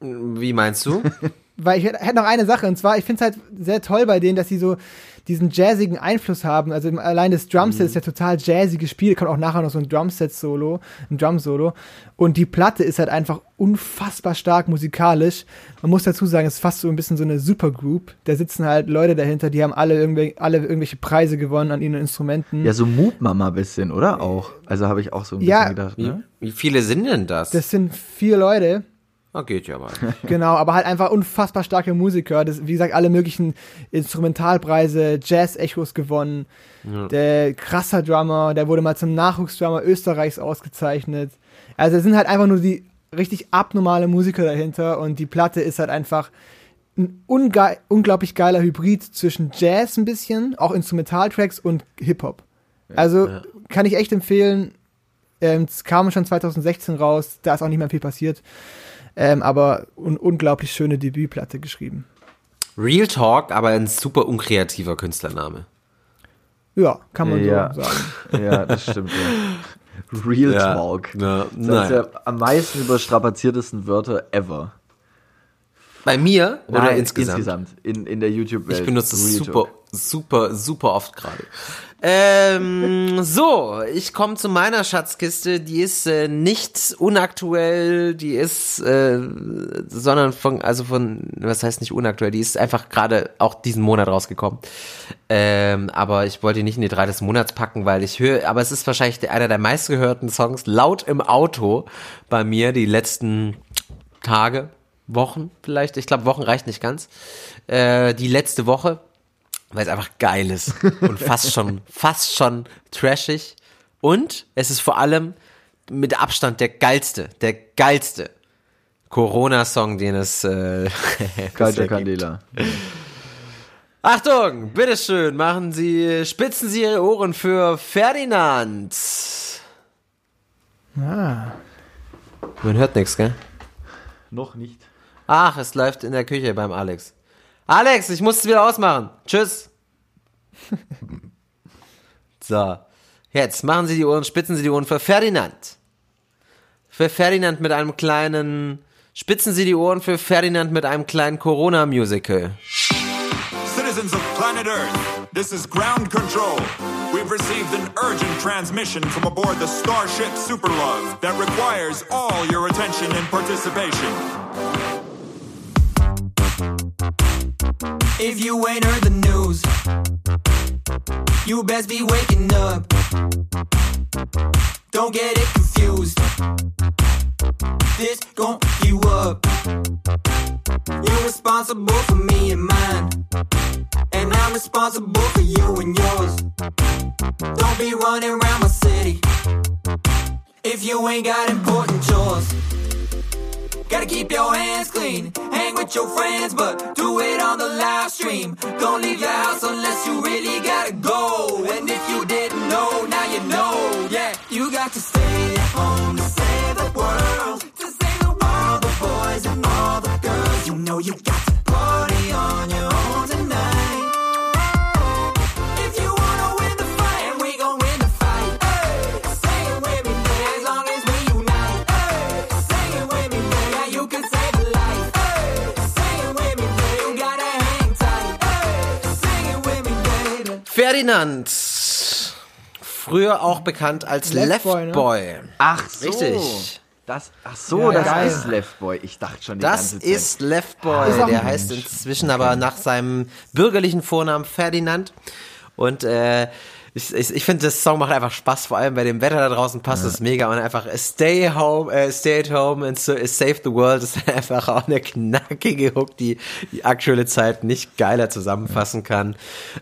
[0.00, 1.02] Wie meinst du?
[1.56, 4.18] Weil ich hätte noch eine Sache, und zwar, ich finde es halt sehr toll bei
[4.20, 4.76] denen, dass sie so
[5.28, 6.72] diesen jazzigen Einfluss haben.
[6.72, 9.88] Also allein das Drumset ist ja total jazzig gespielt, kommt auch nachher noch so ein
[9.88, 10.80] Drumset-Solo,
[11.10, 11.72] ein Drum-Solo.
[12.16, 15.44] Und die Platte ist halt einfach unfassbar stark musikalisch.
[15.82, 18.14] Man muss dazu sagen, es ist fast so ein bisschen so eine Supergroup.
[18.24, 21.94] Da sitzen halt Leute dahinter, die haben alle, irgendwel alle irgendwelche Preise gewonnen an ihren
[21.94, 22.64] Instrumenten.
[22.64, 24.20] Ja, so Moop Mama bisschen, oder?
[24.20, 24.50] Auch.
[24.66, 25.60] Also habe ich auch so ein Ja.
[25.64, 25.96] bisschen gedacht.
[25.98, 26.22] Wie, Ne?
[26.40, 27.50] wie viele sind denn das?
[27.50, 28.82] Das sind vier Leute.
[29.34, 29.90] Ah, geht ja mal.
[30.24, 32.44] Genau, aber halt einfach unfassbar starke Musiker.
[32.44, 33.54] Das, wie gesagt, alle möglichen
[33.90, 36.46] Instrumentalpreise, Jazz-Echos gewonnen.
[37.10, 41.30] Der krasser Drummer, der wurde mal zum Nachwuchsdrummer Österreichs ausgezeichnet.
[41.76, 42.84] Also es sind halt einfach nur die
[43.16, 46.30] richtig abnormale Musiker dahinter und die Platte ist halt einfach
[46.98, 52.42] ein unge unglaublich geiler Hybrid zwischen Jazz ein bisschen, auch Instrumentaltracks und Hip-Hop.
[52.96, 53.28] Also
[53.68, 54.72] kann ich echt empfehlen.
[55.40, 58.42] Ähm, Es kam schon 2016 raus, da ist auch nicht mehr viel passiert.
[59.16, 62.04] Ähm, aber un unglaublich schöne Debütplatte geschrieben.
[62.78, 65.66] Real Talk, aber ein super unkreativer Künstlername.
[66.74, 67.72] Ja, kann man Ja.
[67.74, 67.96] so sagen.
[68.44, 69.10] Ja, das stimmt.
[69.10, 70.20] Ja.
[70.26, 70.74] Real Ja.
[70.74, 71.14] Talk.
[71.14, 71.80] Ja, Das naja.
[71.82, 74.72] sind der am meisten überstrapaziertesten Wörter ever.
[76.04, 77.38] Bei mir oder Nein, insgesamt?
[77.38, 77.68] insgesamt.
[77.82, 78.80] In, in der YouTube-Welt.
[78.80, 79.70] Ich benutze es Real super, Talk.
[79.92, 81.44] super, super oft gerade.
[82.04, 85.60] Ähm, so, ich komme zu meiner Schatzkiste.
[85.60, 89.20] Die ist äh, nicht unaktuell, die ist, äh,
[89.86, 94.08] sondern von, also von, was heißt nicht unaktuell, die ist einfach gerade auch diesen Monat
[94.08, 94.58] rausgekommen.
[95.28, 98.48] Ähm, aber ich wollte die nicht in die drei des Monats packen, weil ich höre,
[98.48, 101.84] aber es ist wahrscheinlich einer der meistgehörten Songs laut im Auto
[102.28, 103.56] bei mir die letzten
[104.24, 104.70] Tage,
[105.06, 105.96] Wochen vielleicht.
[105.96, 107.08] Ich glaube, Wochen reicht nicht ganz.
[107.66, 109.00] Äh, die letzte Woche,
[109.72, 113.56] weil es einfach geil ist und fast schon, fast schon trashig.
[114.00, 115.34] Und es ist vor allem
[115.90, 118.30] mit Abstand der geilste, der geilste
[119.08, 120.88] Corona-Song, den es äh,
[121.54, 121.86] Kalter.
[121.86, 122.40] Candela.
[124.00, 128.96] Achtung, bitteschön, machen Sie, spitzen Sie Ihre Ohren für Ferdinand.
[130.96, 131.52] Ah.
[132.62, 133.32] Man hört nichts, gell?
[134.30, 134.80] Noch nicht.
[135.26, 137.14] Ach, es läuft in der Küche beim Alex.
[137.66, 139.10] Alex, ich muss es wieder ausmachen.
[139.26, 139.70] Tschüss.
[142.42, 142.78] so.
[143.32, 145.76] Jetzt machen Sie die Ohren, spitzen Sie die Ohren für Ferdinand.
[146.88, 148.84] Für Ferdinand mit einem kleinen,
[149.14, 152.50] spitzen Sie die Ohren für Ferdinand mit einem kleinen Corona-Musical.
[153.74, 156.58] Citizens of planet Earth, this is ground control.
[157.14, 163.10] We've received an urgent transmission from aboard the Starship Superlove that requires all your attention
[163.12, 164.81] and participation.
[167.84, 169.62] If you ain't heard the news,
[171.46, 172.86] you best be waking up.
[174.92, 176.16] Don't get it confused.
[177.98, 179.44] This gon' you up.
[180.88, 183.10] You're responsible for me and mine.
[184.12, 186.36] And I'm responsible for you and yours.
[187.56, 189.20] Don't be running around my city
[190.64, 192.52] if you ain't got important chores.
[193.88, 198.10] Gotta keep your hands clean, hang with your friends, but do it on the live
[198.10, 198.56] stream.
[198.78, 200.91] Don't leave your house unless you really gotta
[231.06, 231.48] Ferdinand.
[232.80, 235.20] Früher auch bekannt als Left Left Boy, Boy.
[235.42, 235.48] ne?
[235.58, 236.06] Ach so.
[236.08, 236.80] Richtig.
[237.04, 238.26] Das, ach so, Ja, das geil.
[238.28, 239.00] ist Left Boy.
[239.02, 240.08] Ich dachte schon die Das ganze Zeit.
[240.08, 241.10] ist Left Boy.
[241.10, 245.12] Ist Der heißt inzwischen aber nach seinem bürgerlichen Vornamen Ferdinand.
[245.74, 246.46] Und äh,
[246.94, 249.48] ich, ich, ich finde, das Song macht einfach Spaß, vor allem bei dem Wetter da
[249.48, 253.56] draußen passt es mega und einfach Stay home, äh, stay at home and so, save
[253.64, 256.36] the world ist einfach auch eine knackige Hook, die
[256.70, 259.36] die aktuelle Zeit nicht geiler zusammenfassen kann.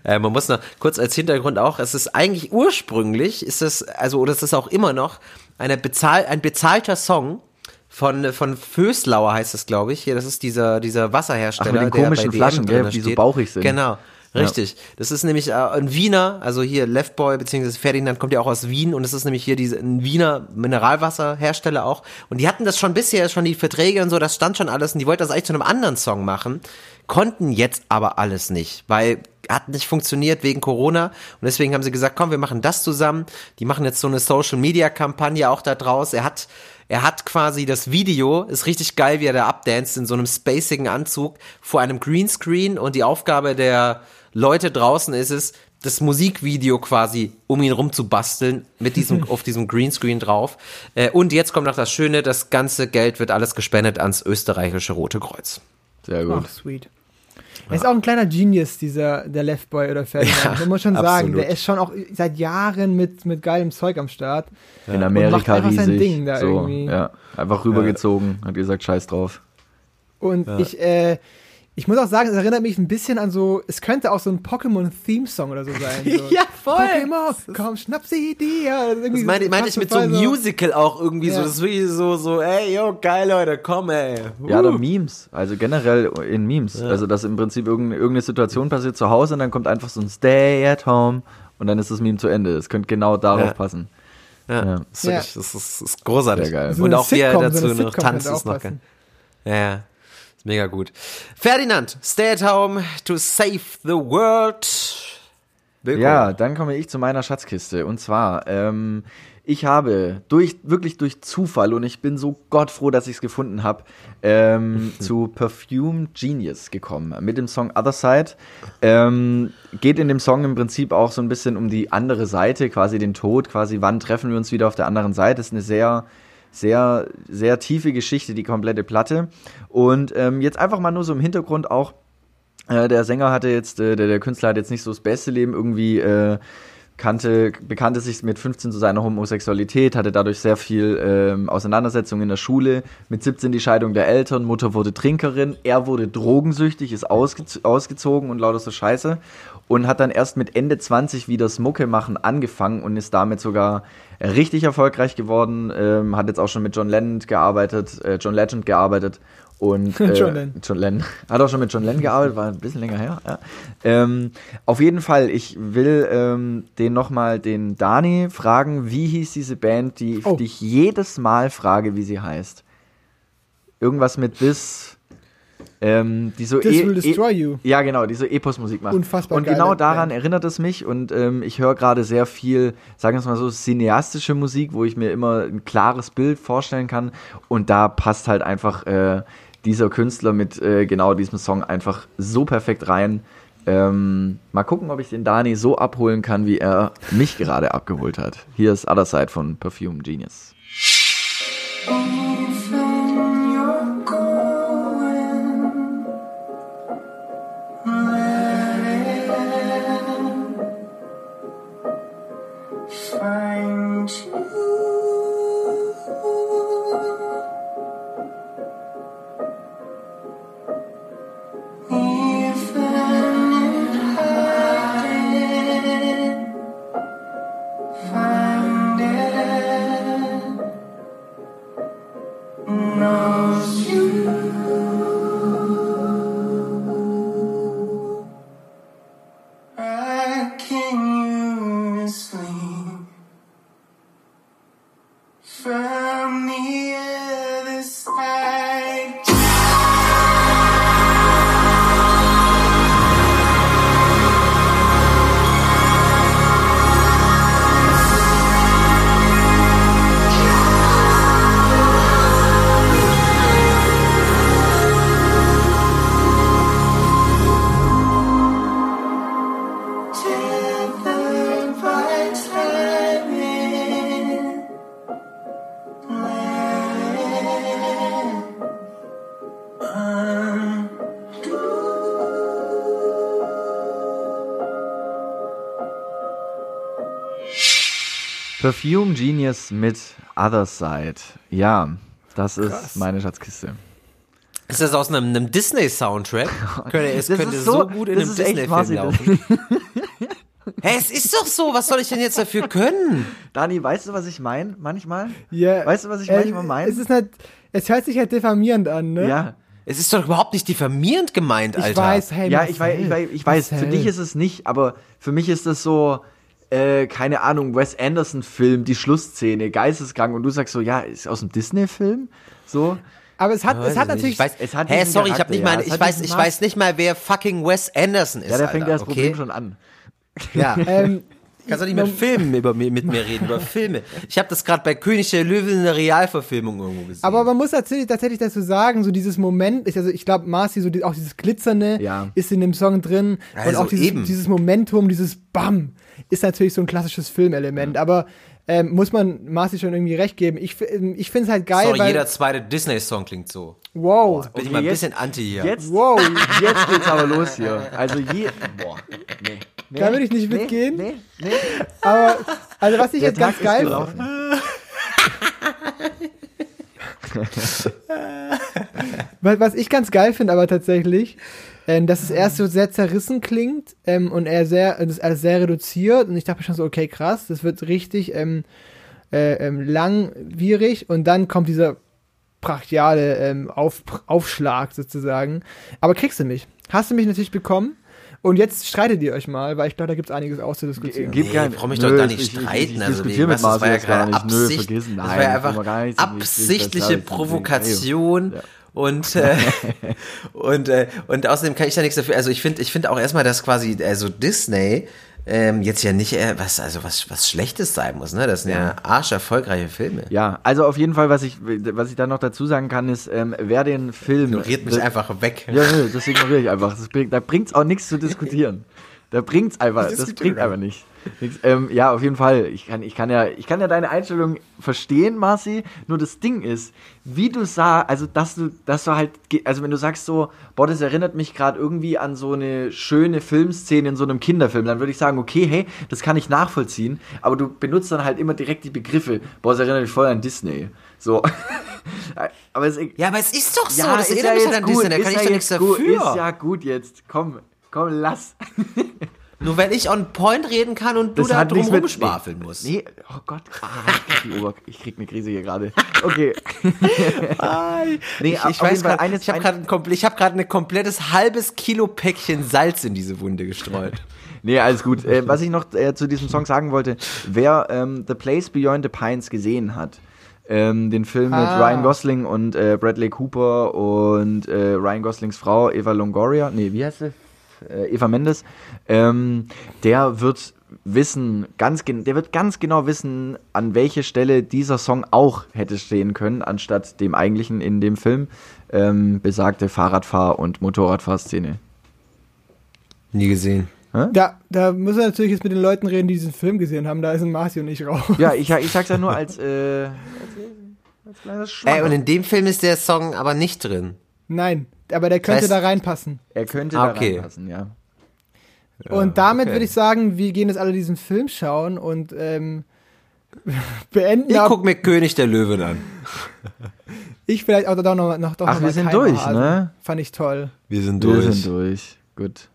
[0.05, 4.20] Äh, man muss noch kurz als Hintergrund auch, es ist eigentlich ursprünglich, ist es, also
[4.20, 5.19] oder es ist auch immer noch
[5.59, 7.41] eine bezahl, ein bezahlter Song
[7.89, 10.05] von, von Föslauer heißt es, glaube ich.
[10.05, 11.70] Hier, das ist dieser, dieser Wasserhersteller.
[11.70, 13.62] Ach, mit den der komischen bei DM Flaschen, gell, die so bauchig sind.
[13.62, 13.99] Genau.
[14.32, 14.43] Ja.
[14.43, 14.77] Richtig.
[14.97, 18.47] Das ist nämlich äh, ein Wiener, also hier Left Boy beziehungsweise Ferdinand kommt ja auch
[18.47, 22.65] aus Wien und es ist nämlich hier diese ein Wiener Mineralwasserhersteller auch und die hatten
[22.65, 25.19] das schon bisher schon die Verträge und so, das stand schon alles und die wollten
[25.19, 26.61] das eigentlich zu einem anderen Song machen,
[27.09, 31.12] konnten jetzt aber alles nicht, weil hat nicht funktioniert wegen Corona und
[31.43, 33.27] deswegen haben sie gesagt, komm, wir machen das zusammen.
[33.59, 36.12] Die machen jetzt so eine Social Media Kampagne auch da draus.
[36.12, 36.47] Er hat
[36.86, 40.27] er hat quasi das Video, ist richtig geil, wie er da abdanzt in so einem
[40.27, 44.02] spacigen Anzug vor einem Greenscreen und die Aufgabe der
[44.32, 45.52] Leute draußen ist es,
[45.82, 50.59] das Musikvideo quasi um ihn rum zu basteln mit diesem auf diesem Greenscreen drauf.
[50.94, 54.93] Äh, und jetzt kommt noch das Schöne, das ganze Geld wird alles gespendet ans österreichische
[54.93, 55.61] Rote Kreuz.
[56.05, 56.44] Sehr gut.
[56.44, 56.89] Ach, sweet.
[57.69, 60.44] Er ist auch ein kleiner Genius, dieser, der Left Boy oder Ferdinand.
[60.44, 61.36] Ja, Man muss schon sagen, absolut.
[61.36, 64.48] der ist schon auch seit Jahren mit, mit geilem Zeug am Start.
[64.89, 65.98] In Und Amerika macht einfach sein riesig.
[66.01, 66.86] Ding da so, irgendwie.
[66.86, 69.40] ja, einfach rübergezogen, hat gesagt, scheiß drauf.
[70.19, 71.19] Und ich, äh,
[71.81, 74.28] ich muss auch sagen, es erinnert mich ein bisschen an so, es könnte auch so
[74.28, 76.05] ein Pokémon-Theme-Song oder so sein.
[76.05, 76.11] So.
[76.35, 76.74] Ja, voll.
[76.77, 78.97] Pokémon, komm, schnapp sie dir.
[79.02, 81.36] Das meine, so meine ich mit so einem Musical auch irgendwie so.
[81.39, 81.43] Ja.
[81.44, 84.15] Das ist wirklich so, so, ey, yo, geil, Leute, komm, ey.
[84.47, 84.59] Ja, Uh.
[84.61, 85.31] oder Memes.
[85.32, 86.82] Also generell in Memes.
[86.82, 90.11] Also, dass im Prinzip irgendeine, Situation passiert zu Hause und dann kommt einfach so ein
[90.11, 91.23] Stay at home
[91.59, 92.59] und dann ist das Meme zu Ende.
[92.59, 93.52] Es könnte genau darauf Ja.
[93.55, 93.89] passen.
[94.48, 94.77] Ja, Ja.
[94.77, 96.44] Das, ist wirklich, das, ist, das ist großartig.
[96.48, 96.74] Sehr geil.
[96.74, 98.78] So Und auch wie er Sitcom, so dazu eine noch tanzt, ist noch geil.
[99.47, 99.81] Ja, ja.
[100.44, 100.92] Mega gut.
[101.36, 104.66] Ferdinand, stay at home to save the world.
[105.82, 106.02] Wilko.
[106.02, 107.86] Ja, dann komme ich zu meiner Schatzkiste.
[107.86, 109.04] Und zwar, ähm,
[109.44, 113.62] ich habe durch, wirklich durch Zufall, und ich bin so gottfroh, dass ich es gefunden
[113.62, 113.84] habe,
[114.22, 117.14] ähm, zu Perfume Genius gekommen.
[117.24, 118.32] Mit dem Song Other Side.
[118.82, 122.68] Ähm, geht in dem Song im Prinzip auch so ein bisschen um die andere Seite,
[122.68, 125.40] quasi den Tod, quasi wann treffen wir uns wieder auf der anderen Seite.
[125.40, 126.04] Ist eine sehr
[126.51, 129.28] sehr, sehr tiefe Geschichte, die komplette Platte.
[129.68, 131.94] Und ähm, jetzt einfach mal nur so im Hintergrund auch,
[132.68, 135.31] äh, der Sänger hatte jetzt, äh, der, der Künstler hat jetzt nicht so das beste
[135.31, 136.39] Leben irgendwie, äh,
[137.01, 142.28] kannte, bekannte sich mit 15 zu seiner Homosexualität, hatte dadurch sehr viel ähm, Auseinandersetzung in
[142.28, 142.85] der Schule.
[143.09, 148.31] Mit 17 die Scheidung der Eltern, Mutter wurde Trinkerin, er wurde drogensüchtig, ist ausge ausgezogen
[148.31, 149.18] und lauter so Scheiße
[149.66, 153.40] und hat dann erst mit Ende 20 wieder das Mucke machen angefangen und ist damit
[153.40, 153.82] sogar
[154.20, 155.72] richtig erfolgreich geworden.
[155.74, 159.20] Ähm, hat jetzt auch schon mit John Lennon gearbeitet, äh, John Legend gearbeitet
[159.59, 160.55] und äh, John Lennon.
[160.62, 161.05] John Lennon.
[161.28, 163.20] Hat auch schon mit John Lennon gearbeitet, war ein bisschen länger her.
[163.26, 163.38] Ja.
[163.84, 164.32] Ähm,
[164.66, 170.01] auf jeden Fall, ich will ähm, den nochmal den Dani fragen, wie hieß diese Band,
[170.01, 170.36] die, Oh.
[170.36, 172.64] die ich jedes Mal frage, wie sie heißt.
[173.80, 174.97] Irgendwas mit This.
[175.82, 177.57] Ähm, die so This e- will destroy e you.
[177.62, 178.94] Ja, genau, die so Epos-Musik macht.
[178.94, 180.20] Unfassbar Und genau daran Band.
[180.20, 183.48] erinnert es mich und ähm, ich höre gerade sehr viel, sagen wir es mal so,
[183.51, 187.12] cineastische Musik, wo ich mir immer ein klares Bild vorstellen kann
[187.48, 189.23] und da passt halt einfach äh,
[189.65, 193.23] dieser Künstler mit äh, genau diesem Song einfach so perfekt rein.
[193.66, 198.19] Ähm, mal gucken, ob ich den Dani so abholen kann, wie er mich gerade abgeholt
[198.19, 198.47] hat.
[198.57, 200.55] Hier ist Other Side von Perfume Genius.
[288.74, 289.98] Perfume Genius mit
[290.36, 291.16] Other Side.
[291.51, 291.88] Ja,
[292.36, 293.74] das ist meine Schatzkiste.
[294.68, 296.48] Ist das aus einem, einem Disney-Soundtrack?
[296.84, 299.40] Könnte, es Das könnte ist so, so- gut in das einem ist echt Disney-Film laufen.
[300.82, 301.74] Hä, es ist doch so.
[301.74, 303.26] Was soll ich denn jetzt dafür können?
[303.52, 304.76] Dani, weißt du, was ich meine?
[304.78, 305.30] Manchmal?
[305.51, 306.92] Ja, Weißt du, was ich äh, manchmal meine?
[306.92, 307.30] Es ist halt,
[307.72, 309.26] es hört sich halt diffamierend an, ne?
[309.28, 309.55] Ja.
[309.84, 312.01] Es ist doch überhaupt nicht diffamierend gemeint, Ich Alter.
[312.02, 314.94] weiß, hey, Ja, ich weiß, ich weiß, ich weiß für dich ist es nicht, aber
[315.18, 316.20] für mich ist das so,
[316.70, 321.42] äh, keine Ahnung, Wes Anderson-Film, die Schlussszene, geisteskrank und du sagst so, ja, ist aus
[321.42, 322.28] einem Disney-Film?
[322.66, 322.97] So.
[323.38, 324.16] Aber es hat, es hat ich nicht.
[324.16, 325.86] natürlich, Ich weiß, es hat hä, diesen sorry, ich Charakter, habe nicht ja, mal, es
[325.94, 328.51] ich weiß, ich weiß nicht mal, wer fucking Wes Anderson ist.
[328.51, 329.12] Ja, da fängt Alter, das okay?
[329.14, 329.76] Problem schon an.
[330.55, 330.76] Ja.
[330.86, 331.22] ähm,
[331.68, 334.02] Kannst du nicht mit Filmen über, mi- mit mir reden, über Filme.
[334.28, 337.22] Ich habe das gerade bei König der Löwen eine Realverfilmung irgendwo gesehen.
[337.22, 340.80] aber man muss tatsächlich, tatsächlich dazu sagen, so dieses Moment, ist, also ich glaube, Marci,
[340.80, 342.28] so die, auch dieses Glitzernde Ja.
[342.34, 344.24] ist in dem Song drin und Also auch dieses, eben.
[344.24, 345.90] dieses Momentum, dieses Bam,
[346.28, 347.97] ist natürlich so ein klassisches Filmelement.
[347.97, 348.26] Aber
[348.68, 350.56] ähm, muss man Marci schon irgendwie recht geben.
[350.59, 353.76] Ich, ähm, ich finde es halt geil, Sorry, weil, jeder zweite Disney-Song klingt so.
[353.94, 355.64] wow, Bin ich Okay, mal ein jetzt- bisschen anti hier.
[355.64, 356.20] Jetzt, wow,
[356.60, 357.90] jetzt geht's aber los hier.
[357.97, 359.59] Also je, boah, nee.
[359.90, 360.97] nee da würde ich nicht nee, mitgehen.
[360.97, 361.51] Nee, nee.
[362.02, 362.38] Aber,
[362.78, 364.06] also was ich Der jetzt ganz Tag ist geil.
[369.40, 371.36] Was, was ich ganz geil finde, aber tatsächlich,
[371.90, 375.40] ähm, dass es erst so sehr zerrissen klingt ähm, und er sehr, das ist alles
[375.40, 378.64] sehr reduziert und ich dachte mir schon so, okay, krass, das wird richtig ähm,
[379.32, 381.96] äh, ähm, langwierig und dann kommt dieser
[382.60, 385.62] brachiale ähm, Auf, Aufschlag sozusagen.
[386.00, 386.66] Aber kriegst du mich?
[386.90, 387.96] Hast du mich natürlich bekommen
[388.42, 391.30] und jetzt streitet ihr euch mal, weil ich glaube, da gibt es einiges auszudiskutieren.
[391.30, 392.94] Gib Nee, kein- brauch mich doch gar ich- nicht ich- ich- streiten.
[392.96, 394.44] ich also was, das war ja gerade nicht.
[394.46, 394.84] Nö, Absicht.
[394.86, 395.16] vergessen.
[395.16, 395.84] das Nein, war ja das einfach.
[395.84, 398.52] Das absichtliche das ist- Provokation.
[398.54, 398.60] Ja.
[398.92, 399.56] Und, äh,
[400.52, 402.36] und, äh, und außerdem kann ich da nichts dafür.
[402.36, 405.06] Also ich finde ich finde auch erstmal, dass quasi also Disney
[405.46, 408.46] ähm, jetzt ja nicht äh, was also was was Schlechtes sein muss, ne?
[408.46, 410.24] Das sind ja, arsch erfolgreiche Filme.
[410.30, 413.28] Ja, also auf jeden Fall, was ich, was ich da noch dazu sagen kann, ist,
[413.32, 414.50] ähm, wer den Film.
[414.50, 415.66] Ignoriert mich das- einfach weg.
[415.72, 416.96] Ja, nö, das ignoriere ich einfach.
[416.96, 418.84] Das bringt, da bringt's auch nichts zu diskutieren.
[419.30, 421.04] Da bringt's einfach, das bringt einfach nicht.
[421.62, 422.66] Ähm, ja, auf jeden Fall.
[422.66, 425.84] Ich kann, ich kann ja, ich kann ja deine Einstellung verstehen, Marci.
[426.06, 426.94] Nur das Ding ist,
[427.24, 429.30] wie du sah, also dass du, dass du halt,
[429.64, 433.40] also wenn du sagst so, boah, das erinnert mich gerade irgendwie an so eine schöne
[433.40, 437.20] Filmszene in so einem Kinderfilm, dann würde ich sagen, okay, hey, das kann ich nachvollziehen.
[437.42, 440.40] Aber du benutzt dann halt immer direkt die Begriffe, boah, das erinnert mich voll an
[440.40, 440.88] Disney.
[441.18, 441.42] So.
[442.72, 444.02] aber es, Ja, aber es ist doch so.
[444.02, 445.09] ja, das ist erinnert ja mich jetzt an gut, Disney.
[445.10, 446.16] Da kann ich ja doch nichts jetzt gut, dafür.
[446.16, 447.22] Ist ja gut jetzt.
[447.28, 447.59] Komm,
[447.90, 448.56] komm, lass.
[449.62, 452.87] Nur weil ich on point reden kann und du Das da drum mit- rumschwafeln musst.
[452.87, 453.62] Nee, oh Gott.
[453.82, 453.89] Ah,
[454.49, 455.93] ich, Ober ich krieg eine Krise hier gerade.
[456.23, 456.55] Okay.
[458.41, 461.32] nee, ich, ich weiß eines- ich habe gerade ein, kompl- ich hab grad ein komplettes
[461.32, 464.15] halbes Kilo Päckchen Salz in diese Wunde gestreut.
[464.62, 465.24] Nee, alles gut.
[465.24, 467.16] Äh, was ich noch äh, zu diesem Song sagen wollte,
[467.51, 470.20] wer ähm, The Place Beyond the Pines gesehen hat,
[470.69, 471.78] ähm, den Film mit Ah.
[471.78, 477.03] Ryan Gosling und äh, Bradley Cooper und äh, Ryan Goslings Frau Eva Longoria, nee, wie
[477.03, 477.32] heißt sie?
[477.89, 478.65] Äh, Eva Mendes,
[479.09, 479.66] ähm,
[480.02, 480.74] der wird
[481.05, 486.35] wissen, ganz der wird ganz genau wissen, an welche Stelle dieser Song auch hätte stehen
[486.35, 488.48] können, anstatt dem eigentlichen in dem Film
[488.93, 491.78] ähm, besagte Fahrradfahr- und Motorradfahrszene.
[493.32, 493.89] Nie gesehen.
[494.12, 497.23] Da, da müssen wir natürlich jetzt mit den Leuten reden, die diesen Film gesehen haben.
[497.23, 498.23] Da ist ein Marci und ich raus.
[498.39, 500.12] Ja, ich, ich sag's ja nur als, äh, als,
[501.27, 504.15] als kleines Ey, und in dem Film ist der Song aber nicht drin.
[504.48, 506.39] Nein, aber der könnte heißt- da reinpassen.
[506.55, 507.35] Er könnte Ah, da okay.
[507.35, 507.87] reinpassen, ja.
[509.09, 509.73] und damit okay.
[509.74, 512.85] würde ich sagen, wir gehen jetzt alle diesen Film schauen und ähm,
[514.12, 514.51] beenden.
[514.51, 515.99] Ich guck mir König der Löwen an.
[517.47, 519.61] ich vielleicht auch doch noch, noch, doch Ach, noch wir mal sind durch, Hasen.
[519.61, 519.91] ne?
[520.03, 520.70] Fand ich toll.
[520.89, 521.45] Wir sind Wir durch.
[521.55, 522.16] sind durch.
[522.37, 522.69] Gut.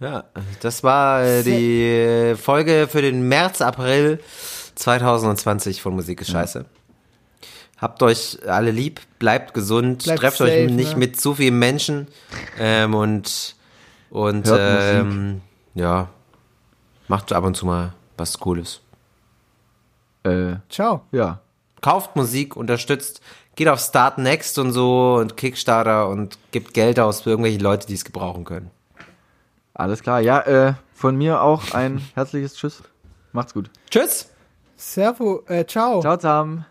[0.00, 0.24] Ja,
[0.60, 4.20] das war äh, die äh, Folge für den März, April
[4.76, 6.66] 2020 von Musik ist Scheiße.
[7.80, 10.98] Habt euch alle lieb, bleibt gesund, Bleibt trefft safe, euch nicht ne?
[10.98, 12.08] mit zu vielen Menschen
[12.58, 13.54] ähm, und,
[14.10, 15.40] und Hört ähm,
[15.74, 16.08] ja,
[17.06, 18.80] macht ab und zu mal was Cooles.
[20.24, 21.02] Äh, Ciao.
[21.12, 21.40] ja.
[21.80, 23.20] Kauft Musik, unterstützt,
[23.54, 27.86] geht auf Start Next und so und Kickstarter und gibt Geld aus für irgendwelche Leute,
[27.86, 28.72] die es gebrauchen können.
[29.74, 30.20] Alles klar.
[30.20, 32.82] Ja, äh, von mir auch ein herzliches Tschüss.
[33.32, 33.70] Macht's gut.
[33.88, 34.30] Tschüss!
[34.76, 36.00] Servo, äh, ciao.
[36.00, 36.64] Ciao zusammen.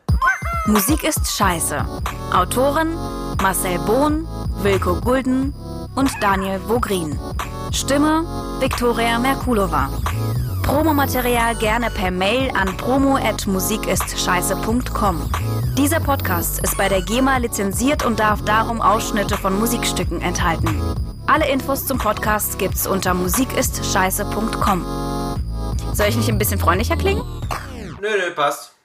[0.68, 1.86] Musik ist scheiße.
[2.34, 2.94] Autoren
[3.42, 4.28] Marcel Bohn,
[4.62, 5.54] Wilko Gulden
[5.96, 7.18] und Daniel Vogrin.
[7.72, 8.26] Stimme
[8.60, 9.90] Viktoria Merkulova.
[10.64, 15.32] Promomaterial gerne per Mail an promo@musikistscheiße.com.
[15.78, 20.82] Dieser Podcast ist bei der GEMA lizenziert und darf darum Ausschnitte von Musikstücken enthalten.
[21.28, 24.86] Alle Infos zum Podcast gibt's unter musikistscheiße.com.
[25.94, 27.24] Soll ich nicht ein bisschen freundlicher klingen?
[28.02, 28.77] Nö, nö, passt.